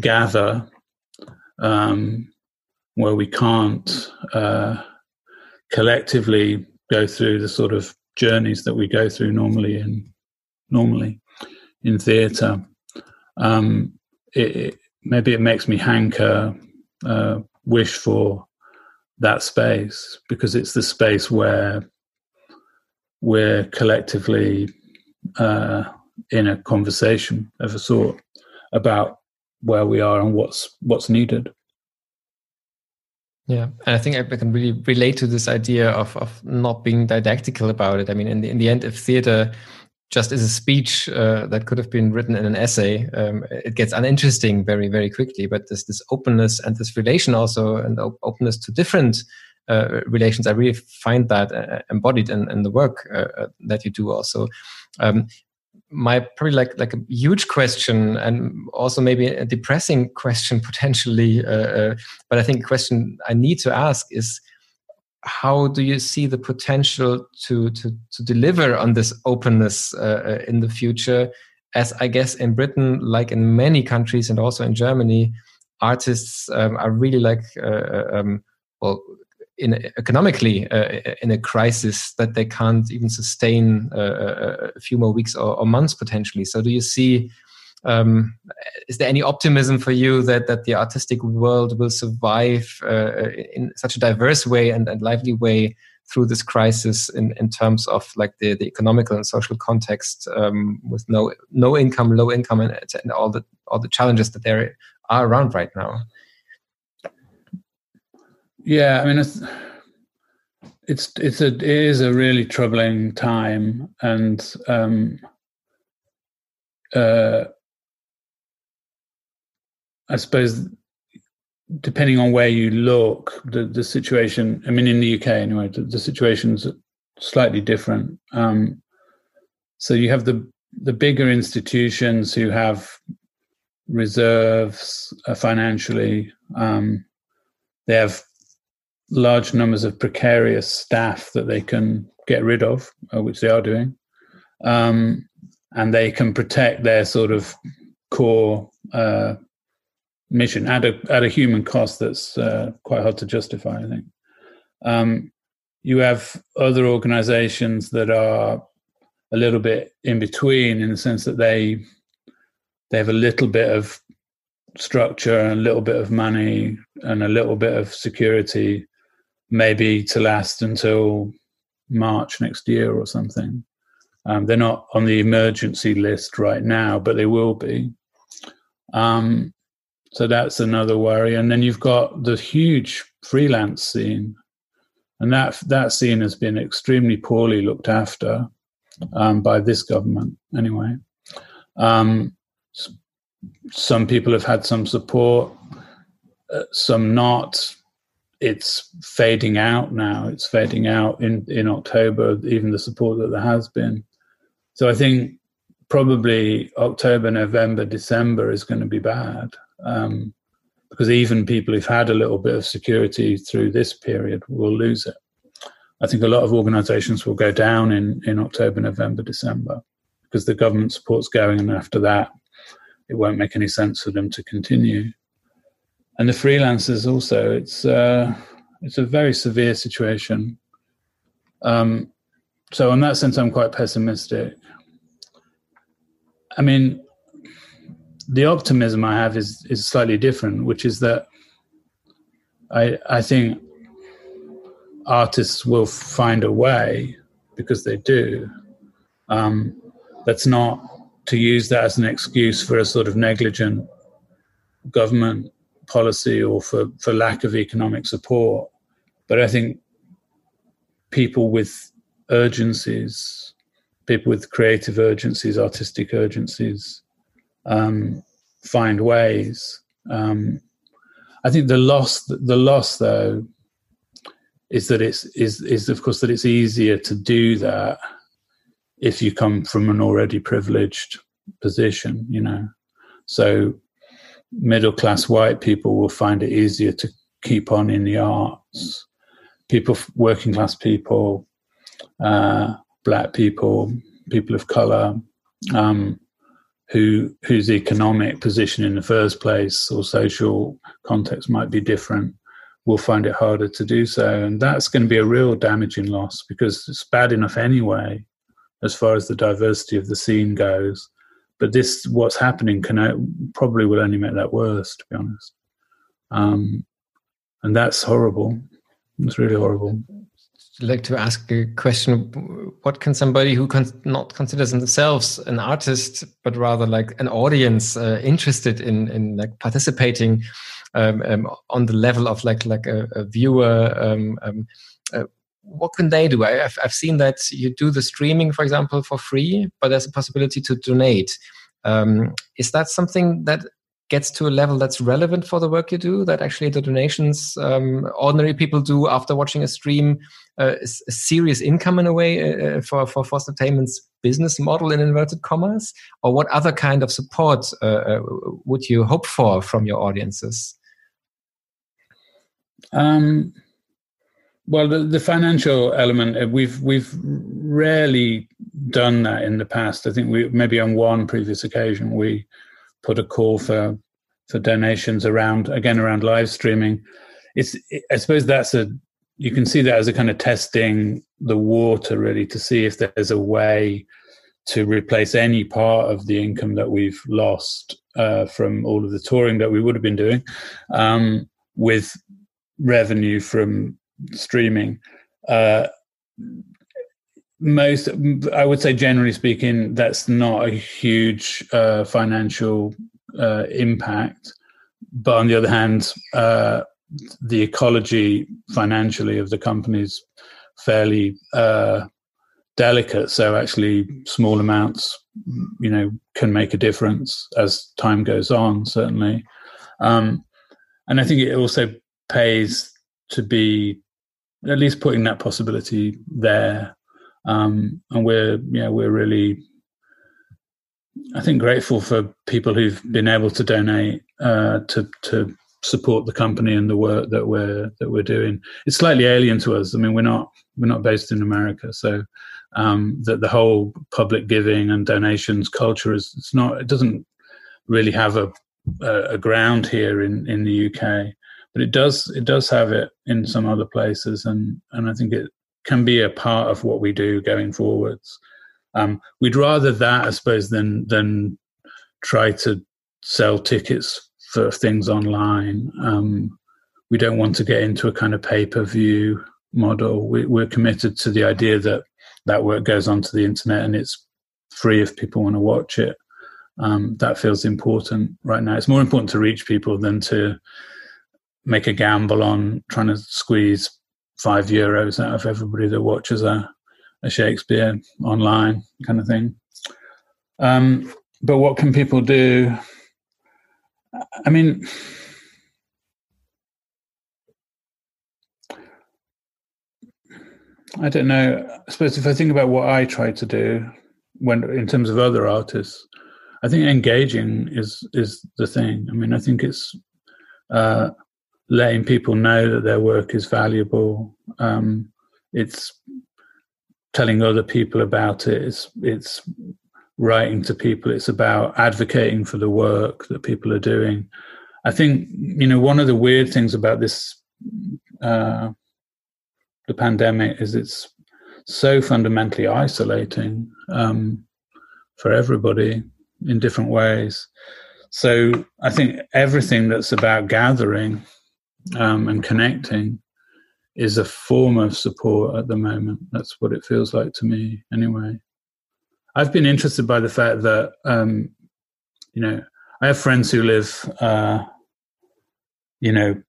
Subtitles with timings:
[0.00, 0.66] gather
[1.60, 2.32] um,
[2.94, 4.76] where we can't uh,
[5.72, 10.08] collectively go through the sort of journeys that we go through normally in
[10.70, 11.20] normally
[11.82, 12.64] in theatre.
[13.36, 13.98] Um,
[14.34, 16.54] it, it, maybe it makes me hanker,
[17.04, 18.46] uh, wish for
[19.18, 21.88] that space because it's the space where
[23.20, 24.68] we're collectively
[25.38, 25.84] uh,
[26.30, 28.20] in a conversation of a sort
[28.72, 29.18] about
[29.62, 31.52] where we are and what's what's needed.
[33.46, 37.06] Yeah, and I think I can really relate to this idea of of not being
[37.06, 38.10] didactical about it.
[38.10, 39.52] I mean, in the in the end, if theater
[40.14, 43.74] just is a speech uh, that could have been written in an essay, um, it
[43.74, 45.46] gets uninteresting very very quickly.
[45.46, 49.16] But this this openness and this relation also, and op- openness to different
[49.68, 53.84] uh, relations, I really find that uh, embodied in, in the work uh, uh, that
[53.84, 54.12] you do.
[54.12, 54.46] Also,
[55.00, 55.26] um,
[55.90, 61.94] my probably like like a huge question and also maybe a depressing question potentially uh,
[62.28, 64.40] but i think a question i need to ask is
[65.24, 70.44] how do you see the potential to to to deliver on this openness uh, uh
[70.48, 71.30] in the future
[71.74, 75.32] as i guess in britain like in many countries and also in germany
[75.80, 78.44] artists um, are really like uh, uh, um,
[78.80, 79.02] well
[79.58, 85.12] in economically uh, in a crisis that they can't even sustain uh, a few more
[85.12, 86.44] weeks or, or, months potentially.
[86.44, 87.30] So, do you see?
[87.84, 88.38] Um,
[88.88, 93.72] is there any optimism for you that that the artistic world will survive uh, in
[93.76, 95.76] such a diverse way and, and lively way
[96.12, 100.80] through this crisis in, in terms of like the, the economical and social context um,
[100.82, 104.76] with no no income, low income, and, and all the all the challenges that there
[105.10, 106.02] are around right now.
[108.64, 109.42] Yeah, I mean it's
[110.88, 115.18] it's it's a it is a really troubling time, and um,
[116.94, 117.44] uh,
[120.08, 120.68] I suppose
[121.80, 125.82] depending on where you look, the, the situation, I mean, in the UK anyway, the,
[125.82, 126.66] the situation's
[127.18, 128.18] slightly different.
[128.32, 128.82] Um,
[129.78, 130.46] so you have the,
[130.82, 132.90] the bigger institutions who have
[133.88, 136.32] reserves uh, financially.
[136.54, 137.04] Um,
[137.86, 138.22] they have
[139.10, 143.62] large numbers of precarious staff that they can get rid of, uh, which they are
[143.62, 143.94] doing.
[144.64, 145.28] Um,
[145.72, 147.54] and they can protect their sort of
[148.10, 149.34] core uh,
[150.30, 153.78] mission at a at a human cost that's uh, quite hard to justify.
[153.78, 154.04] I think.
[154.84, 155.32] Um,
[155.82, 158.62] you have other organizations that are
[159.32, 161.84] a little bit in between in the sense that they
[162.90, 164.00] they have a little bit of
[164.76, 168.86] structure and a little bit of money and a little bit of security
[169.50, 171.32] maybe to last until
[171.90, 173.64] march next year or something
[174.26, 177.90] um, they're not on the emergency list right now but they will be
[178.92, 179.53] um,
[180.14, 181.34] so that's another worry.
[181.34, 184.36] And then you've got the huge freelance scene,
[185.18, 188.48] and that that scene has been extremely poorly looked after
[189.12, 190.94] um, by this government, anyway.
[191.76, 192.36] Um,
[193.72, 195.52] some people have had some support,
[196.52, 197.74] uh, some not.
[198.40, 200.28] It's fading out now.
[200.28, 202.38] It's fading out in in October.
[202.46, 204.04] Even the support that there has been.
[204.74, 205.40] So I think
[205.88, 210.34] probably October, November, December is going to be bad um,
[210.90, 215.06] because even people who've had a little bit of security through this period will lose
[215.06, 215.16] it.
[216.00, 219.82] I think a lot of organisations will go down in, in October, November, December
[220.34, 222.28] because the government support's going, and after that,
[223.08, 225.12] it won't make any sense for them to continue.
[226.18, 228.34] And the freelancers also, it's uh,
[228.82, 230.58] it's a very severe situation.
[231.62, 232.12] Um,
[232.72, 234.54] so, in that sense, I'm quite pessimistic.
[236.58, 237.03] I mean,
[238.28, 241.26] the optimism I have is is slightly different, which is that
[242.70, 243.60] I I think
[245.06, 247.16] artists will find a way
[247.56, 248.50] because they do.
[249.28, 249.76] Um,
[250.26, 250.80] that's not
[251.26, 253.88] to use that as an excuse for a sort of negligent
[254.90, 255.52] government
[255.86, 258.70] policy or for, for lack of economic support.
[259.26, 259.78] But I think
[261.10, 261.92] people with
[262.30, 263.54] urgencies,
[264.06, 267.02] people with creative urgencies, artistic urgencies,
[267.66, 268.22] um,
[268.62, 269.80] find ways.
[270.10, 270.60] Um,
[271.44, 273.46] I think the loss, the loss though,
[274.70, 277.98] is that it's is is of course that it's easier to do that
[278.98, 281.18] if you come from an already privileged
[281.60, 282.68] position, you know.
[283.26, 283.74] So
[284.52, 287.08] middle class white people will find it easier to
[287.42, 289.06] keep on in the arts.
[289.68, 291.46] People, working class people,
[292.22, 293.92] uh, black people,
[294.30, 295.14] people of color,
[295.74, 296.20] um,
[296.90, 302.34] who whose economic position in the first place or social context might be different
[302.86, 304.44] will find it harder to do so.
[304.44, 308.22] And that's going to be a real damaging loss because it's bad enough anyway
[308.82, 311.08] as far as the diversity of the scene goes.
[311.58, 315.54] But this what's happening can probably will only make that worse to be honest.
[316.30, 316.84] Um,
[317.62, 318.60] and that's horrible.
[319.20, 320.02] It's really horrible
[320.80, 326.24] like to ask a question what can somebody who can not considers themselves an artist
[326.42, 330.42] but rather like an audience uh, interested in in like participating
[330.94, 334.66] um, um, on the level of like like a, a viewer um, um
[335.12, 335.24] uh,
[335.64, 336.44] what can they do?
[336.44, 340.06] I, have I've seen that you do the streaming for example for free but there's
[340.06, 341.38] a possibility to donate.
[341.84, 343.66] Um, is that something that
[344.10, 347.56] gets to a level that's relevant for the work you do that actually the donations
[347.58, 350.18] um, ordinary people do after watching a stream
[350.58, 354.92] uh, a serious income in a way uh, uh, for for Forced Entertainment's business model
[354.92, 355.92] in inverted commas?
[356.22, 358.20] Or what other kind of support uh, uh
[358.64, 360.76] would you hope for from your audiences?
[362.92, 363.52] Um,
[364.66, 368.48] well the, the financial element uh, we've we've rarely
[368.90, 370.06] done that in the past.
[370.06, 372.46] I think we maybe on one previous occasion we
[373.04, 373.98] put a call for
[374.48, 377.02] for donations around again around live streaming.
[377.54, 377.76] It's
[378.10, 378.90] I suppose that's a
[379.36, 382.98] you can see that as a kind of testing the water really to see if
[382.98, 384.06] there's a way
[384.66, 389.18] to replace any part of the income that we've lost uh, from all of the
[389.18, 390.42] touring that we would have been doing
[390.94, 392.16] um, with
[392.78, 393.98] revenue from
[394.32, 394.98] streaming.
[395.48, 395.88] Uh,
[397.64, 398.10] most,
[398.52, 402.94] I would say, generally speaking, that's not a huge uh, financial
[403.38, 404.52] uh, impact.
[405.12, 406.82] But on the other hand, uh,
[407.40, 410.22] the ecology financially of the company's
[410.84, 412.06] fairly uh,
[412.76, 413.30] delicate.
[413.30, 415.18] So actually, small amounts,
[415.80, 418.84] you know, can make a difference as time goes on.
[418.84, 419.42] Certainly,
[420.00, 420.44] um,
[421.08, 421.94] and I think it also
[422.28, 422.92] pays
[423.30, 424.00] to be
[424.68, 426.94] at least putting that possibility there.
[427.46, 429.62] Um, and we're, know, we're really,
[431.34, 436.32] I think, grateful for people who've been able to donate uh, to to support the
[436.32, 438.60] company and the work that we're that we're doing.
[438.86, 439.94] It's slightly alien to us.
[439.94, 442.24] I mean, we're not we're not based in America, so
[442.76, 447.26] um, that the whole public giving and donations culture is it's not it doesn't
[447.86, 448.52] really have a
[449.00, 451.34] a, a ground here in in the UK,
[451.72, 455.32] but it does it does have it in some other places, and and I think
[455.32, 455.50] it
[455.84, 458.38] can be a part of what we do going forwards.
[458.94, 461.58] Um, we'd rather that, I suppose, than than
[462.24, 462.84] try to
[463.22, 465.90] sell tickets for things online.
[466.02, 466.58] Um,
[467.10, 470.28] we don't want to get into a kind of pay per view model.
[470.28, 472.04] We, we're committed to the idea that
[472.46, 474.26] that work goes onto the internet and it's
[474.70, 476.16] free if people want to watch it.
[476.78, 478.76] Um, that feels important right now.
[478.76, 480.56] It's more important to reach people than to
[481.64, 483.90] make a gamble on trying to squeeze
[484.36, 486.68] five euros out of everybody that watches a,
[487.22, 489.54] a Shakespeare online kind of thing.
[490.58, 491.12] Um,
[491.42, 492.76] but what can people do?
[494.46, 494.86] I mean,
[501.00, 501.66] I don't know.
[501.88, 503.90] I suppose if I think about what I try to do
[504.34, 506.06] when in terms of other artists,
[506.62, 509.06] I think engaging is is the thing.
[509.10, 509.94] I mean, I think it's
[510.70, 511.10] uh,
[511.74, 514.36] letting people know that their work is valuable.
[514.58, 515.10] Um,
[515.52, 515.92] it's
[517.12, 518.62] telling other people about it.
[518.62, 519.42] It's it's
[520.16, 521.10] writing to people.
[521.10, 524.28] It's about advocating for the work that people are doing.
[524.84, 527.42] I think you know one of the weird things about this
[528.22, 528.70] uh,
[529.88, 531.08] the pandemic is it's
[531.66, 534.44] so fundamentally isolating um,
[535.16, 536.02] for everybody
[536.46, 537.48] in different ways.
[538.10, 541.24] So I think everything that's about gathering
[541.96, 543.18] um, and connecting
[543.96, 546.18] is a form of support at the moment.
[546.32, 548.38] That's what it feels like to me, anyway.
[549.36, 551.50] I've been interested by the fact that um,
[552.32, 552.62] you know
[553.00, 554.64] I have friends who live, uh,
[556.00, 556.40] you know,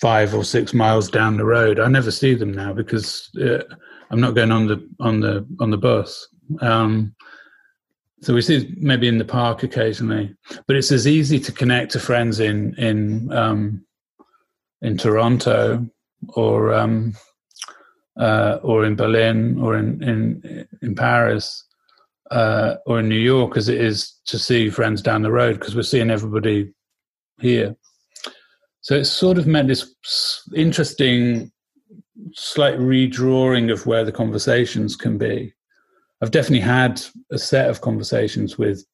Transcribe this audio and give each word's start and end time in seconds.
five 0.00 0.34
or 0.34 0.44
six 0.44 0.74
miles 0.74 1.08
down 1.08 1.36
the 1.36 1.44
road. 1.44 1.78
I 1.78 1.88
never 1.88 2.10
see 2.10 2.34
them 2.34 2.52
now 2.52 2.72
because 2.72 3.30
uh, 3.40 3.62
I'm 4.10 4.20
not 4.20 4.34
going 4.34 4.50
on 4.50 4.66
the 4.66 4.88
on 5.00 5.20
the 5.20 5.46
on 5.60 5.70
the 5.70 5.78
bus. 5.78 6.28
Um, 6.60 7.14
so 8.22 8.34
we 8.34 8.40
see 8.40 8.72
maybe 8.76 9.08
in 9.08 9.18
the 9.18 9.24
park 9.24 9.64
occasionally, 9.64 10.34
but 10.66 10.76
it's 10.76 10.92
as 10.92 11.06
easy 11.06 11.40
to 11.40 11.52
connect 11.52 11.92
to 11.92 11.98
friends 11.98 12.38
in 12.38 12.74
in 12.76 13.32
um, 13.32 13.84
in 14.80 14.96
Toronto 14.96 15.86
or 16.34 16.72
um, 16.72 17.14
uh, 18.16 18.58
or 18.62 18.84
in 18.84 18.94
Berlin 18.94 19.58
or 19.60 19.76
in 19.76 20.02
in 20.02 20.68
in 20.82 20.94
Paris 20.94 21.64
uh, 22.30 22.76
or 22.86 23.00
in 23.00 23.08
New 23.08 23.18
York 23.18 23.56
as 23.56 23.68
it 23.68 23.80
is 23.80 24.14
to 24.26 24.38
see 24.38 24.70
friends 24.70 25.02
down 25.02 25.22
the 25.22 25.32
road 25.32 25.58
because 25.58 25.74
we're 25.74 25.82
seeing 25.82 26.10
everybody 26.10 26.72
here. 27.40 27.76
So 28.82 28.96
it's 28.96 29.10
sort 29.10 29.38
of 29.38 29.46
meant 29.46 29.68
this 29.68 29.94
interesting, 30.54 31.52
slight 32.34 32.78
redrawing 32.78 33.72
of 33.72 33.86
where 33.86 34.04
the 34.04 34.12
conversations 34.12 34.96
can 34.96 35.18
be. 35.18 35.52
I've 36.22 36.30
definitely 36.30 36.60
had 36.60 37.02
a 37.32 37.38
set 37.38 37.68
of 37.68 37.80
conversations 37.80 38.56
with 38.56 38.86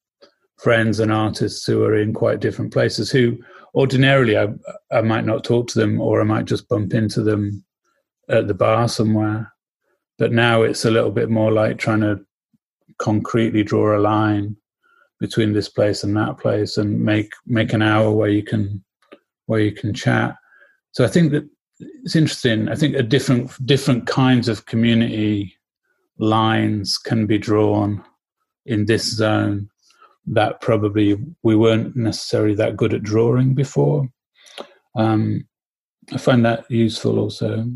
friends 0.59 0.99
and 0.99 1.13
artists 1.13 1.67
who 1.67 1.85
are 1.85 1.95
in 1.95 2.15
quite 2.15 2.41
different 2.41 2.73
places 2.73 3.11
who 3.11 3.39
ordinarily 3.75 4.39
I, 4.39 4.49
I 4.91 5.03
might 5.03 5.27
not 5.27 5.45
talk 5.45 5.69
to 5.69 5.79
them 5.79 6.01
or 6.01 6.21
I 6.21 6.25
might 6.25 6.47
just 6.47 6.69
bump 6.69 6.95
into 6.95 7.23
them 7.23 7.65
at 8.31 8.49
the 8.49 8.55
bar 8.55 8.89
somewhere. 8.89 9.53
But 10.17 10.33
now 10.33 10.63
it's 10.63 10.87
a 10.87 10.91
little 10.91 11.11
bit 11.13 11.29
more 11.29 11.53
like 11.53 11.79
trying 11.79 12.01
to 12.01 12.21
concretely 12.99 13.63
draw 13.63 13.97
a 13.97 14.01
line 14.01 14.57
between 15.21 15.53
this 15.53 15.69
place 15.69 16.03
and 16.03 16.17
that 16.17 16.39
place 16.39 16.79
and 16.79 17.01
make 17.01 17.33
make 17.47 17.73
an 17.73 17.83
hour 17.83 18.11
where 18.11 18.31
you 18.31 18.43
can 18.43 18.83
where 19.47 19.61
you 19.61 19.73
can 19.73 19.93
chat. 19.93 20.35
So 20.93 21.05
I 21.05 21.09
think 21.09 21.33
that 21.33 21.49
it's 21.79 22.17
interesting. 22.17 22.69
I 22.69 22.75
think 22.75 22.97
a 22.97 23.03
different 23.03 23.51
different 23.67 24.07
kinds 24.07 24.49
of 24.49 24.67
community 24.67 25.58
lines 26.19 26.99
can 26.99 27.27
be 27.27 27.39
drawn 27.39 28.05
in 28.67 28.87
this 28.87 29.05
zone 29.05 29.69
that 30.27 30.61
probably 30.61 31.17
we 31.43 31.57
weren't 31.57 31.97
necessarily 31.97 32.55
that 32.55 32.77
good 32.77 32.93
at 32.93 33.03
drawing 33.03 33.55
before. 33.55 34.09
Um, 34.95 35.47
I 36.13 36.19
find 36.19 36.45
that 36.45 36.71
useful 36.71 37.19
also. 37.19 37.67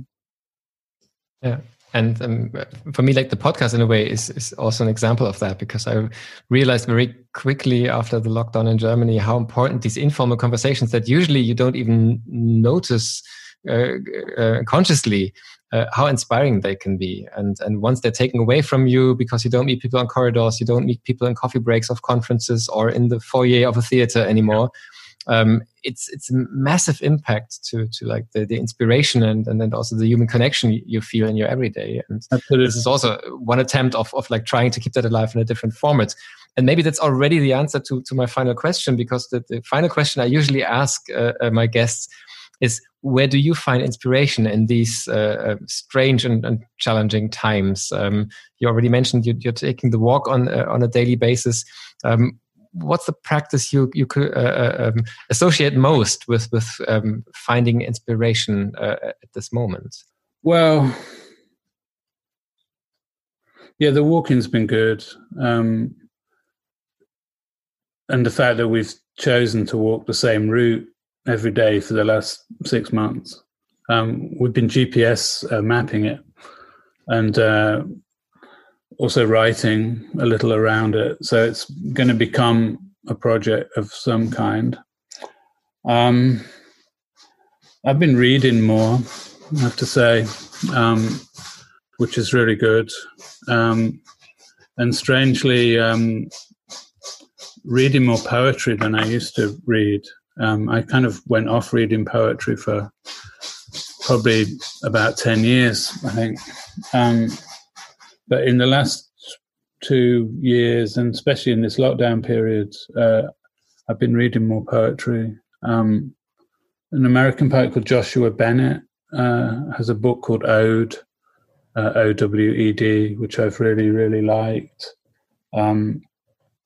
Yeah. 1.43 1.59
And 1.95 2.20
um, 2.22 2.53
for 2.95 3.03
me, 3.03 3.12
like 3.12 3.28
the 3.28 3.36
podcast 3.36 3.74
in 3.74 3.82
a 3.82 3.86
way 3.86 4.09
is, 4.09 4.30
is 4.30 4.55
also 4.55 4.84
an 4.84 4.90
example 4.90 5.26
of 5.26 5.38
that 5.40 5.59
because 5.59 5.86
I 5.86 6.09
realized 6.49 6.86
very 6.86 7.14
quickly 7.34 7.88
after 7.88 8.18
the 8.18 8.30
lockdown 8.30 8.70
in 8.70 8.78
Germany 8.78 9.18
how 9.18 9.36
important 9.36 9.82
these 9.82 9.99
informal 9.99 10.38
conversations 10.38 10.90
that 10.93 11.07
usually 11.07 11.40
you 11.40 11.55
don't 11.55 11.76
even 11.76 12.22
notice 12.26 13.22
uh, 13.68 13.97
uh, 14.38 14.62
consciously 14.64 15.34
uh, 15.73 15.87
how 15.93 16.07
inspiring 16.07 16.61
they 16.61 16.77
can 16.77 16.97
be. 16.99 17.27
And 17.35 17.57
and 17.61 17.83
once 17.83 18.01
they're 18.01 18.11
taken 18.11 18.41
away 18.41 18.62
from 18.62 18.87
you 18.87 19.14
because 19.14 19.45
you 19.45 19.51
don't 19.51 19.66
meet 19.66 19.81
people 19.81 19.99
on 19.99 20.07
corridors, 20.07 20.61
you 20.61 20.66
don't 20.66 20.87
meet 20.87 21.03
people 21.05 21.27
in 21.27 21.35
coffee 21.35 21.59
breaks 21.59 21.91
of 21.91 22.03
conferences 22.03 22.68
or 22.68 22.89
in 22.89 23.09
the 23.09 23.20
foyer 23.20 23.66
of 23.66 23.77
a 23.77 23.83
theater 23.83 24.25
anymore 24.25 24.70
um, 25.27 25.62
it's 25.83 26.09
it's 26.09 26.31
a 26.31 26.35
massive 26.51 27.01
impact 27.03 27.64
to 27.64 27.89
to 27.89 28.07
like 28.07 28.31
the, 28.33 28.45
the 28.45 28.57
inspiration 28.57 29.23
and 29.23 29.47
and 29.47 29.61
then 29.61 29.73
also 29.73 29.97
the 29.97 30.07
human 30.07 30.27
connection 30.27 30.81
you 30.87 31.01
feel 31.01 31.29
in 31.29 31.37
your 31.37 31.49
everyday. 31.49 32.03
And 32.09 32.23
Absolutely. 32.33 32.66
this 32.66 32.77
is 32.77 32.87
also 32.87 33.20
one 33.39 33.61
attempt 33.61 33.95
of 33.95 34.12
of 34.14 34.29
like 34.31 34.47
trying 34.47 34.70
to 34.73 34.81
keep 34.81 34.93
that 34.95 35.05
alive 35.05 35.35
in 35.35 35.41
a 35.41 35.45
different 35.45 35.75
format. 35.75 36.14
And 36.57 36.66
maybe 36.66 36.83
that's 36.83 37.01
already 37.01 37.39
the 37.39 37.53
answer 37.53 37.81
to 37.81 38.03
to 38.03 38.14
my 38.14 38.27
final 38.27 38.55
question 38.55 38.97
because 38.97 39.29
the, 39.29 39.45
the 39.49 39.62
final 39.62 39.89
question 39.89 40.23
I 40.23 40.27
usually 40.27 40.64
ask 40.64 41.03
uh, 41.11 41.33
uh, 41.41 41.51
my 41.51 41.66
guests 41.66 42.09
is 42.62 42.80
where 43.00 43.26
do 43.26 43.38
you 43.38 43.54
find 43.54 43.82
inspiration 43.82 44.46
in 44.46 44.66
these 44.66 45.08
uh, 45.08 45.36
uh, 45.50 45.56
strange 45.66 46.24
and, 46.24 46.46
and, 46.46 46.64
challenging 46.78 47.28
times? 47.28 47.90
Um, 47.92 48.28
you 48.58 48.68
already 48.68 48.88
mentioned 48.88 49.26
you, 49.26 49.34
are 49.46 49.52
taking 49.52 49.90
the 49.90 49.98
walk 49.98 50.28
on 50.28 50.48
uh, 50.48 50.64
on 50.68 50.82
a 50.82 50.88
daily 50.88 51.16
basis. 51.16 51.64
Um, 52.04 52.38
what's 52.72 53.06
the 53.06 53.12
practice 53.12 53.72
you 53.72 53.90
you 53.92 54.06
could 54.06 54.32
uh, 54.34 54.40
uh, 54.40 54.92
um, 54.94 55.04
associate 55.28 55.74
most 55.74 56.28
with 56.28 56.50
with 56.52 56.70
um, 56.86 57.24
finding 57.34 57.82
inspiration 57.82 58.72
uh, 58.78 58.96
at 59.02 59.32
this 59.34 59.52
moment? 59.52 59.96
Well, 60.44 60.94
yeah, 63.80 63.90
the 63.90 64.04
walking's 64.04 64.46
been 64.46 64.68
good, 64.68 65.04
um, 65.40 65.96
and 68.08 68.24
the 68.24 68.30
fact 68.30 68.58
that 68.58 68.68
we've 68.68 68.94
chosen 69.18 69.66
to 69.66 69.76
walk 69.76 70.06
the 70.06 70.14
same 70.14 70.48
route 70.48 70.88
every 71.27 71.51
day 71.51 71.81
for 71.81 71.95
the 71.95 72.05
last 72.05 72.45
six 72.64 72.93
months. 72.93 73.43
Um, 73.89 74.31
we've 74.39 74.53
been 74.53 74.68
GPS 74.68 75.51
uh, 75.53 75.62
mapping 75.62 76.07
it, 76.07 76.20
and 77.09 77.39
uh, 77.39 77.85
also 78.99 79.27
writing 79.27 80.09
a 80.18 80.27
little 80.27 80.53
around 80.53 80.95
it. 80.95 81.18
So 81.25 81.45
it's 81.45 81.70
going 81.93 82.09
to 82.09 82.14
become 82.14 82.79
a 83.09 83.14
project 83.14 83.77
of 83.77 83.93
some 83.93 84.31
kind. 84.31 84.79
Um, 85.85 86.41
I've 87.85 87.99
been 87.99 88.16
reading 88.16 88.62
more, 88.62 89.01
I 89.57 89.61
have 89.61 89.77
to 89.77 89.87
say, 89.87 90.25
um, 90.73 91.20
which 91.99 92.16
is 92.16 92.33
really 92.33 92.55
good. 92.55 92.91
Um, 93.49 94.01
and 94.79 94.95
strangely, 94.95 95.79
um, 95.79 96.29
reading 97.64 98.05
more 98.05 98.18
poetry 98.18 98.77
than 98.77 98.95
I 98.95 99.07
used 99.07 99.35
to 99.37 99.61
read. 99.66 100.03
Um, 100.41 100.68
I 100.68 100.83
kind 100.83 101.05
of 101.05 101.20
went 101.26 101.49
off 101.49 101.72
reading 101.72 102.05
poetry 102.05 102.57
for 102.57 102.91
probably 104.01 104.47
about 104.85 105.16
10 105.16 105.45
years, 105.45 105.93
I 106.05 106.11
think. 106.11 106.39
Um, 106.93 107.28
but 108.28 108.47
in 108.47 108.59
the 108.59 108.66
last 108.66 109.11
two 109.83 110.33
years, 110.41 110.97
and 110.97 111.14
especially 111.14 111.53
in 111.53 111.62
this 111.62 111.78
lockdown 111.78 112.24
period, 112.24 112.74
uh, 112.97 113.22
I've 113.89 113.99
been 113.99 114.14
reading 114.14 114.47
more 114.47 114.64
poetry. 114.64 115.37
Um, 115.62 116.14
an 116.93 117.07
American 117.07 117.51
poet 117.51 117.72
called 117.72 117.87
Joshua 117.87 118.30
Bennett 118.30 118.83
uh, 119.12 119.70
has 119.76 119.89
a 119.89 119.95
book 119.95 120.22
called 120.22 120.45
Owed, 120.45 120.97
uh, 121.76 121.93
O 121.95 122.12
W 122.12 122.51
E 122.51 122.72
D, 122.72 123.14
which 123.16 123.39
I've 123.39 123.61
really, 123.61 123.91
really 123.91 124.22
liked. 124.22 124.95
Um, 125.55 126.03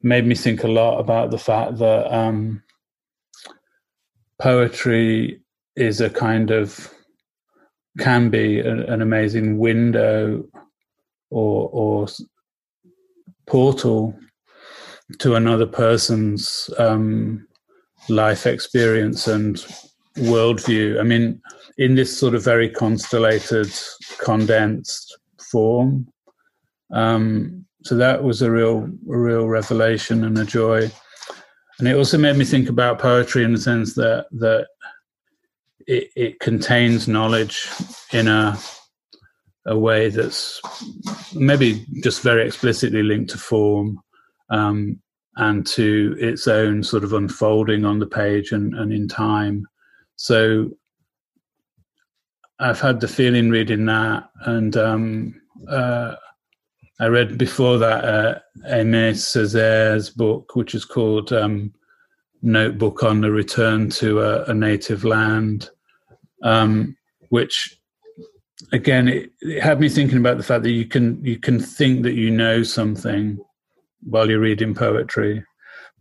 made 0.02 0.26
me 0.26 0.34
think 0.34 0.62
a 0.62 0.68
lot 0.68 0.98
about 0.98 1.30
the 1.30 1.38
fact 1.38 1.78
that 1.78 2.14
um, 2.14 2.62
poetry 4.38 5.40
is 5.76 6.00
a 6.00 6.10
kind 6.10 6.50
of 6.50 6.92
can 7.98 8.28
be 8.30 8.60
a, 8.60 8.72
an 8.92 9.02
amazing 9.02 9.58
window 9.58 10.44
or 11.30 11.70
or 11.72 12.06
portal 13.46 14.18
to 15.18 15.34
another 15.34 15.66
person's 15.66 16.68
um, 16.78 17.46
life 18.08 18.46
experience 18.46 19.28
and 19.28 19.56
worldview. 20.16 20.98
I 20.98 21.02
mean, 21.04 21.40
in 21.78 21.94
this 21.94 22.16
sort 22.16 22.34
of 22.34 22.42
very 22.42 22.68
constellated, 22.68 23.72
condensed 24.24 25.16
form. 25.50 26.08
Um, 26.92 27.66
so 27.84 27.96
that 27.96 28.24
was 28.24 28.42
a 28.42 28.50
real, 28.50 28.88
a 29.10 29.18
real 29.18 29.46
revelation 29.46 30.24
and 30.24 30.36
a 30.38 30.44
joy. 30.44 30.90
And 31.78 31.88
it 31.88 31.96
also 31.96 32.16
made 32.18 32.36
me 32.36 32.44
think 32.44 32.68
about 32.68 32.98
poetry 32.98 33.44
in 33.44 33.52
the 33.52 33.60
sense 33.60 33.94
that 33.94 34.26
that 34.32 34.66
it, 35.86 36.10
it 36.16 36.40
contains 36.40 37.06
knowledge 37.06 37.68
in 38.12 38.28
a 38.28 38.58
a 39.66 39.76
way 39.76 40.08
that's 40.08 40.60
maybe 41.34 41.84
just 42.02 42.22
very 42.22 42.46
explicitly 42.46 43.02
linked 43.02 43.30
to 43.30 43.38
form 43.38 44.00
um, 44.50 45.00
and 45.36 45.66
to 45.66 46.16
its 46.20 46.46
own 46.46 46.82
sort 46.82 47.04
of 47.04 47.12
unfolding 47.12 47.84
on 47.84 47.98
the 47.98 48.06
page 48.06 48.52
and, 48.52 48.74
and 48.74 48.92
in 48.92 49.08
time. 49.08 49.66
So 50.14 50.70
I've 52.58 52.80
had 52.80 53.00
the 53.00 53.08
feeling 53.08 53.50
reading 53.50 53.84
that, 53.86 54.30
and 54.46 54.76
um, 54.76 55.40
uh, 55.68 56.14
I 56.98 57.06
read 57.06 57.36
before 57.36 57.78
that 57.78 58.04
uh, 58.04 58.38
Aimé 58.70 59.12
Césaire's 59.12 60.08
book, 60.10 60.56
which 60.56 60.74
is 60.74 60.84
called 60.84 61.32
um, 61.32 61.72
Notebook 62.42 63.02
on 63.02 63.20
the 63.20 63.30
Return 63.30 63.90
to 63.90 64.20
a, 64.20 64.44
a 64.44 64.54
Native 64.54 65.04
Land, 65.04 65.68
um, 66.42 66.96
which 67.28 67.76
again, 68.72 69.08
it, 69.08 69.32
it, 69.40 69.62
had 69.62 69.80
me 69.80 69.88
thinking 69.88 70.18
about 70.18 70.36
the 70.36 70.42
fact 70.42 70.62
that 70.62 70.70
you 70.70 70.86
can 70.86 71.22
you 71.24 71.38
can 71.38 71.60
think 71.60 72.02
that 72.02 72.14
you 72.14 72.30
know 72.30 72.62
something 72.62 73.38
while 74.02 74.28
you're 74.28 74.40
reading 74.40 74.74
poetry 74.74 75.44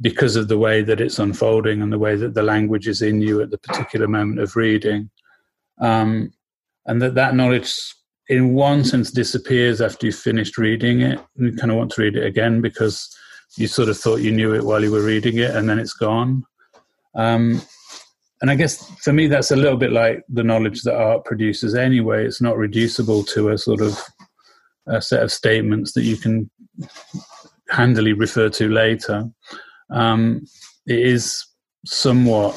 because 0.02 0.36
of 0.36 0.48
the 0.48 0.58
way 0.58 0.82
that 0.82 1.00
it's 1.00 1.20
unfolding 1.20 1.82
and 1.82 1.92
the 1.92 2.00
way 2.00 2.16
that 2.16 2.34
the 2.34 2.44
language 2.44 2.88
is 2.88 3.02
in 3.02 3.22
you 3.22 3.42
at 3.42 3.50
the 3.50 3.58
particular 3.58 4.08
moment 4.08 4.40
of 4.40 4.56
reading, 4.56 5.10
um, 5.80 6.32
and 6.86 7.02
that 7.02 7.16
that 7.16 7.36
knowledge, 7.36 7.74
in 8.30 8.54
one 8.54 8.84
sense, 8.84 9.12
disappears 9.12 9.82
after 9.82 10.08
you've 10.08 10.16
finished 10.16 10.58
reading 10.58 11.02
it. 11.02 11.20
And 11.38 11.48
you 11.48 11.58
kind 11.58 11.72
of 11.72 11.78
want 11.78 11.92
to 11.92 12.02
read 12.02 12.16
it 12.16 12.26
again 12.26 12.62
because 12.62 13.16
you 13.58 13.68
sort 13.68 13.90
of 13.90 13.98
thought 13.98 14.22
you 14.22 14.32
knew 14.32 14.54
it 14.54 14.64
while 14.64 14.84
you 14.84 14.92
were 14.92 15.04
reading 15.04 15.38
it, 15.38 15.56
and 15.56 15.70
then 15.70 15.80
it's 15.80 15.94
gone. 15.94 16.44
Um, 17.16 17.62
and 18.42 18.52
I 18.52 18.56
guess 18.56 18.90
for 19.02 19.14
me, 19.14 19.28
that's 19.28 19.52
a 19.52 19.56
little 19.56 19.78
bit 19.78 19.92
like 19.92 20.24
the 20.28 20.44
knowledge 20.44 20.82
that 20.84 20.96
art 20.96 21.24
produces 21.24 21.74
anyway. 21.74 22.26
It's 22.26 22.42
not 22.42 22.58
reducible 22.58 23.24
to 23.26 23.50
a 23.50 23.58
sort 23.58 23.82
of 23.82 24.00
a 24.88 25.02
set 25.02 25.24
of 25.24 25.32
statements 25.32 25.94
that 25.94 26.04
you 26.04 26.18
can 26.18 26.50
handily 27.70 28.14
refer 28.14 28.50
to 28.50 28.70
later. 28.70 29.24
Um, 29.90 30.46
it 30.86 31.00
is 31.00 31.44
somewhat 31.86 32.54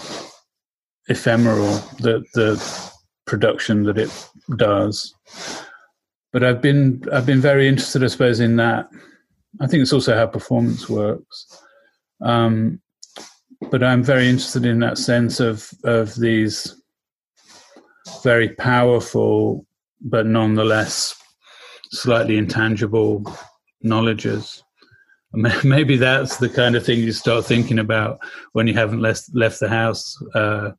ephemeral, 1.08 1.72
the, 2.00 2.24
the 2.34 2.92
production 3.26 3.84
that 3.84 3.98
it 3.98 4.28
does. 4.56 5.14
But 6.32 6.44
I've 6.44 6.60
been 6.60 7.02
I've 7.12 7.26
been 7.26 7.40
very 7.40 7.68
interested, 7.68 8.04
I 8.04 8.08
suppose, 8.08 8.40
in 8.40 8.56
that. 8.56 8.88
I 9.60 9.66
think 9.66 9.82
it's 9.82 9.92
also 9.92 10.14
how 10.14 10.26
performance 10.26 10.88
works. 10.88 11.62
Um, 12.20 12.80
but 13.70 13.82
I'm 13.82 14.02
very 14.02 14.28
interested 14.28 14.66
in 14.66 14.80
that 14.80 14.98
sense 14.98 15.40
of 15.40 15.70
of 15.84 16.14
these 16.16 16.74
very 18.22 18.50
powerful 18.50 19.66
but 20.00 20.26
nonetheless 20.26 21.14
slightly 21.90 22.36
intangible 22.36 23.24
knowledges. 23.82 24.62
Maybe 25.64 25.96
that's 25.96 26.38
the 26.38 26.48
kind 26.48 26.74
of 26.74 26.84
thing 26.84 27.00
you 27.00 27.12
start 27.12 27.44
thinking 27.44 27.78
about 27.78 28.18
when 28.52 28.66
you 28.66 28.74
haven't 28.74 29.00
left 29.00 29.28
left 29.34 29.60
the 29.60 29.68
house, 29.68 30.16
uh, 30.34 30.70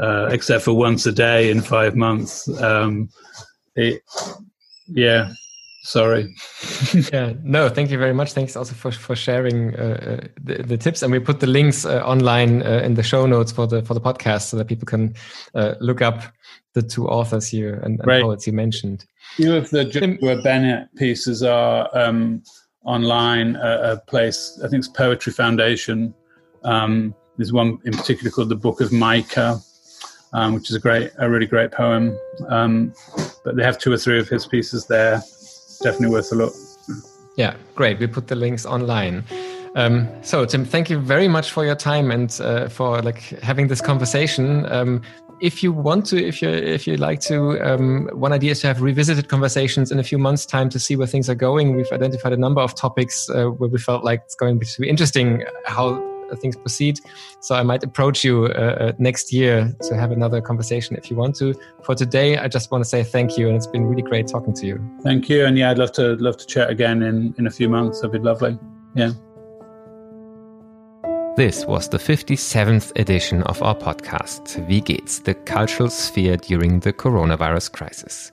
uh, 0.00 0.28
except 0.30 0.64
for 0.64 0.74
once 0.74 1.06
a 1.06 1.12
day 1.12 1.50
in 1.50 1.60
five 1.60 1.94
months. 1.94 2.48
Um, 2.60 3.08
it, 3.76 4.02
yeah, 4.86 5.32
sorry. 5.82 6.34
Yeah 7.12 7.32
no 7.42 7.68
thank 7.68 7.90
you 7.90 7.98
very 7.98 8.12
much. 8.12 8.32
Thanks 8.32 8.56
also 8.56 8.74
for 8.74 8.90
for 8.90 9.14
sharing 9.14 9.74
uh, 9.76 10.20
uh, 10.22 10.26
the, 10.42 10.62
the, 10.62 10.76
tips. 10.76 11.02
And 11.02 11.12
we 11.12 11.18
put 11.18 11.40
the 11.40 11.46
links 11.46 11.84
uh, 11.84 12.02
online 12.04 12.62
uh, 12.62 12.82
in 12.84 12.94
the 12.94 13.02
show 13.02 13.26
notes 13.26 13.52
for 13.52 13.66
the 13.66 13.82
for 13.82 13.94
the 13.94 14.00
podcast 14.00 14.48
so 14.48 14.56
that 14.56 14.66
people 14.66 14.86
can 14.86 15.14
uh, 15.54 15.74
look 15.80 16.02
up 16.02 16.22
the 16.72 16.82
two 16.82 17.06
authors 17.08 17.46
here 17.48 17.74
and, 17.84 18.00
and 18.00 18.22
poets 18.22 18.46
you 18.46 18.52
mentioned. 18.52 19.04
Few 19.36 19.54
of 19.54 19.70
the 19.70 19.84
Joshua 19.84 20.42
Bennett 20.42 20.88
pieces 20.96 21.42
are 21.42 21.88
um, 21.96 22.42
online 22.84 23.56
a 23.56 23.98
place 24.06 24.60
i 24.62 24.68
think 24.68 24.80
it's 24.80 24.88
poetry 24.88 25.32
foundation. 25.32 26.14
Um, 26.64 27.14
there's 27.36 27.52
one 27.52 27.78
in 27.84 27.92
particular 27.92 28.30
called 28.30 28.48
the 28.48 28.56
book 28.56 28.80
of 28.80 28.92
micah 28.92 29.60
um, 30.34 30.54
which 30.54 30.68
is 30.70 30.76
a 30.76 30.80
great 30.80 31.10
a 31.18 31.30
really 31.30 31.46
great 31.46 31.72
poem 31.72 32.18
um, 32.48 32.92
but 33.44 33.56
they 33.56 33.62
have 33.62 33.78
two 33.78 33.92
or 33.92 33.96
three 33.96 34.18
of 34.18 34.28
his 34.28 34.46
pieces 34.46 34.86
there 34.86 35.22
definitely 35.82 36.08
worth 36.08 36.32
a 36.32 36.34
look. 36.34 36.54
Yeah, 37.36 37.54
great. 37.74 37.98
We 37.98 38.06
put 38.06 38.28
the 38.28 38.34
links 38.34 38.66
online. 38.66 39.24
Um, 39.76 40.08
so 40.22 40.44
Tim, 40.44 40.64
thank 40.64 40.88
you 40.88 40.98
very 40.98 41.28
much 41.28 41.50
for 41.50 41.64
your 41.64 41.74
time 41.74 42.10
and 42.10 42.40
uh, 42.40 42.68
for 42.68 43.02
like 43.02 43.20
having 43.40 43.66
this 43.68 43.80
conversation. 43.80 44.70
Um, 44.72 45.02
if 45.40 45.62
you 45.64 45.72
want 45.72 46.06
to, 46.06 46.24
if 46.24 46.40
you 46.40 46.48
if 46.48 46.86
you 46.86 46.96
like 46.96 47.20
to, 47.22 47.60
um, 47.60 48.08
one 48.12 48.32
idea 48.32 48.52
is 48.52 48.60
to 48.60 48.68
have 48.68 48.80
revisited 48.80 49.28
conversations 49.28 49.90
in 49.90 49.98
a 49.98 50.04
few 50.04 50.16
months' 50.16 50.46
time 50.46 50.68
to 50.70 50.78
see 50.78 50.94
where 50.94 51.08
things 51.08 51.28
are 51.28 51.34
going. 51.34 51.74
We've 51.76 51.90
identified 51.90 52.32
a 52.32 52.36
number 52.36 52.60
of 52.60 52.74
topics 52.76 53.28
uh, 53.28 53.46
where 53.46 53.68
we 53.68 53.78
felt 53.78 54.04
like 54.04 54.22
it's 54.24 54.36
going 54.36 54.60
to 54.60 54.80
be 54.80 54.88
interesting 54.88 55.44
how 55.66 56.00
things 56.40 56.56
proceed. 56.56 57.00
So 57.40 57.54
I 57.54 57.62
might 57.62 57.82
approach 57.82 58.24
you 58.24 58.46
uh, 58.46 58.48
uh, 58.48 58.92
next 58.98 59.32
year 59.32 59.74
to 59.82 59.96
have 59.96 60.10
another 60.10 60.40
conversation 60.40 60.96
if 60.96 61.10
you 61.10 61.16
want 61.16 61.36
to. 61.36 61.54
For 61.82 61.94
today, 61.94 62.38
I 62.38 62.48
just 62.48 62.70
want 62.70 62.84
to 62.84 62.88
say 62.88 63.02
thank 63.02 63.36
you, 63.38 63.48
and 63.48 63.56
it's 63.56 63.66
been 63.66 63.86
really 63.86 64.02
great 64.02 64.26
talking 64.28 64.54
to 64.54 64.66
you. 64.66 64.80
Thank 65.02 65.28
you, 65.28 65.44
and 65.44 65.56
yeah, 65.58 65.70
I'd 65.70 65.78
love 65.78 65.92
to 65.92 66.16
love 66.16 66.36
to 66.38 66.46
chat 66.46 66.70
again 66.70 67.02
in 67.02 67.34
in 67.38 67.46
a 67.46 67.50
few 67.50 67.68
months. 67.68 68.00
That'd 68.00 68.12
be 68.12 68.18
lovely. 68.18 68.58
Yeah. 68.94 69.12
This 71.36 71.66
was 71.66 71.88
the 71.88 71.98
57th 71.98 72.92
edition 72.94 73.42
of 73.42 73.60
our 73.60 73.74
podcast, 73.74 74.64
Wie 74.68 74.80
geht's? 74.80 75.18
The 75.18 75.34
Cultural 75.34 75.90
Sphere 75.90 76.36
During 76.36 76.78
the 76.78 76.92
Coronavirus 76.92 77.72
Crisis. 77.72 78.30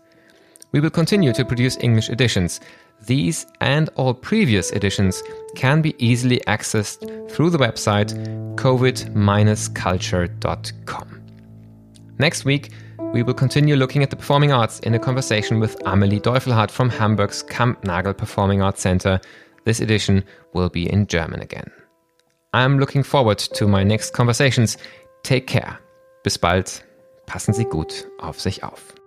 We 0.72 0.80
will 0.80 0.92
continue 0.92 1.34
to 1.34 1.44
produce 1.44 1.78
English 1.82 2.12
editions. 2.12 2.60
These 3.06 3.46
and 3.60 3.90
all 3.96 4.14
previous 4.14 4.72
editions 4.72 5.22
can 5.56 5.82
be 5.82 5.96
easily 5.98 6.40
accessed 6.48 7.30
through 7.32 7.50
the 7.50 7.58
website 7.58 8.14
covid-culture.com. 8.56 11.22
Next 12.20 12.46
week, 12.46 12.70
we 13.14 13.24
will 13.24 13.34
continue 13.34 13.76
looking 13.76 14.04
at 14.04 14.10
the 14.10 14.16
performing 14.16 14.54
arts 14.54 14.80
in 14.82 14.94
a 14.94 15.00
conversation 15.00 15.60
with 15.60 15.76
Amelie 15.86 16.20
Deuflhard 16.20 16.72
from 16.72 16.90
Hamburg's 16.90 17.44
Kampnagel 17.44 18.16
Performing 18.16 18.62
Arts 18.62 18.82
Center. 18.82 19.20
This 19.66 19.82
edition 19.82 20.24
will 20.54 20.70
be 20.70 20.90
in 20.90 21.08
German 21.08 21.42
again. 21.42 21.70
I'm 22.54 22.80
looking 22.80 23.04
forward 23.04 23.40
to 23.40 23.68
my 23.68 23.84
next 23.84 24.14
conversations. 24.14 24.78
Take 25.24 25.48
care. 25.48 25.78
Bis 26.24 26.38
bald. 26.38 26.84
Passen 27.26 27.54
Sie 27.54 27.66
gut 27.66 28.08
auf 28.20 28.40
sich 28.40 28.64
auf. 28.64 29.01